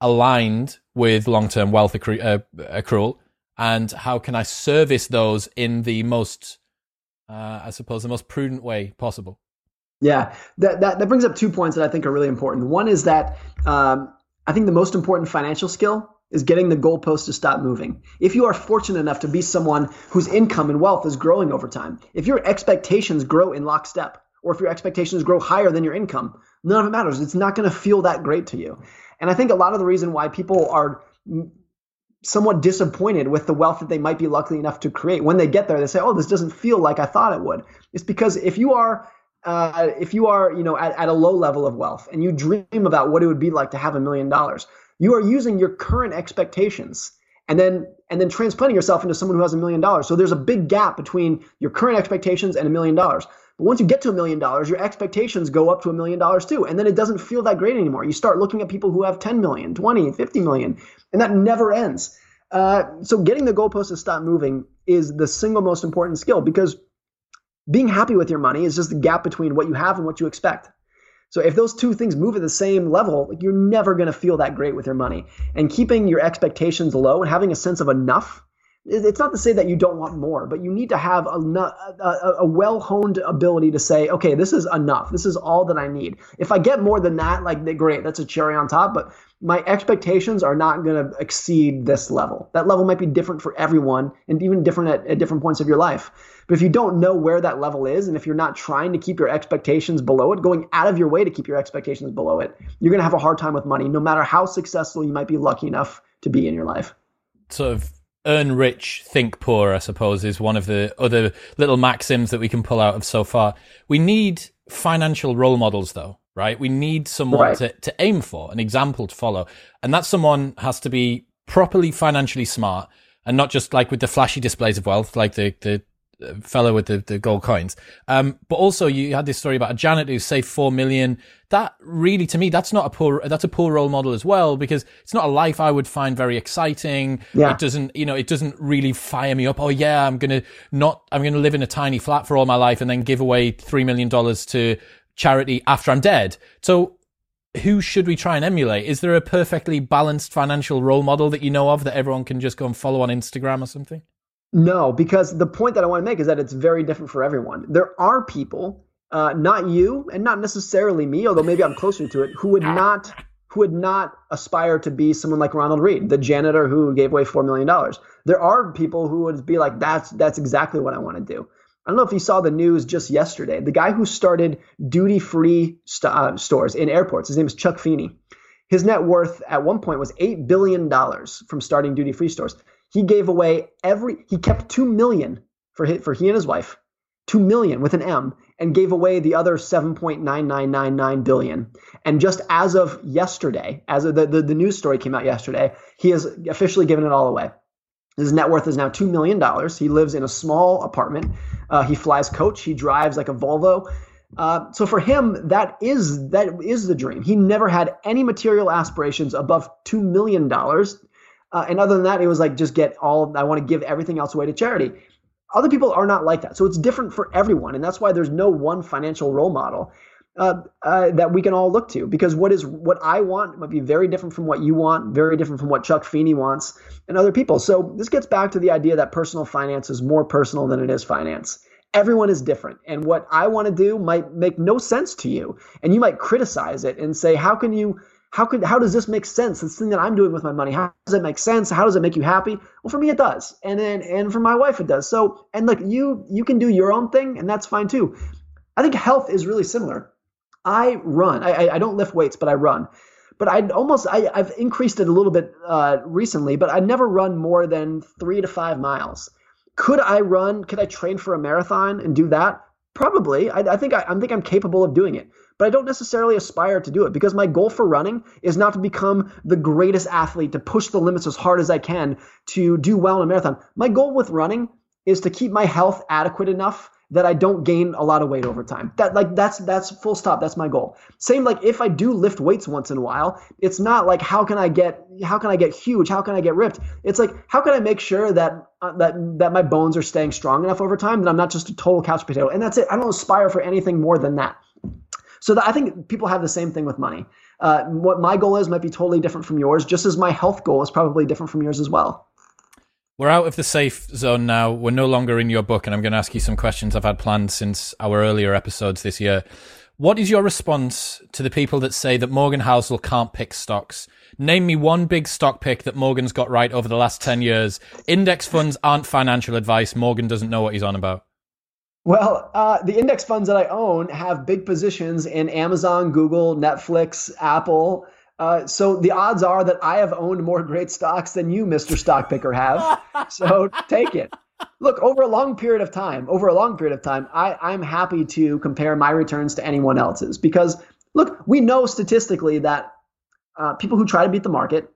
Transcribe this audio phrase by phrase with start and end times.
[0.00, 3.18] aligned with long-term wealth accru- uh, accrual?
[3.58, 6.58] And how can I service those in the most,
[7.28, 9.40] uh, I suppose, the most prudent way possible?
[10.00, 12.66] Yeah, that, that, that brings up two points that I think are really important.
[12.66, 14.14] One is that um,
[14.46, 18.02] I think the most important financial skill is getting the goalpost to stop moving.
[18.20, 21.68] If you are fortunate enough to be someone whose income and wealth is growing over
[21.68, 25.94] time, if your expectations grow in lockstep, or if your expectations grow higher than your
[25.94, 27.20] income, none of it matters.
[27.20, 28.82] It's not going to feel that great to you.
[29.20, 31.02] And I think a lot of the reason why people are
[32.22, 35.46] somewhat disappointed with the wealth that they might be lucky enough to create when they
[35.46, 38.36] get there, they say, "Oh, this doesn't feel like I thought it would." It's because
[38.36, 39.08] if you are
[39.44, 42.32] uh, if you are, you know, at, at a low level of wealth and you
[42.32, 44.66] dream about what it would be like to have a million dollars,
[44.98, 47.12] you are using your current expectations
[47.48, 50.06] and then and then transplanting yourself into someone who has a million dollars.
[50.06, 53.26] So there's a big gap between your current expectations and a million dollars.
[53.58, 56.18] But once you get to a million dollars, your expectations go up to a million
[56.18, 56.66] dollars too.
[56.66, 58.04] And then it doesn't feel that great anymore.
[58.04, 60.78] You start looking at people who have 10 million, 20, 50 million,
[61.12, 62.18] and that never ends.
[62.50, 66.76] Uh, so getting the goalpost to stop moving is the single most important skill because
[67.70, 70.20] being happy with your money is just the gap between what you have and what
[70.20, 70.68] you expect.
[71.30, 74.12] So if those two things move at the same level, like you're never going to
[74.12, 75.26] feel that great with your money.
[75.54, 78.42] And keeping your expectations low and having a sense of enough,
[78.88, 81.38] it's not to say that you don't want more, but you need to have a,
[82.00, 85.10] a, a well-honed ability to say, okay, this is enough.
[85.10, 86.16] This is all that I need.
[86.38, 88.94] If I get more than that, like great, that's a cherry on top.
[88.94, 92.48] But my expectations are not going to exceed this level.
[92.54, 95.66] That level might be different for everyone and even different at, at different points of
[95.66, 96.10] your life.
[96.46, 98.98] But if you don't know where that level is, and if you're not trying to
[98.98, 102.38] keep your expectations below it, going out of your way to keep your expectations below
[102.38, 105.12] it, you're going to have a hard time with money, no matter how successful you
[105.12, 106.94] might be lucky enough to be in your life.
[107.58, 107.90] Of
[108.26, 112.48] earn rich, think poor, I suppose, is one of the other little maxims that we
[112.48, 113.54] can pull out of so far.
[113.88, 116.58] We need financial role models, though, right?
[116.58, 117.58] We need someone right.
[117.58, 119.46] to, to aim for, an example to follow.
[119.82, 122.88] And that someone has to be properly financially smart
[123.24, 125.82] and not just like with the flashy displays of wealth, like the, the
[126.42, 127.76] fellow with the, the gold coins.
[128.08, 131.18] Um, but also you had this story about a janitor who saved four million.
[131.50, 134.56] That really, to me, that's not a poor, that's a poor role model as well,
[134.56, 137.20] because it's not a life I would find very exciting.
[137.34, 137.52] Yeah.
[137.52, 139.60] It doesn't, you know, it doesn't really fire me up.
[139.60, 142.36] Oh yeah, I'm going to not, I'm going to live in a tiny flat for
[142.36, 144.76] all my life and then give away $3 million to
[145.14, 146.36] charity after I'm dead.
[146.62, 146.98] So
[147.62, 148.86] who should we try and emulate?
[148.86, 152.40] Is there a perfectly balanced financial role model that you know of that everyone can
[152.40, 154.02] just go and follow on Instagram or something?
[154.52, 157.22] No, because the point that I want to make is that it's very different for
[157.22, 157.66] everyone.
[157.68, 162.22] There are people, uh, not you, and not necessarily me, although maybe I'm closer to
[162.22, 163.12] it, who would not
[163.48, 167.24] who would not aspire to be someone like Ronald Read, the janitor who gave away
[167.24, 167.98] four million dollars.
[168.24, 171.48] There are people who would be like, that's that's exactly what I want to do.
[171.86, 173.60] I don't know if you saw the news just yesterday.
[173.60, 177.78] The guy who started duty free st- uh, stores in airports, his name is Chuck
[177.78, 178.18] Feeney.
[178.68, 182.56] His net worth at one point was $8 billion from starting duty free stores.
[182.92, 186.76] He gave away every, he kept 2 million for, his, for he and his wife,
[187.26, 191.72] 2 million with an M, and gave away the other 7.9999 billion.
[192.04, 195.72] And just as of yesterday, as of the, the, the news story came out yesterday,
[195.98, 197.50] he has officially given it all away.
[198.16, 199.40] His net worth is now $2 million.
[199.78, 201.36] He lives in a small apartment.
[201.68, 202.62] Uh, he flies coach.
[202.62, 203.92] He drives like a Volvo.
[204.36, 207.22] Uh, so for him, that is that is the dream.
[207.22, 210.98] He never had any material aspirations above two million dollars,
[211.52, 213.36] uh, and other than that, it was like just get all.
[213.36, 214.92] I want to give everything else away to charity.
[215.54, 218.30] Other people are not like that, so it's different for everyone, and that's why there's
[218.30, 219.92] no one financial role model
[220.38, 223.70] uh, uh, that we can all look to because what is what I want might
[223.70, 226.78] be very different from what you want, very different from what Chuck Feeney wants,
[227.08, 227.58] and other people.
[227.58, 230.90] So this gets back to the idea that personal finance is more personal than it
[230.90, 231.58] is finance.
[231.94, 235.56] Everyone is different, and what I want to do might make no sense to you,
[235.82, 237.98] and you might criticize it and say, "How can you?"
[238.36, 239.62] How could how does this make sense?
[239.62, 241.70] This thing that I'm doing with my money, how does it make sense?
[241.70, 242.56] How does it make you happy?
[242.82, 245.08] Well, for me it does, and then and for my wife it does.
[245.08, 248.14] So and look, you you can do your own thing, and that's fine too.
[248.76, 250.12] I think health is really similar
[250.66, 251.44] I run.
[251.44, 252.88] I, I don't lift weights, but I run.
[253.38, 257.08] But I almost I, I've increased it a little bit uh, recently, but I never
[257.08, 259.30] run more than three to five miles.
[259.76, 260.64] Could I run?
[260.64, 262.65] Could I train for a marathon and do that?
[262.96, 263.50] Probably.
[263.50, 265.28] I, I think I, I think I'm capable of doing it
[265.58, 268.74] but I don't necessarily aspire to do it because my goal for running is not
[268.74, 272.76] to become the greatest athlete, to push the limits as hard as I can, to
[272.76, 273.58] do well in a marathon.
[273.74, 274.68] My goal with running
[275.06, 278.44] is to keep my health adequate enough that I don't gain a lot of weight
[278.44, 278.92] over time.
[278.96, 280.40] That like that's that's full stop.
[280.40, 280.96] That's my goal.
[281.18, 284.44] Same like if I do lift weights once in a while, it's not like how
[284.44, 286.08] can I get how can I get huge?
[286.08, 286.80] How can I get ripped?
[287.04, 290.32] It's like how can I make sure that uh, that that my bones are staying
[290.32, 292.48] strong enough over time that I'm not just a total couch potato.
[292.48, 292.88] And that's it.
[292.90, 294.56] I don't aspire for anything more than that.
[295.40, 297.24] So that, I think people have the same thing with money.
[297.60, 300.64] Uh, what my goal is might be totally different from yours, just as my health
[300.64, 302.26] goal is probably different from yours as well.
[303.18, 304.70] We're out of the safe zone now.
[304.70, 307.04] We're no longer in your book, and I'm going to ask you some questions I've
[307.04, 309.42] had planned since our earlier episodes this year.
[309.96, 314.06] What is your response to the people that say that Morgan Housel can't pick stocks?
[314.36, 317.80] Name me one big stock pick that Morgan's got right over the last 10 years.
[318.06, 319.96] Index funds aren't financial advice.
[319.96, 321.24] Morgan doesn't know what he's on about.
[322.04, 327.30] Well, uh, the index funds that I own have big positions in Amazon, Google, Netflix,
[327.40, 328.06] Apple,
[328.38, 331.96] uh, so the odds are that I have owned more great stocks than you, Mr.
[331.96, 333.00] Stock Picker, have.
[333.28, 334.32] so take it.
[334.80, 337.82] Look, over a long period of time, over a long period of time, I, I'm
[337.82, 340.76] happy to compare my returns to anyone else's because
[341.14, 342.92] look, we know statistically that
[343.56, 344.90] uh, people who try to beat the market,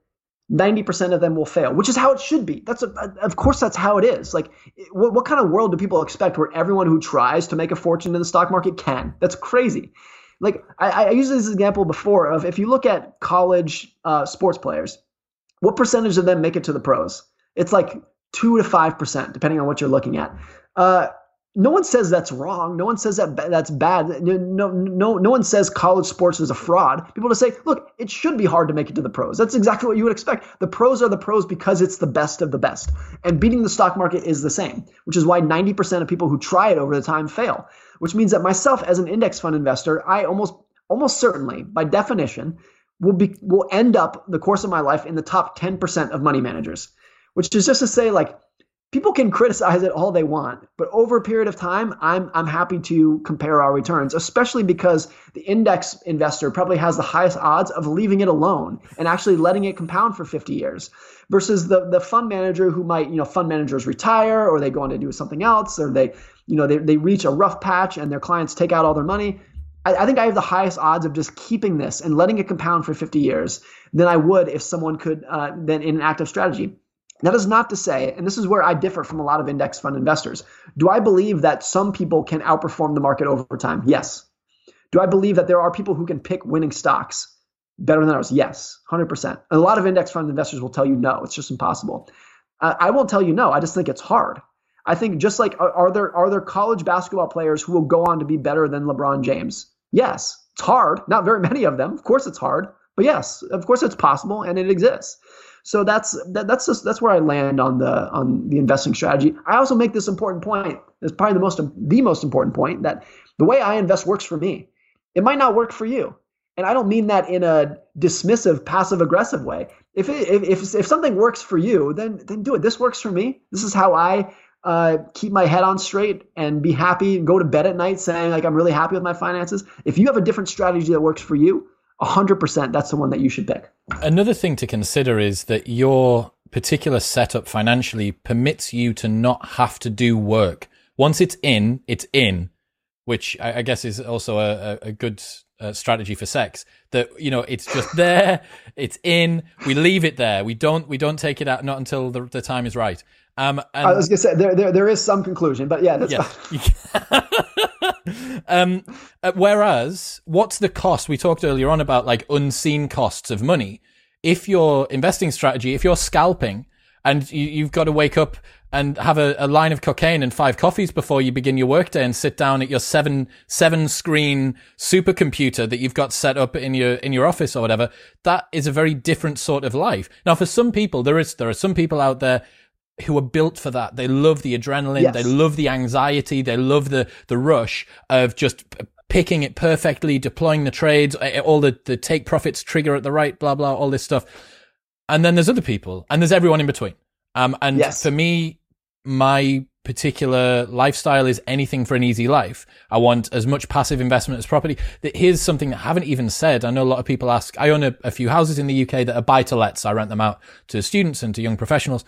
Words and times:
90% 0.53 1.15
of 1.15 1.21
them 1.21 1.37
will 1.37 1.47
fail, 1.47 1.73
which 1.73 1.89
is 1.89 1.97
how 1.97 2.13
it 2.13 2.21
should 2.21 2.45
be. 2.45 2.63
That's 2.67 2.83
a, 2.83 2.89
of 3.23 3.37
course 3.37 3.61
that's 3.61 3.77
how 3.77 3.99
it 3.99 4.05
is. 4.05 4.35
Like 4.35 4.51
what, 4.91 5.15
what 5.15 5.25
kind 5.25 5.41
of 5.41 5.51
world 5.51 5.71
do 5.71 5.77
people 5.77 6.03
expect 6.03 6.37
where 6.37 6.53
everyone 6.53 6.87
who 6.87 7.01
tries 7.01 7.49
to 7.49 7.57
make 7.57 7.71
a 7.71 7.77
fortune 7.77 8.15
in 8.15 8.21
the 8.21 8.25
stock 8.25 8.51
market 8.51 8.77
can? 8.77 9.15
That's 9.21 9.35
crazy. 9.35 9.93
Like 10.41 10.65
I, 10.79 10.91
I 11.05 11.11
used 11.11 11.31
this 11.31 11.51
example 11.51 11.85
before 11.85 12.27
of 12.27 12.45
if 12.45 12.59
you 12.59 12.67
look 12.69 12.87
at 12.87 13.21
college 13.21 13.95
uh, 14.05 14.25
sports 14.27 14.59
players, 14.59 14.99
what 15.61 15.77
percentage 15.77 16.17
of 16.19 16.25
them 16.25 16.41
make 16.41 16.57
it 16.57 16.65
to 16.65 16.73
the 16.73 16.81
pros? 16.81 17.23
It's 17.57 17.73
like 17.73 17.95
two 18.33 18.57
to 18.57 18.65
five 18.65 18.99
percent, 18.99 19.33
depending 19.33 19.61
on 19.61 19.67
what 19.67 19.81
you're 19.81 19.91
looking 19.91 20.17
at. 20.17 20.35
Uh, 20.77 21.09
no 21.57 21.71
one 21.71 21.83
says 21.83 22.11
that's 22.11 22.31
wrong. 22.31 22.77
No 22.77 22.85
one 22.85 22.97
says 22.97 23.17
that 23.17 23.37
that's 23.37 23.71
bad. 23.71 24.23
No, 24.23 24.37
no, 24.37 25.19
no, 25.19 25.31
one 25.31 25.43
says 25.43 25.69
college 25.69 26.07
sports 26.07 26.39
is 26.39 26.51
a 26.51 26.55
fraud. 26.55 27.13
People 27.15 27.29
just 27.29 27.41
say, 27.41 27.53
look, 27.65 27.91
it 27.99 28.11
should 28.11 28.39
be 28.39 28.45
hard 28.45 28.69
to 28.69 28.75
make 28.75 28.89
it 28.89 28.95
to 28.95 29.03
the 29.03 29.11
pros. 29.11 29.37
That's 29.37 29.57
exactly 29.57 29.89
what 29.89 29.97
you 29.97 30.05
would 30.05 30.13
expect. 30.13 30.61
The 30.61 30.69
pros 30.69 31.03
are 31.03 31.09
the 31.09 31.19
pros 31.19 31.47
because 31.47 31.83
it's 31.83 31.99
the 31.99 32.07
best 32.07 32.41
of 32.41 32.53
the 32.53 32.59
best. 32.59 32.91
And 33.25 33.41
beating 33.41 33.63
the 33.63 33.69
stock 33.69 33.97
market 33.97 34.23
is 34.23 34.43
the 34.43 34.51
same, 34.51 34.85
which 35.05 35.17
is 35.17 35.27
why 35.27 35.41
90% 35.41 36.03
of 36.03 36.09
people 36.09 36.29
who 36.29 36.39
try 36.39 36.71
it 36.71 36.79
over 36.79 36.95
the 36.95 37.03
time 37.03 37.27
fail 37.27 37.69
which 38.01 38.15
means 38.15 38.33
that 38.33 38.43
myself 38.43 38.83
as 38.83 38.99
an 38.99 39.07
index 39.07 39.39
fund 39.39 39.55
investor, 39.55 40.07
I 40.09 40.25
almost 40.25 40.55
almost 40.89 41.21
certainly, 41.21 41.63
by 41.63 41.85
definition, 41.85 42.59
will 42.99 43.13
be 43.13 43.37
will 43.41 43.69
end 43.71 43.95
up 43.95 44.25
the 44.27 44.39
course 44.39 44.65
of 44.65 44.71
my 44.71 44.81
life 44.81 45.07
in 45.07 45.15
the 45.15 45.23
top 45.23 45.57
10% 45.59 46.11
of 46.11 46.23
money 46.23 46.41
managers, 46.41 46.89
which 47.35 47.55
is 47.55 47.67
just 47.67 47.81
to 47.81 47.87
say 47.87 48.11
like 48.11 48.37
people 48.93 49.13
can 49.13 49.31
criticize 49.31 49.83
it 49.83 49.93
all 49.93 50.11
they 50.11 50.25
want, 50.25 50.67
but 50.77 50.89
over 50.93 51.17
a 51.17 51.23
period 51.23 51.49
of 51.49 51.57
time, 51.57 51.95
I'm 52.01 52.31
I'm 52.35 52.47
happy 52.47 52.79
to 52.81 53.21
compare 53.21 53.63
our 53.63 53.73
returns, 53.73 54.15
especially 54.15 54.63
because 54.63 55.09
the 55.35 55.43
index 55.43 56.01
investor 56.07 56.51
probably 56.51 56.77
has 56.79 56.97
the 56.97 57.03
highest 57.03 57.39
odds 57.39 57.71
of 57.71 57.87
leaving 57.87 58.21
it 58.21 58.29
alone 58.29 58.81
and 58.99 59.07
actually 59.07 59.37
letting 59.37 59.65
it 59.65 59.77
compound 59.77 60.17
for 60.17 60.25
50 60.25 60.55
years 60.55 60.91
versus 61.31 61.69
the 61.69 61.89
the 61.89 62.01
fund 62.01 62.29
manager 62.29 62.71
who 62.71 62.83
might, 62.85 63.09
you 63.09 63.17
know, 63.17 63.25
fund 63.25 63.49
managers 63.49 63.87
retire 63.87 64.49
or 64.49 64.61
they 64.61 64.71
go 64.71 64.83
on 64.83 64.91
to 64.91 64.99
do 64.99 65.13
something 65.13 65.43
else 65.43 65.79
or 65.79 65.93
they 65.93 66.13
you 66.51 66.57
know, 66.57 66.67
they, 66.67 66.79
they 66.79 66.97
reach 66.97 67.25
a 67.25 67.31
rough 67.31 67.61
patch 67.61 67.97
and 67.97 68.11
their 68.11 68.19
clients 68.19 68.55
take 68.55 68.73
out 68.73 68.85
all 68.85 68.93
their 68.93 69.05
money. 69.05 69.41
I, 69.85 70.05
think 70.05 70.19
I 70.19 70.27
have 70.27 70.35
the 70.35 70.43
highest 70.43 70.79
odds 70.79 71.07
of 71.07 71.15
just 71.15 71.37
keeping 71.37 71.79
this 71.79 72.03
and 72.03 72.17
letting 72.17 72.39
it 72.39 72.49
compound 72.49 72.85
for 72.85 72.93
50 72.93 73.19
years 73.19 73.63
than 73.95 74.09
I 74.09 74.17
would 74.17 74.49
if 74.49 74.61
someone 74.61 74.99
could 74.99 75.25
uh, 75.29 75.53
then 75.57 75.83
in 75.83 75.97
an 75.97 76.03
active 76.03 76.29
strategy. 76.29 76.77
That 77.23 77.35
is 77.35 77.47
not 77.47 77.71
to 77.71 77.77
say, 77.77 78.13
and 78.17 78.27
this 78.27 78.39
is 78.39 78.47
where 78.47 78.63
I 78.63 78.75
differ 78.75 79.05
from 79.05 79.21
a 79.21 79.25
lot 79.25 79.41
of 79.41 79.49
index 79.49 79.79
fund 79.79 79.97
investors. 79.97 80.43
Do 80.77 80.89
I 80.89 81.01
believe 81.01 81.43
that 81.43 81.63
some 81.63 81.93
people 81.93 82.23
can 82.25 82.41
outperform 82.41 82.95
the 82.95 83.01
market 83.01 83.27
over 83.27 83.57
time? 83.57 83.83
Yes. 83.87 84.25
Do 84.93 85.01
I 85.01 85.07
believe 85.07 85.37
that 85.37 85.47
there 85.47 85.61
are 85.61 85.71
people 85.71 85.95
who 85.95 86.07
can 86.07 86.21
pick 86.21 86.45
winning 86.45 86.73
stocks 86.73 87.37
better 87.79 88.01
than 88.01 88.15
others? 88.15 88.33
Yes, 88.33 88.81
100%. 88.91 89.31
And 89.31 89.41
a 89.51 89.59
lot 89.59 89.79
of 89.79 89.87
index 89.87 90.11
fund 90.11 90.31
investors 90.31 90.61
will 90.61 90.71
tell 90.71 90.87
you 90.87 90.97
no, 90.97 91.23
it's 91.23 91.35
just 91.35 91.51
impossible. 91.51 92.09
Uh, 92.61 92.75
I 92.79 92.91
won't 92.91 93.09
tell 93.09 93.23
you 93.23 93.33
no, 93.33 93.53
I 93.53 93.61
just 93.61 93.75
think 93.75 93.89
it's 93.89 94.01
hard. 94.01 94.41
I 94.87 94.95
think 94.95 95.19
just 95.19 95.39
like 95.39 95.61
are, 95.61 95.71
are 95.71 95.91
there 95.93 96.17
are 96.17 96.31
there 96.31 96.41
college 96.41 96.85
basketball 96.85 97.29
players 97.29 97.63
who 97.63 97.73
will 97.73 97.83
go 97.83 98.05
on 98.05 98.19
to 98.21 98.25
be 98.25 98.37
better 98.39 98.67
than 98.67 98.85
LeBron 98.85 99.23
James? 99.23 99.67
Yes, 99.93 100.43
it's 100.53 100.63
hard. 100.63 101.01
Not 101.07 101.25
very 101.25 101.41
many 101.41 101.65
of 101.65 101.77
them. 101.77 101.93
Of 101.93 102.03
course, 102.03 102.27
it's 102.27 102.39
hard. 102.39 102.69
But 102.97 103.05
yes, 103.05 103.43
of 103.43 103.67
course, 103.67 103.83
it's 103.83 103.95
possible 103.95 104.43
and 104.43 104.59
it 104.59 104.71
exists. 104.71 105.19
So 105.63 105.85
that's 105.85 106.13
that, 106.33 106.47
that's 106.47 106.67
just 106.67 106.85
that's 106.85 107.03
where 107.03 107.13
I 107.13 107.19
land 107.19 107.61
on 107.61 107.79
the 107.79 108.11
on 108.11 108.49
the 108.49 108.59
investing 108.59 108.95
strategy. 108.95 109.35
I 109.47 109.57
also 109.57 109.75
make 109.75 109.93
this 109.93 110.09
important 110.09 110.43
point. 110.45 110.79
It's 111.03 111.13
probably 111.13 111.35
the 111.35 111.41
most 111.41 111.61
the 111.89 112.03
most 112.03 112.25
important 112.25 112.55
point 112.55 112.83
that 112.83 113.05
the 113.39 113.45
way 113.45 113.61
I 113.61 113.75
invest 113.77 114.07
works 114.07 114.25
for 114.25 114.37
me. 114.37 114.69
It 115.15 115.25
might 115.25 115.39
not 115.39 115.57
work 115.57 115.73
for 115.73 115.87
you, 115.87 116.15
and 116.57 116.67
I 116.67 116.73
don't 116.73 116.89
mean 116.89 117.09
that 117.09 117.29
in 117.29 117.43
a 117.43 117.79
dismissive, 117.99 118.65
passive 118.65 119.01
aggressive 119.01 119.43
way. 119.43 119.69
If 119.93 120.09
it, 120.09 120.45
if, 120.45 120.75
if 120.75 120.87
something 120.87 121.17
works 121.17 121.43
for 121.43 121.59
you, 121.59 121.93
then 121.95 122.21
then 122.25 122.43
do 122.43 122.55
it. 122.55 122.63
This 122.63 122.79
works 122.79 123.01
for 123.01 123.11
me. 123.11 123.41
This 123.51 123.65
is 123.65 123.75
how 123.75 123.95
I 123.95 124.33
uh, 124.63 124.99
keep 125.15 125.33
my 125.33 125.47
head 125.47 125.65
on 125.65 125.79
straight 125.79 126.25
and 126.37 126.63
be 126.63 126.73
happy 126.73 127.17
and 127.17 127.27
go 127.27 127.39
to 127.39 127.45
bed 127.45 127.67
at 127.67 127.77
night 127.77 127.99
saying 127.99 128.31
like 128.31 128.45
I'm 128.45 128.55
really 128.55 128.73
happy 128.73 128.95
with 128.95 129.03
my 129.03 129.15
finances. 129.15 129.65
If 129.85 129.99
you 129.99 130.07
have 130.07 130.17
a 130.17 130.21
different 130.21 130.49
strategy 130.49 130.93
that 130.93 131.01
works 131.01 131.23
for 131.23 131.35
you, 131.35 131.69
100% 132.01 132.73
that's 132.73 132.91
the 132.91 132.97
one 132.97 133.11
that 133.11 133.21
you 133.21 133.29
should 133.29 133.47
pick. 133.47 133.71
Another 134.03 134.35
thing 134.35 134.57
to 134.57 134.67
consider 134.67 135.19
is 135.19 135.45
that 135.45 135.69
your 135.69 136.33
particular 136.51 137.01
setup 137.01 137.47
financially 137.47 138.13
permits 138.13 138.73
you 138.73 138.93
to 138.95 139.09
not 139.09 139.51
have 139.51 139.79
to 139.81 139.91
do 139.91 140.17
work. 140.17 140.69
Once 140.97 141.21
it's 141.21 141.37
in, 141.43 141.81
it's 141.87 142.07
in, 142.13 142.51
which 143.05 143.37
I, 143.41 143.63
guess 143.63 143.85
is 143.85 144.01
also 144.01 144.39
a, 144.39 144.79
a 144.83 144.93
good 144.93 145.23
uh, 145.61 145.73
strategy 145.73 146.15
for 146.15 146.27
sex 146.27 146.65
that 146.91 147.09
you 147.21 147.31
know 147.31 147.41
it's 147.43 147.73
just 147.73 147.95
there 147.97 148.43
it's 148.77 148.99
in 149.03 149.43
we 149.67 149.75
leave 149.75 150.05
it 150.05 150.17
there 150.17 150.45
we 150.45 150.55
don't 150.55 150.89
we 150.89 150.99
don't 150.99 151.19
take 151.19 151.41
it 151.41 151.49
out 151.49 151.65
not 151.65 151.79
until 151.79 152.11
the, 152.11 152.23
the 152.27 152.43
time 152.43 152.67
is 152.67 152.75
right 152.75 153.05
um, 153.41 153.63
I 153.73 153.95
was 153.95 154.09
gonna 154.09 154.19
say 154.19 154.35
there, 154.35 154.55
there 154.55 154.71
there 154.71 154.89
is 154.89 155.03
some 155.03 155.25
conclusion, 155.25 155.67
but 155.67 155.83
yeah, 155.83 155.97
that's 155.97 156.13
yeah. 156.13 157.21
um, 158.49 158.85
uh, 159.23 159.33
whereas, 159.35 160.21
what's 160.27 160.59
the 160.59 160.69
cost? 160.69 161.09
We 161.09 161.17
talked 161.17 161.43
earlier 161.43 161.71
on 161.71 161.81
about 161.81 162.05
like 162.05 162.27
unseen 162.29 162.87
costs 162.87 163.31
of 163.31 163.43
money. 163.43 163.81
If 164.23 164.47
your 164.47 164.87
investing 164.91 165.31
strategy, 165.31 165.73
if 165.73 165.85
you're 165.85 165.97
scalping, 165.97 166.67
and 167.05 167.31
you, 167.31 167.65
have 167.65 167.73
got 167.73 167.85
to 167.85 167.93
wake 167.93 168.19
up 168.19 168.37
and 168.73 168.99
have 168.99 169.19
a, 169.19 169.35
a, 169.39 169.49
line 169.49 169.73
of 169.73 169.81
cocaine 169.81 170.23
and 170.23 170.33
five 170.33 170.57
coffees 170.57 170.93
before 170.93 171.21
you 171.21 171.33
begin 171.33 171.59
your 171.59 171.67
workday 171.67 172.05
and 172.05 172.15
sit 172.15 172.37
down 172.37 172.63
at 172.63 172.71
your 172.71 172.79
seven 172.79 173.27
seven 173.49 173.89
screen 173.89 174.55
supercomputer 174.79 175.69
that 175.69 175.79
you've 175.79 175.95
got 175.95 176.13
set 176.13 176.37
up 176.37 176.55
in 176.55 176.75
your 176.75 176.95
in 176.95 177.13
your 177.13 177.27
office 177.27 177.57
or 177.57 177.61
whatever, 177.61 177.91
that 178.23 178.47
is 178.53 178.67
a 178.67 178.73
very 178.73 178.95
different 178.95 179.39
sort 179.39 179.65
of 179.65 179.75
life. 179.75 180.09
Now, 180.25 180.35
for 180.35 180.47
some 180.47 180.73
people, 180.73 181.03
there 181.03 181.19
is 181.19 181.35
there 181.35 181.49
are 181.49 181.55
some 181.55 181.75
people 181.75 182.01
out 182.01 182.21
there 182.21 182.45
who 183.03 183.17
are 183.17 183.23
built 183.23 183.59
for 183.59 183.71
that. 183.71 183.97
They 183.97 184.09
love 184.09 184.43
the 184.43 184.57
adrenaline. 184.57 185.03
Yes. 185.03 185.15
They 185.15 185.23
love 185.23 185.57
the 185.57 185.69
anxiety. 185.69 186.43
They 186.43 186.57
love 186.57 186.91
the, 186.91 187.09
the 187.29 187.39
rush 187.39 187.87
of 188.09 188.37
just 188.37 188.65
picking 189.09 189.43
it 189.43 189.57
perfectly, 189.57 190.19
deploying 190.19 190.65
the 190.65 190.71
trades, 190.71 191.15
all 191.45 191.61
the, 191.61 191.79
the 191.85 191.97
take 191.97 192.27
profits 192.27 192.63
trigger 192.63 192.95
at 192.95 193.03
the 193.03 193.13
right, 193.13 193.39
blah, 193.39 193.55
blah, 193.55 193.75
all 193.75 193.91
this 193.91 194.03
stuff. 194.03 194.25
And 195.11 195.25
then 195.25 195.35
there's 195.35 195.49
other 195.49 195.61
people 195.61 196.07
and 196.09 196.23
there's 196.23 196.33
everyone 196.33 196.61
in 196.61 196.67
between. 196.67 196.95
Um, 197.35 197.57
and 197.61 197.79
yes. 197.79 198.03
for 198.03 198.11
me, 198.11 198.61
my 199.05 199.67
particular 199.83 200.67
lifestyle 200.67 201.27
is 201.27 201.41
anything 201.47 201.85
for 201.85 201.95
an 201.95 202.03
easy 202.03 202.29
life. 202.29 202.67
I 202.91 202.99
want 202.99 203.33
as 203.33 203.47
much 203.47 203.69
passive 203.69 204.01
investment 204.01 204.39
as 204.39 204.47
property. 204.47 204.77
Here's 205.03 205.41
something 205.41 205.71
that 205.71 205.79
I 205.79 205.83
haven't 205.83 206.05
even 206.05 206.31
said. 206.31 206.65
I 206.65 206.71
know 206.71 206.83
a 206.83 206.85
lot 206.85 206.99
of 206.99 207.05
people 207.05 207.31
ask. 207.31 207.59
I 207.59 207.71
own 207.71 207.83
a, 207.83 207.97
a 208.05 208.11
few 208.11 208.29
houses 208.29 208.59
in 208.59 208.67
the 208.67 208.83
UK 208.83 209.07
that 209.07 209.17
are 209.17 209.23
buy 209.23 209.43
to 209.45 209.57
lets. 209.57 209.85
I 209.85 209.93
rent 209.93 210.11
them 210.11 210.21
out 210.21 210.41
to 210.69 210.83
students 210.83 211.23
and 211.23 211.35
to 211.35 211.43
young 211.43 211.57
professionals. 211.57 212.05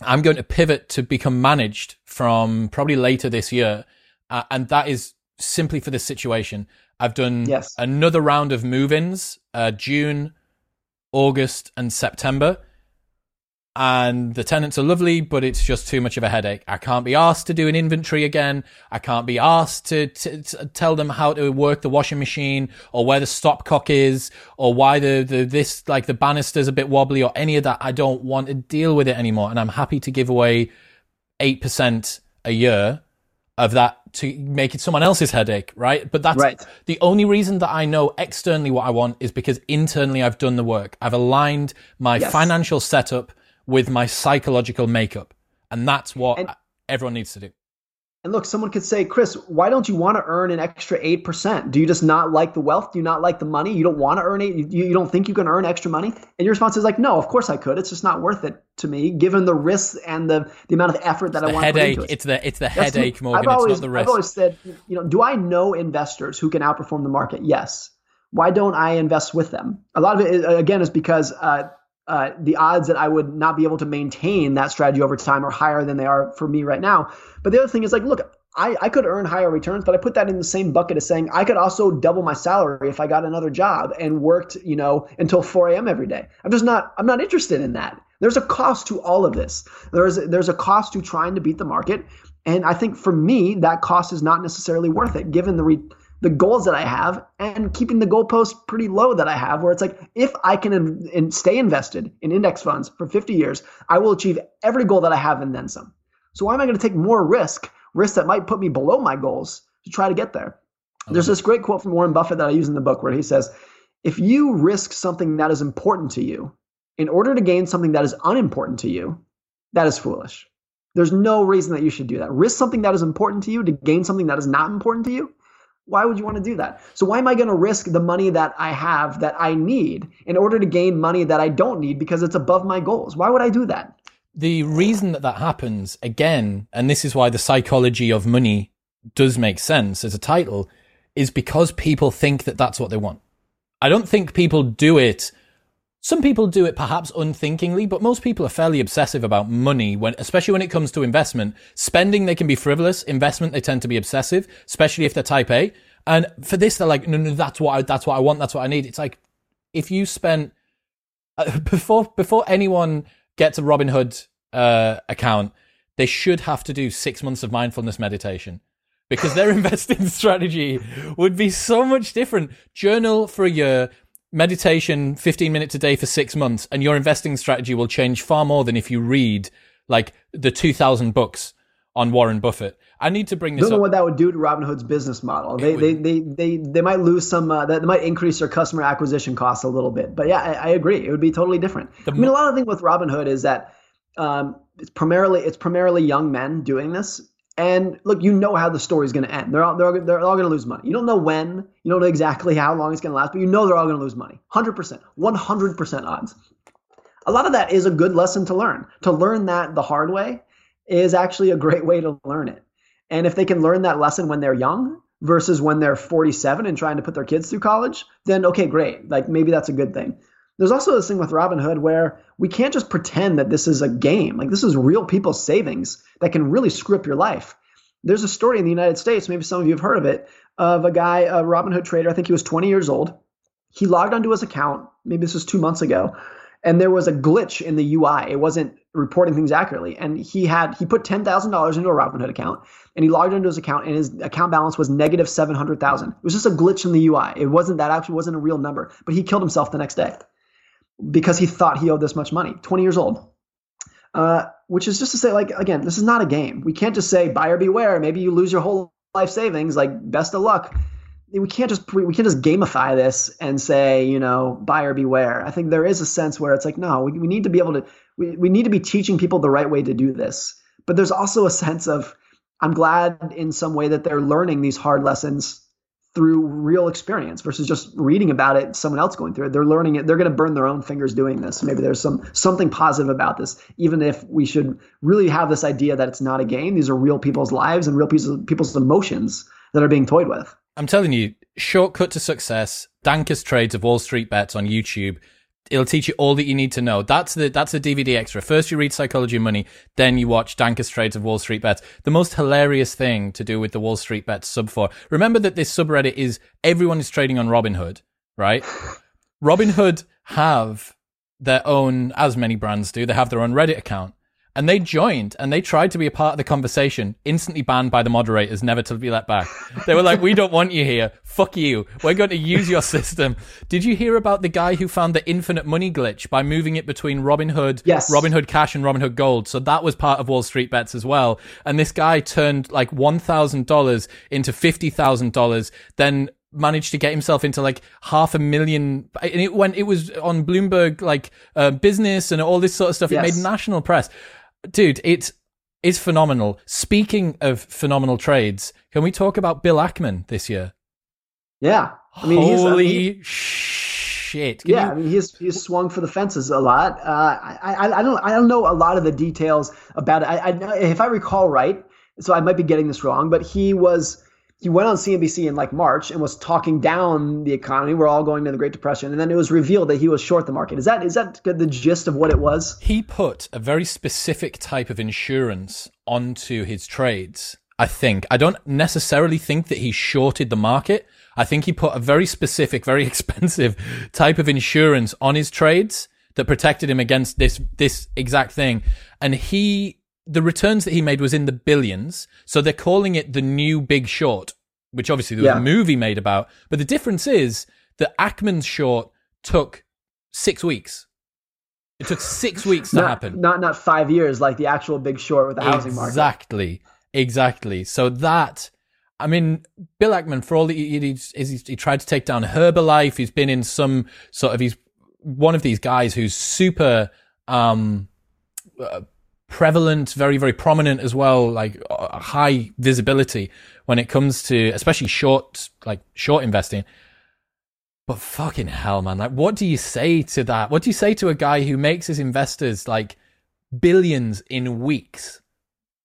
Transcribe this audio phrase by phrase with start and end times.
[0.00, 3.84] I'm going to pivot to become managed from probably later this year.
[4.30, 6.66] Uh, and that is simply for this situation.
[6.98, 7.74] I've done yes.
[7.78, 10.34] another round of move ins, uh, June,
[11.12, 12.58] August, and September.
[13.76, 16.62] and the tenants are lovely, but it's just too much of a headache.
[16.66, 18.64] I can't be asked to do an inventory again.
[18.90, 23.06] I can't be asked to, to, tell them how to work the washing machine or
[23.06, 27.22] where the stopcock is or why the, the, this, like the banister's a bit wobbly
[27.22, 27.78] or any of that.
[27.80, 29.50] I don't want to deal with it anymore.
[29.50, 30.70] And I'm happy to give away
[31.38, 33.02] 8% a year
[33.56, 36.10] of that to make it someone else's headache, right?
[36.10, 36.60] But that's right.
[36.86, 40.56] the only reason that I know externally what I want is because internally I've done
[40.56, 40.96] the work.
[41.00, 42.32] I've aligned my yes.
[42.32, 43.32] financial setup
[43.66, 45.34] with my psychological makeup.
[45.70, 46.50] And that's what and,
[46.88, 47.50] everyone needs to do.
[48.22, 51.70] And look, someone could say, Chris, why don't you want to earn an extra 8%?
[51.70, 52.92] Do you just not like the wealth?
[52.92, 53.72] Do you not like the money?
[53.72, 54.54] You don't want to earn it?
[54.54, 56.08] You, you don't think you can earn extra money?
[56.08, 57.78] And your response is like, no, of course I could.
[57.78, 61.00] It's just not worth it to me, given the risks and the, the amount of
[61.02, 61.94] effort that it's I want headache.
[61.94, 62.14] to put into it.
[62.14, 63.48] It's the, it's the That's headache, Morgan.
[63.48, 64.02] I've always, it's not the risk.
[64.02, 67.42] I've always said, you know, do I know investors who can outperform the market?
[67.42, 67.88] Yes.
[68.32, 69.78] Why don't I invest with them?
[69.94, 71.70] A lot of it, again, is because uh,
[72.10, 75.46] uh, the odds that I would not be able to maintain that strategy over time
[75.46, 77.12] are higher than they are for me right now.
[77.44, 79.98] But the other thing is like, look, I, I could earn higher returns, but I
[79.98, 82.98] put that in the same bucket as saying I could also double my salary if
[82.98, 85.86] I got another job and worked, you know, until 4 a.m.
[85.86, 86.26] every day.
[86.44, 88.00] I'm just not I'm not interested in that.
[88.18, 89.64] There's a cost to all of this.
[89.92, 92.04] There's there's a cost to trying to beat the market,
[92.44, 95.88] and I think for me that cost is not necessarily worth it given the re-
[96.20, 99.72] the goals that I have and keeping the goalpost pretty low that I have, where
[99.72, 103.62] it's like, if I can in, in stay invested in index funds for 50 years,
[103.88, 105.94] I will achieve every goal that I have and then some.
[106.34, 108.98] So why am I going to take more risk, risk that might put me below
[108.98, 110.58] my goals to try to get there?
[111.08, 113.22] There's this great quote from Warren Buffett that I use in the book where he
[113.22, 113.50] says,
[114.04, 116.52] if you risk something that is important to you
[116.98, 119.18] in order to gain something that is unimportant to you,
[119.72, 120.46] that is foolish.
[120.94, 122.30] There's no reason that you should do that.
[122.30, 125.12] Risk something that is important to you to gain something that is not important to
[125.12, 125.32] you
[125.90, 126.80] why would you want to do that?
[126.94, 130.08] So why am I going to risk the money that I have that I need
[130.24, 133.16] in order to gain money that I don't need because it's above my goals?
[133.16, 133.98] Why would I do that?
[134.34, 138.72] The reason that that happens again, and this is why the psychology of money
[139.16, 140.68] does make sense as a title,
[141.16, 143.20] is because people think that that's what they want.
[143.82, 145.32] I don't think people do it
[146.00, 150.14] some people do it perhaps unthinkingly, but most people are fairly obsessive about money when,
[150.18, 151.54] especially when it comes to investment.
[151.74, 153.02] Spending, they can be frivolous.
[153.02, 155.72] Investment, they tend to be obsessive, especially if they're type A.
[156.06, 158.38] And for this, they're like, no, no, that's what I, that's what I want.
[158.38, 158.86] That's what I need.
[158.86, 159.18] It's like,
[159.74, 160.52] if you spent,
[161.36, 163.04] uh, before, before anyone
[163.36, 165.52] gets a Robinhood, uh, account,
[165.96, 168.60] they should have to do six months of mindfulness meditation
[169.08, 170.80] because their investing strategy
[171.16, 172.50] would be so much different.
[172.72, 173.90] Journal for a year,
[174.32, 178.44] meditation 15 minutes a day for six months and your investing strategy will change far
[178.44, 179.50] more than if you read
[179.88, 181.52] like the 2000 books
[181.96, 182.78] on Warren Buffett.
[183.00, 183.62] I need to bring this.
[183.62, 183.80] Don't know up.
[183.80, 185.56] what that would do to Robinhood's business model.
[185.56, 187.50] They, they, they, they, they might lose some.
[187.50, 190.14] Uh, that might increase their customer acquisition costs a little bit.
[190.14, 191.04] But yeah, I, I agree.
[191.04, 191.90] It would be totally different.
[192.04, 193.74] The I mean, a lot of the thing with Robinhood is that
[194.16, 197.20] um, it's primarily it's primarily young men doing this,
[197.56, 199.52] and look, you know how the story's going to end.
[199.52, 200.86] They're all, they're, they're all going to lose money.
[200.86, 203.40] You don't know when, you don't know exactly how long it's going to last, but
[203.40, 204.40] you know they're all going to lose money.
[204.52, 206.34] 100%, 100% odds.
[207.26, 208.86] A lot of that is a good lesson to learn.
[209.02, 210.40] To learn that the hard way
[210.86, 212.62] is actually a great way to learn it.
[213.10, 216.78] And if they can learn that lesson when they're young versus when they're 47 and
[216.78, 219.08] trying to put their kids through college, then okay, great.
[219.08, 220.18] Like maybe that's a good thing.
[220.60, 223.88] There's also this thing with Robinhood where we can't just pretend that this is a
[223.88, 224.36] game.
[224.36, 227.54] Like this is real people's savings that can really screw up your life.
[228.04, 230.28] There's a story in the United States, maybe some of you have heard of it,
[230.58, 232.10] of a guy, a Robinhood trader.
[232.10, 233.14] I think he was 20 years old.
[233.70, 236.14] He logged onto his account, maybe this was two months ago,
[236.62, 238.30] and there was a glitch in the UI.
[238.30, 239.96] It wasn't reporting things accurately.
[239.96, 242.60] And he had he put ten thousand dollars into a Robinhood account,
[242.94, 246.10] and he logged into his account, and his account balance was negative seven hundred thousand.
[246.10, 247.32] It was just a glitch in the UI.
[247.36, 248.92] It wasn't that actually wasn't a real number.
[249.06, 250.16] But he killed himself the next day
[251.08, 252.54] because he thought he owed this much money.
[252.62, 253.26] 20 years old.
[254.12, 256.62] Uh, which is just to say, like, again, this is not a game.
[256.62, 258.00] We can't just say buyer beware.
[258.00, 259.76] Maybe you lose your whole life savings.
[259.76, 260.74] Like, best of luck.
[261.32, 265.46] We can't just we can't just gamify this and say, you know, buyer beware.
[265.46, 267.60] I think there is a sense where it's like, no, we, we need to be
[267.60, 267.86] able to
[268.18, 270.60] we, we need to be teaching people the right way to do this.
[270.86, 272.16] But there's also a sense of
[272.60, 275.64] I'm glad in some way that they're learning these hard lessons
[276.14, 279.52] through real experience versus just reading about it someone else going through it.
[279.52, 280.06] They're learning it.
[280.06, 281.62] They're going to burn their own fingers doing this.
[281.62, 283.62] Maybe there's some something positive about this.
[283.76, 286.96] Even if we should really have this idea that it's not a game these are
[286.96, 290.54] real people's lives and real people's, people's emotions that are being toyed with.
[290.76, 295.18] I'm telling you shortcut to success dankest trades of wall street bets on youtube
[295.70, 297.02] it'll teach you all that you need to know.
[297.02, 298.42] That's the that's the DVD extra.
[298.42, 299.66] First you read Psychology of Money,
[299.96, 301.80] then you watch Dankest Trades of Wall Street Bets.
[302.02, 304.90] The most hilarious thing to do with the Wall Street Bets sub for.
[305.08, 308.02] Remember that this subreddit is everyone is trading on Robinhood,
[308.36, 308.62] right?
[309.42, 310.94] Robinhood have
[311.38, 314.14] their own, as many brands do, they have their own Reddit account.
[314.56, 317.90] And they joined and they tried to be a part of the conversation, instantly banned
[317.90, 319.48] by the moderators, never to be let back.
[319.86, 321.12] They were like, we don't want you here.
[321.22, 321.86] Fuck you.
[322.02, 323.36] We're going to use your system.
[323.68, 326.86] Did you hear about the guy who found the infinite money glitch by moving it
[326.86, 328.12] between Robinhood, yes.
[328.12, 329.46] Robinhood Cash and Robinhood Gold?
[329.46, 331.40] So that was part of Wall Street Bets as well.
[331.64, 337.80] And this guy turned like $1,000 into $50,000, then managed to get himself into like
[338.02, 342.58] half a million and it when it was on Bloomberg like uh, business and all
[342.58, 343.24] this sort of stuff yes.
[343.24, 344.10] it made national press
[344.70, 345.32] dude it's
[345.82, 346.60] it's phenomenal.
[346.66, 350.74] Speaking of phenomenal trades can we talk about Bill Ackman this year?
[351.60, 351.92] Yeah.
[352.14, 354.62] I mean holy he's, I mean, shit.
[354.62, 354.92] Can yeah you...
[354.92, 356.98] I mean he's he's swung for the fences a lot.
[357.00, 360.28] Uh, I, I I don't I don't know a lot of the details about it.
[360.28, 361.84] I, I if I recall right
[362.18, 364.22] so I might be getting this wrong but he was
[364.60, 367.94] he went on CNBC in like March and was talking down the economy.
[367.94, 370.20] We're all going to the Great Depression, and then it was revealed that he was
[370.20, 370.78] short the market.
[370.78, 372.78] Is that is that the gist of what it was?
[372.80, 377.56] He put a very specific type of insurance onto his trades.
[377.78, 381.06] I think I don't necessarily think that he shorted the market.
[381.38, 383.76] I think he put a very specific, very expensive
[384.12, 388.82] type of insurance on his trades that protected him against this this exact thing.
[389.22, 392.28] And he the returns that he made was in the billions.
[392.44, 394.52] So they're calling it the new Big Short,
[394.92, 395.58] which obviously there was yeah.
[395.58, 396.48] a movie made about.
[396.68, 397.66] But the difference is
[397.98, 399.10] that Ackman's short
[399.42, 399.84] took
[400.32, 401.06] six weeks.
[401.98, 403.40] It took six weeks to not, happen.
[403.40, 406.10] Not not five years like the actual Big Short with the housing market.
[406.10, 407.84] Exactly, exactly.
[407.84, 408.70] So that.
[409.18, 409.66] I mean,
[409.98, 413.30] Bill Ackman, for all that he, he, he, he tried to take down Herbalife, he's
[413.30, 414.78] been in some sort of, he's
[415.18, 417.10] one of these guys who's super,
[417.46, 418.08] um,
[418.82, 419.02] uh,
[419.50, 423.50] prevalent, very, very prominent as well, like uh, high visibility
[423.84, 426.84] when it comes to, especially short, like short investing.
[428.06, 429.18] But fucking hell, man.
[429.18, 430.70] Like, what do you say to that?
[430.70, 433.16] What do you say to a guy who makes his investors like
[433.78, 435.42] billions in weeks?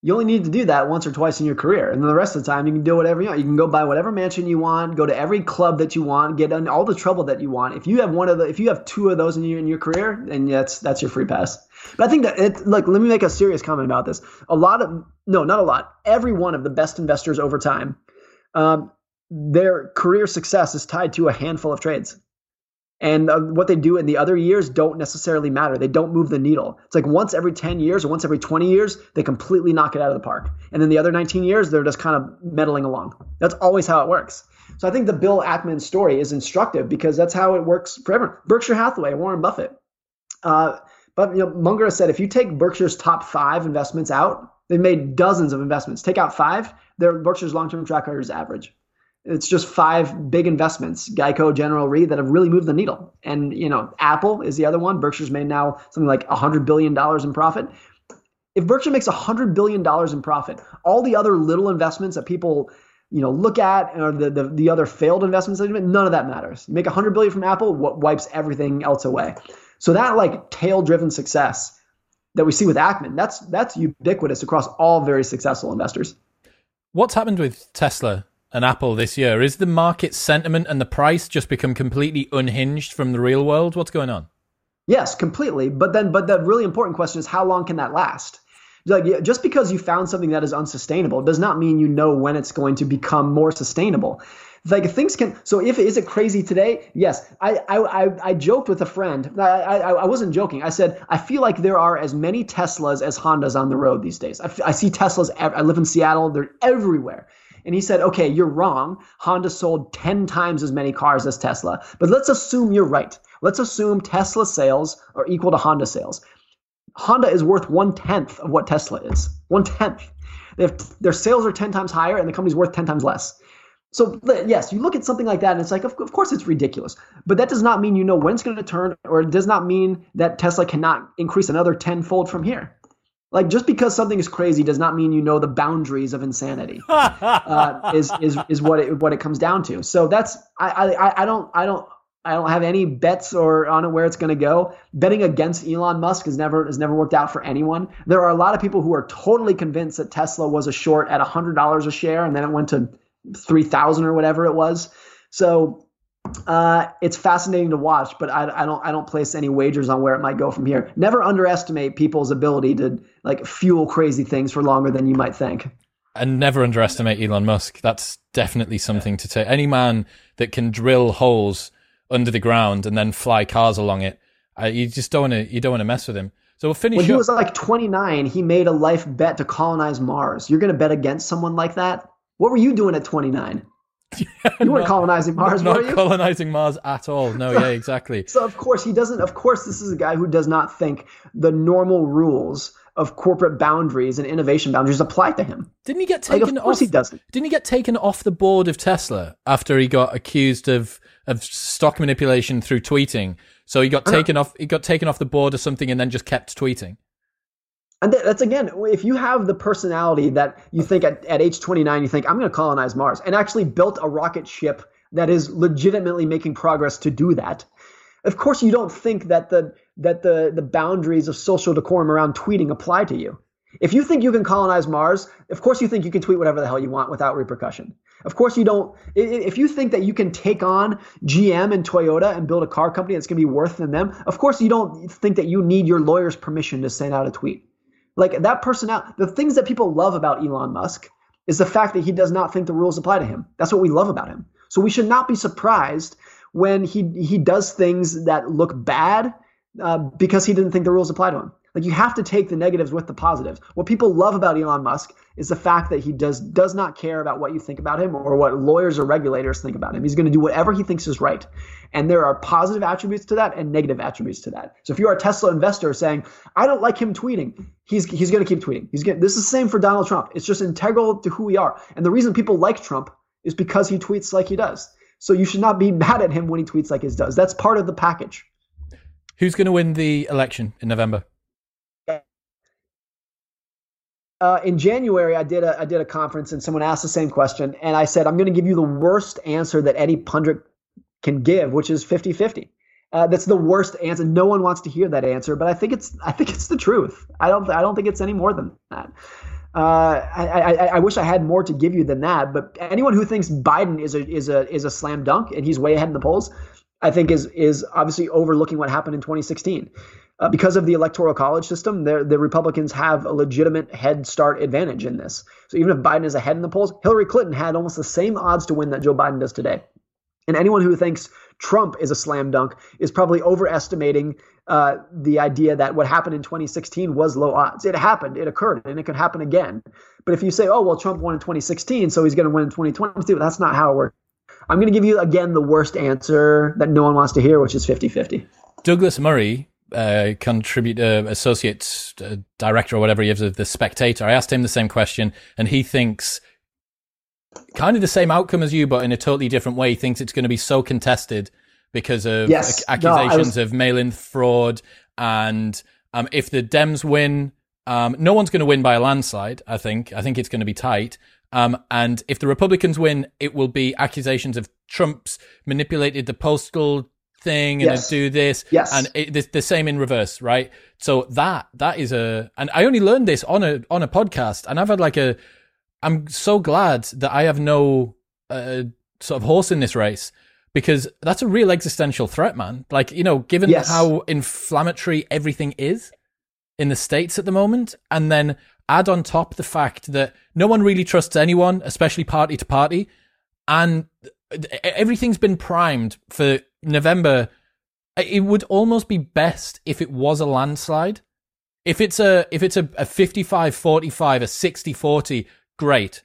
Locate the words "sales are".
114.45-115.26, 121.11-121.51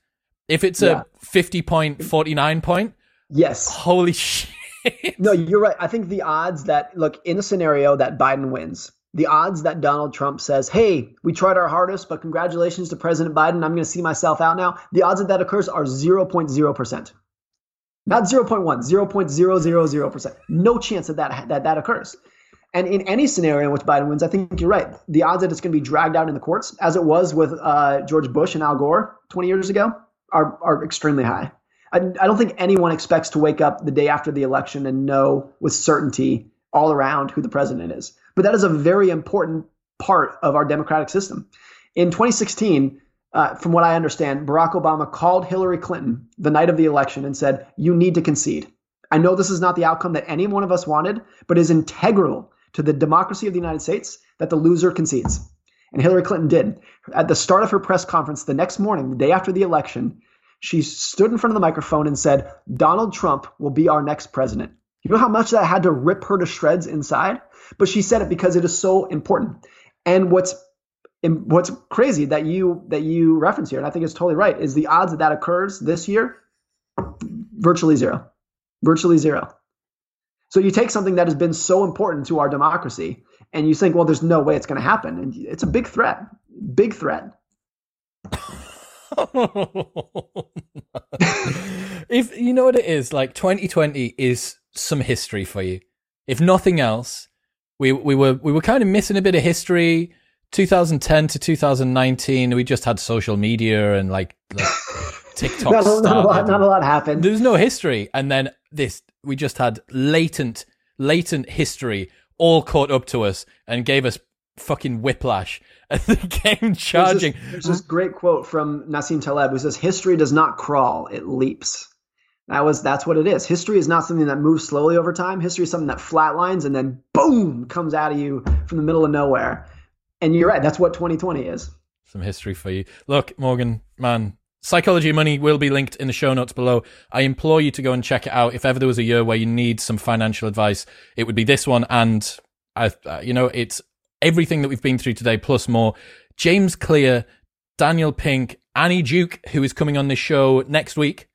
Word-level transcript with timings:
If 0.48 0.64
it's 0.64 0.82
yeah. 0.82 1.02
a 1.02 1.24
50 1.24 1.62
point, 1.62 2.04
49 2.04 2.60
point, 2.60 2.94
yes. 3.28 3.68
Holy 3.68 4.12
shit. 4.14 4.50
No, 5.18 5.32
you're 5.32 5.60
right. 5.60 5.76
I 5.78 5.86
think 5.86 6.08
the 6.08 6.22
odds 6.22 6.64
that 6.64 6.96
look 6.96 7.20
in 7.24 7.38
a 7.38 7.42
scenario 7.42 7.96
that 7.96 8.18
Biden 8.18 8.50
wins, 8.50 8.90
the 9.12 9.26
odds 9.26 9.62
that 9.64 9.80
Donald 9.80 10.14
Trump 10.14 10.40
says, 10.40 10.68
"Hey, 10.68 11.14
we 11.22 11.32
tried 11.32 11.58
our 11.58 11.68
hardest, 11.68 12.08
but 12.08 12.22
congratulations 12.22 12.88
to 12.88 12.96
President 12.96 13.34
Biden. 13.34 13.56
I'm 13.56 13.72
going 13.72 13.76
to 13.78 13.84
see 13.84 14.00
myself 14.02 14.40
out 14.40 14.56
now." 14.56 14.78
The 14.92 15.02
odds 15.02 15.20
that 15.20 15.28
that 15.28 15.42
occurs 15.42 15.68
are 15.68 15.84
0.0%. 15.84 17.12
Not 18.10 18.24
0.1, 18.24 18.64
0.000%. 18.64 20.36
No 20.48 20.78
chance 20.78 21.06
that 21.06 21.16
that, 21.16 21.48
that 21.48 21.62
that 21.62 21.78
occurs. 21.78 22.16
And 22.74 22.88
in 22.88 23.02
any 23.02 23.28
scenario 23.28 23.68
in 23.68 23.72
which 23.72 23.82
Biden 23.82 24.08
wins, 24.08 24.24
I 24.24 24.28
think 24.28 24.60
you're 24.60 24.68
right. 24.68 24.88
The 25.08 25.22
odds 25.22 25.42
that 25.42 25.52
it's 25.52 25.60
going 25.60 25.72
to 25.72 25.78
be 25.78 25.84
dragged 25.84 26.16
out 26.16 26.26
in 26.28 26.34
the 26.34 26.40
courts, 26.40 26.76
as 26.80 26.96
it 26.96 27.04
was 27.04 27.32
with 27.32 27.52
uh, 27.52 28.02
George 28.02 28.28
Bush 28.32 28.54
and 28.54 28.64
Al 28.64 28.74
Gore 28.74 29.16
20 29.28 29.46
years 29.46 29.70
ago, 29.70 29.94
are, 30.32 30.58
are 30.60 30.84
extremely 30.84 31.22
high. 31.22 31.52
I, 31.92 31.98
I 31.98 32.26
don't 32.26 32.36
think 32.36 32.54
anyone 32.58 32.90
expects 32.90 33.30
to 33.30 33.38
wake 33.38 33.60
up 33.60 33.84
the 33.84 33.92
day 33.92 34.08
after 34.08 34.32
the 34.32 34.42
election 34.42 34.86
and 34.86 35.06
know 35.06 35.52
with 35.60 35.72
certainty 35.72 36.50
all 36.72 36.90
around 36.90 37.30
who 37.30 37.42
the 37.42 37.48
president 37.48 37.92
is. 37.92 38.12
But 38.34 38.42
that 38.42 38.54
is 38.54 38.64
a 38.64 38.68
very 38.68 39.10
important 39.10 39.66
part 40.00 40.36
of 40.42 40.56
our 40.56 40.64
democratic 40.64 41.10
system. 41.10 41.48
In 41.94 42.10
2016, 42.10 43.00
uh, 43.32 43.54
from 43.54 43.72
what 43.72 43.84
I 43.84 43.96
understand, 43.96 44.46
Barack 44.46 44.72
Obama 44.72 45.10
called 45.10 45.46
Hillary 45.46 45.78
Clinton 45.78 46.28
the 46.38 46.50
night 46.50 46.68
of 46.70 46.76
the 46.76 46.86
election 46.86 47.24
and 47.24 47.36
said, 47.36 47.66
You 47.76 47.94
need 47.94 48.16
to 48.16 48.22
concede. 48.22 48.72
I 49.10 49.18
know 49.18 49.34
this 49.34 49.50
is 49.50 49.60
not 49.60 49.76
the 49.76 49.84
outcome 49.84 50.14
that 50.14 50.28
any 50.28 50.46
one 50.46 50.62
of 50.62 50.72
us 50.72 50.86
wanted, 50.86 51.20
but 51.46 51.58
is 51.58 51.70
integral 51.70 52.52
to 52.74 52.82
the 52.82 52.92
democracy 52.92 53.46
of 53.46 53.52
the 53.52 53.58
United 53.58 53.80
States 53.80 54.18
that 54.38 54.50
the 54.50 54.56
loser 54.56 54.92
concedes. 54.92 55.40
And 55.92 56.00
Hillary 56.00 56.22
Clinton 56.22 56.48
did. 56.48 56.80
At 57.12 57.26
the 57.26 57.34
start 57.34 57.64
of 57.64 57.70
her 57.72 57.80
press 57.80 58.04
conference 58.04 58.44
the 58.44 58.54
next 58.54 58.78
morning, 58.78 59.10
the 59.10 59.16
day 59.16 59.32
after 59.32 59.50
the 59.50 59.62
election, 59.62 60.22
she 60.60 60.82
stood 60.82 61.32
in 61.32 61.38
front 61.38 61.52
of 61.52 61.54
the 61.54 61.60
microphone 61.60 62.06
and 62.06 62.18
said, 62.18 62.52
Donald 62.72 63.12
Trump 63.12 63.46
will 63.58 63.70
be 63.70 63.88
our 63.88 64.02
next 64.02 64.28
president. 64.28 64.72
You 65.02 65.10
know 65.10 65.18
how 65.18 65.28
much 65.28 65.50
that 65.50 65.64
had 65.64 65.84
to 65.84 65.90
rip 65.90 66.24
her 66.24 66.38
to 66.38 66.46
shreds 66.46 66.86
inside? 66.86 67.40
But 67.78 67.88
she 67.88 68.02
said 68.02 68.22
it 68.22 68.28
because 68.28 68.56
it 68.56 68.64
is 68.64 68.76
so 68.76 69.06
important. 69.06 69.66
And 70.04 70.30
what's 70.30 70.54
what's 71.22 71.70
crazy 71.90 72.24
that 72.26 72.46
you 72.46 72.82
that 72.88 73.02
you 73.02 73.38
reference 73.38 73.70
here, 73.70 73.78
and 73.78 73.86
I 73.86 73.90
think 73.90 74.04
it's 74.04 74.14
totally 74.14 74.34
right, 74.34 74.58
is 74.58 74.74
the 74.74 74.86
odds 74.86 75.12
that 75.12 75.18
that 75.18 75.32
occurs 75.32 75.78
this 75.78 76.08
year 76.08 76.36
virtually 77.58 77.96
zero, 77.96 78.26
virtually 78.82 79.18
zero. 79.18 79.54
So 80.48 80.60
you 80.60 80.70
take 80.70 80.90
something 80.90 81.14
that 81.16 81.26
has 81.26 81.34
been 81.34 81.52
so 81.52 81.84
important 81.84 82.26
to 82.26 82.40
our 82.40 82.48
democracy, 82.48 83.22
and 83.52 83.68
you 83.68 83.74
think, 83.74 83.94
well, 83.94 84.04
there's 84.04 84.22
no 84.22 84.40
way 84.40 84.56
it's 84.56 84.66
going 84.66 84.80
to 84.80 84.86
happen, 84.86 85.18
and 85.18 85.36
it's 85.36 85.62
a 85.62 85.66
big 85.66 85.86
threat, 85.86 86.24
big 86.74 86.94
threat. 86.94 87.34
if 92.08 92.36
you 92.36 92.52
know 92.52 92.64
what 92.64 92.76
it 92.76 92.84
is, 92.84 93.12
like 93.12 93.34
2020 93.34 94.14
is 94.18 94.56
some 94.72 95.00
history 95.00 95.44
for 95.44 95.62
you. 95.62 95.80
If 96.26 96.40
nothing 96.40 96.80
else, 96.80 97.28
we 97.78 97.92
we 97.92 98.14
were 98.14 98.34
we 98.34 98.52
were 98.52 98.60
kind 98.60 98.82
of 98.82 98.88
missing 98.88 99.16
a 99.16 99.22
bit 99.22 99.34
of 99.34 99.42
history. 99.42 100.14
2010 100.52 101.28
to 101.28 101.38
2019, 101.38 102.54
we 102.54 102.64
just 102.64 102.84
had 102.84 102.98
social 102.98 103.36
media 103.36 103.94
and 103.94 104.10
like, 104.10 104.36
like 104.54 104.66
TikTok. 105.34 105.72
not, 105.72 105.84
not, 105.84 106.16
a 106.16 106.20
lot, 106.20 106.46
not 106.46 106.60
a 106.60 106.66
lot 106.66 106.82
happened. 106.82 107.22
There's 107.22 107.40
no 107.40 107.54
history, 107.54 108.08
and 108.12 108.30
then 108.30 108.50
this 108.72 109.02
we 109.22 109.36
just 109.36 109.58
had 109.58 109.80
latent 109.90 110.64
latent 110.98 111.48
history 111.48 112.10
all 112.38 112.62
caught 112.62 112.90
up 112.90 113.04
to 113.06 113.22
us 113.22 113.46
and 113.66 113.84
gave 113.84 114.04
us 114.04 114.18
fucking 114.56 115.02
whiplash 115.02 115.60
and 115.90 116.00
the 116.02 116.16
game 116.16 116.74
charging. 116.74 117.32
There's 117.32 117.42
this, 117.42 117.52
there's 117.52 117.64
this 117.64 117.80
great 117.80 118.14
quote 118.14 118.46
from 118.46 118.84
Nassim 118.88 119.22
Taleb 119.22 119.50
who 119.52 119.58
says, 119.58 119.76
"History 119.76 120.16
does 120.16 120.32
not 120.32 120.56
crawl; 120.56 121.06
it 121.06 121.26
leaps." 121.26 121.86
That 122.48 122.64
was 122.64 122.82
that's 122.82 123.06
what 123.06 123.16
it 123.16 123.28
is. 123.28 123.46
History 123.46 123.78
is 123.78 123.86
not 123.86 124.04
something 124.04 124.26
that 124.26 124.38
moves 124.38 124.66
slowly 124.66 124.96
over 124.96 125.12
time. 125.12 125.40
History 125.40 125.62
is 125.62 125.70
something 125.70 125.86
that 125.86 125.98
flatlines 125.98 126.64
and 126.64 126.74
then 126.74 127.00
boom 127.14 127.66
comes 127.66 127.94
out 127.94 128.10
of 128.10 128.18
you 128.18 128.42
from 128.66 128.78
the 128.78 128.82
middle 128.82 129.04
of 129.04 129.12
nowhere. 129.12 129.68
And 130.20 130.34
you're 130.34 130.48
right. 130.48 130.62
That's 130.62 130.78
what 130.78 130.94
2020 130.94 131.42
is. 131.42 131.70
Some 132.06 132.22
history 132.22 132.54
for 132.54 132.70
you. 132.70 132.84
Look, 133.06 133.38
Morgan, 133.38 133.82
man, 133.98 134.36
Psychology 134.62 135.12
Money 135.12 135.38
will 135.38 135.58
be 135.58 135.70
linked 135.70 135.96
in 135.96 136.06
the 136.06 136.12
show 136.12 136.34
notes 136.34 136.52
below. 136.52 136.82
I 137.10 137.22
implore 137.22 137.60
you 137.60 137.70
to 137.70 137.82
go 137.82 137.92
and 137.92 138.04
check 138.04 138.26
it 138.26 138.32
out. 138.32 138.54
If 138.54 138.64
ever 138.64 138.78
there 138.78 138.88
was 138.88 138.98
a 138.98 139.02
year 139.02 139.24
where 139.24 139.36
you 139.36 139.46
need 139.46 139.80
some 139.80 139.96
financial 139.96 140.48
advice, 140.48 140.84
it 141.16 141.24
would 141.24 141.34
be 141.34 141.44
this 141.44 141.66
one. 141.66 141.86
And 141.88 142.36
I, 142.76 142.90
uh, 143.06 143.20
you 143.22 143.32
know, 143.32 143.46
it's 143.46 143.80
everything 144.20 144.62
that 144.62 144.68
we've 144.68 144.82
been 144.82 144.98
through 144.98 145.14
today 145.14 145.38
plus 145.38 145.66
more. 145.66 145.94
James 146.36 146.76
Clear, 146.76 147.24
Daniel 147.78 148.12
Pink, 148.12 148.60
Annie 148.74 149.02
Duke, 149.02 149.40
who 149.50 149.62
is 149.62 149.72
coming 149.72 149.96
on 149.96 150.08
this 150.08 150.18
show 150.18 150.62
next 150.68 150.96
week 150.96 151.28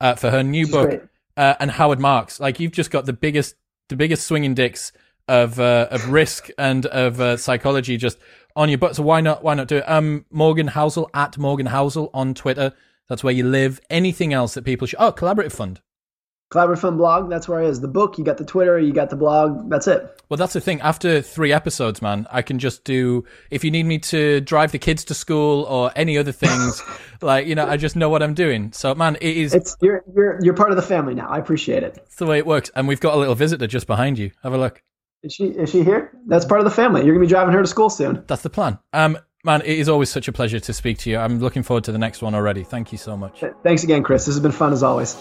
uh, 0.00 0.14
for 0.14 0.30
her 0.30 0.42
new 0.42 0.66
book, 0.66 1.08
uh, 1.36 1.54
and 1.60 1.70
Howard 1.70 2.00
Marks. 2.00 2.38
Like 2.38 2.60
you've 2.60 2.72
just 2.72 2.90
got 2.90 3.06
the 3.06 3.12
biggest, 3.14 3.54
the 3.88 3.96
biggest 3.96 4.26
swinging 4.26 4.54
dicks 4.54 4.92
of 5.28 5.60
uh, 5.60 5.88
of 5.90 6.08
risk 6.10 6.48
and 6.58 6.86
of 6.86 7.20
uh, 7.20 7.36
psychology 7.36 7.96
just 7.96 8.18
on 8.56 8.68
your 8.68 8.78
butt. 8.78 8.96
So 8.96 9.02
why 9.02 9.20
not? 9.20 9.44
Why 9.44 9.54
not 9.54 9.68
do 9.68 9.78
it? 9.78 9.88
Um, 9.88 10.24
Morgan 10.30 10.68
Housel 10.68 11.08
at 11.14 11.38
Morgan 11.38 11.66
Housel 11.66 12.10
on 12.12 12.34
Twitter. 12.34 12.72
That's 13.08 13.24
where 13.24 13.32
you 13.32 13.44
live. 13.44 13.80
Anything 13.88 14.32
else 14.32 14.54
that 14.54 14.64
people 14.64 14.86
should? 14.86 14.98
Oh, 14.98 15.12
collaborative 15.12 15.52
fund. 15.52 15.80
Collaborative 16.50 16.78
Fund 16.78 16.96
blog, 16.96 17.28
that's 17.28 17.46
where 17.46 17.62
it 17.62 17.68
is. 17.68 17.82
The 17.82 17.88
book, 17.88 18.16
you 18.16 18.24
got 18.24 18.38
the 18.38 18.44
Twitter, 18.44 18.78
you 18.78 18.94
got 18.94 19.10
the 19.10 19.16
blog, 19.16 19.68
that's 19.68 19.86
it. 19.86 20.18
Well, 20.30 20.38
that's 20.38 20.54
the 20.54 20.62
thing. 20.62 20.80
After 20.80 21.20
three 21.20 21.52
episodes, 21.52 22.00
man, 22.00 22.26
I 22.30 22.40
can 22.40 22.58
just 22.58 22.84
do, 22.84 23.26
if 23.50 23.64
you 23.64 23.70
need 23.70 23.84
me 23.84 23.98
to 23.98 24.40
drive 24.40 24.72
the 24.72 24.78
kids 24.78 25.04
to 25.06 25.14
school 25.14 25.64
or 25.64 25.92
any 25.94 26.16
other 26.16 26.32
things, 26.32 26.82
like, 27.20 27.46
you 27.46 27.54
know, 27.54 27.66
I 27.66 27.76
just 27.76 27.96
know 27.96 28.08
what 28.08 28.22
I'm 28.22 28.32
doing. 28.32 28.72
So, 28.72 28.94
man, 28.94 29.16
it 29.20 29.36
is. 29.36 29.52
It's, 29.52 29.76
you're, 29.82 30.02
you're, 30.14 30.38
you're 30.42 30.54
part 30.54 30.70
of 30.70 30.76
the 30.76 30.82
family 30.82 31.14
now. 31.14 31.28
I 31.28 31.36
appreciate 31.36 31.82
it. 31.82 31.98
It's 32.06 32.16
the 32.16 32.24
way 32.24 32.38
it 32.38 32.46
works. 32.46 32.70
And 32.74 32.88
we've 32.88 33.00
got 33.00 33.14
a 33.14 33.18
little 33.18 33.34
visitor 33.34 33.66
just 33.66 33.86
behind 33.86 34.18
you. 34.18 34.30
Have 34.42 34.54
a 34.54 34.58
look. 34.58 34.82
Is 35.22 35.34
she, 35.34 35.44
is 35.46 35.70
she 35.70 35.82
here? 35.82 36.12
That's 36.26 36.44
part 36.44 36.60
of 36.60 36.64
the 36.64 36.70
family. 36.70 37.04
You're 37.04 37.14
going 37.14 37.26
to 37.26 37.28
be 37.28 37.34
driving 37.34 37.54
her 37.54 37.62
to 37.62 37.66
school 37.66 37.90
soon. 37.90 38.24
That's 38.26 38.42
the 38.42 38.50
plan. 38.50 38.78
Um, 38.92 39.18
man, 39.44 39.62
it 39.62 39.78
is 39.78 39.88
always 39.88 40.10
such 40.10 40.28
a 40.28 40.32
pleasure 40.32 40.60
to 40.60 40.72
speak 40.72 40.98
to 40.98 41.10
you. 41.10 41.18
I'm 41.18 41.40
looking 41.40 41.62
forward 41.62 41.84
to 41.84 41.92
the 41.92 41.98
next 41.98 42.22
one 42.22 42.34
already. 42.34 42.62
Thank 42.62 42.92
you 42.92 42.98
so 42.98 43.16
much. 43.16 43.42
Thanks 43.62 43.82
again, 43.82 44.02
Chris. 44.02 44.26
This 44.26 44.34
has 44.34 44.42
been 44.42 44.52
fun 44.52 44.72
as 44.72 44.82
always. 44.82 45.16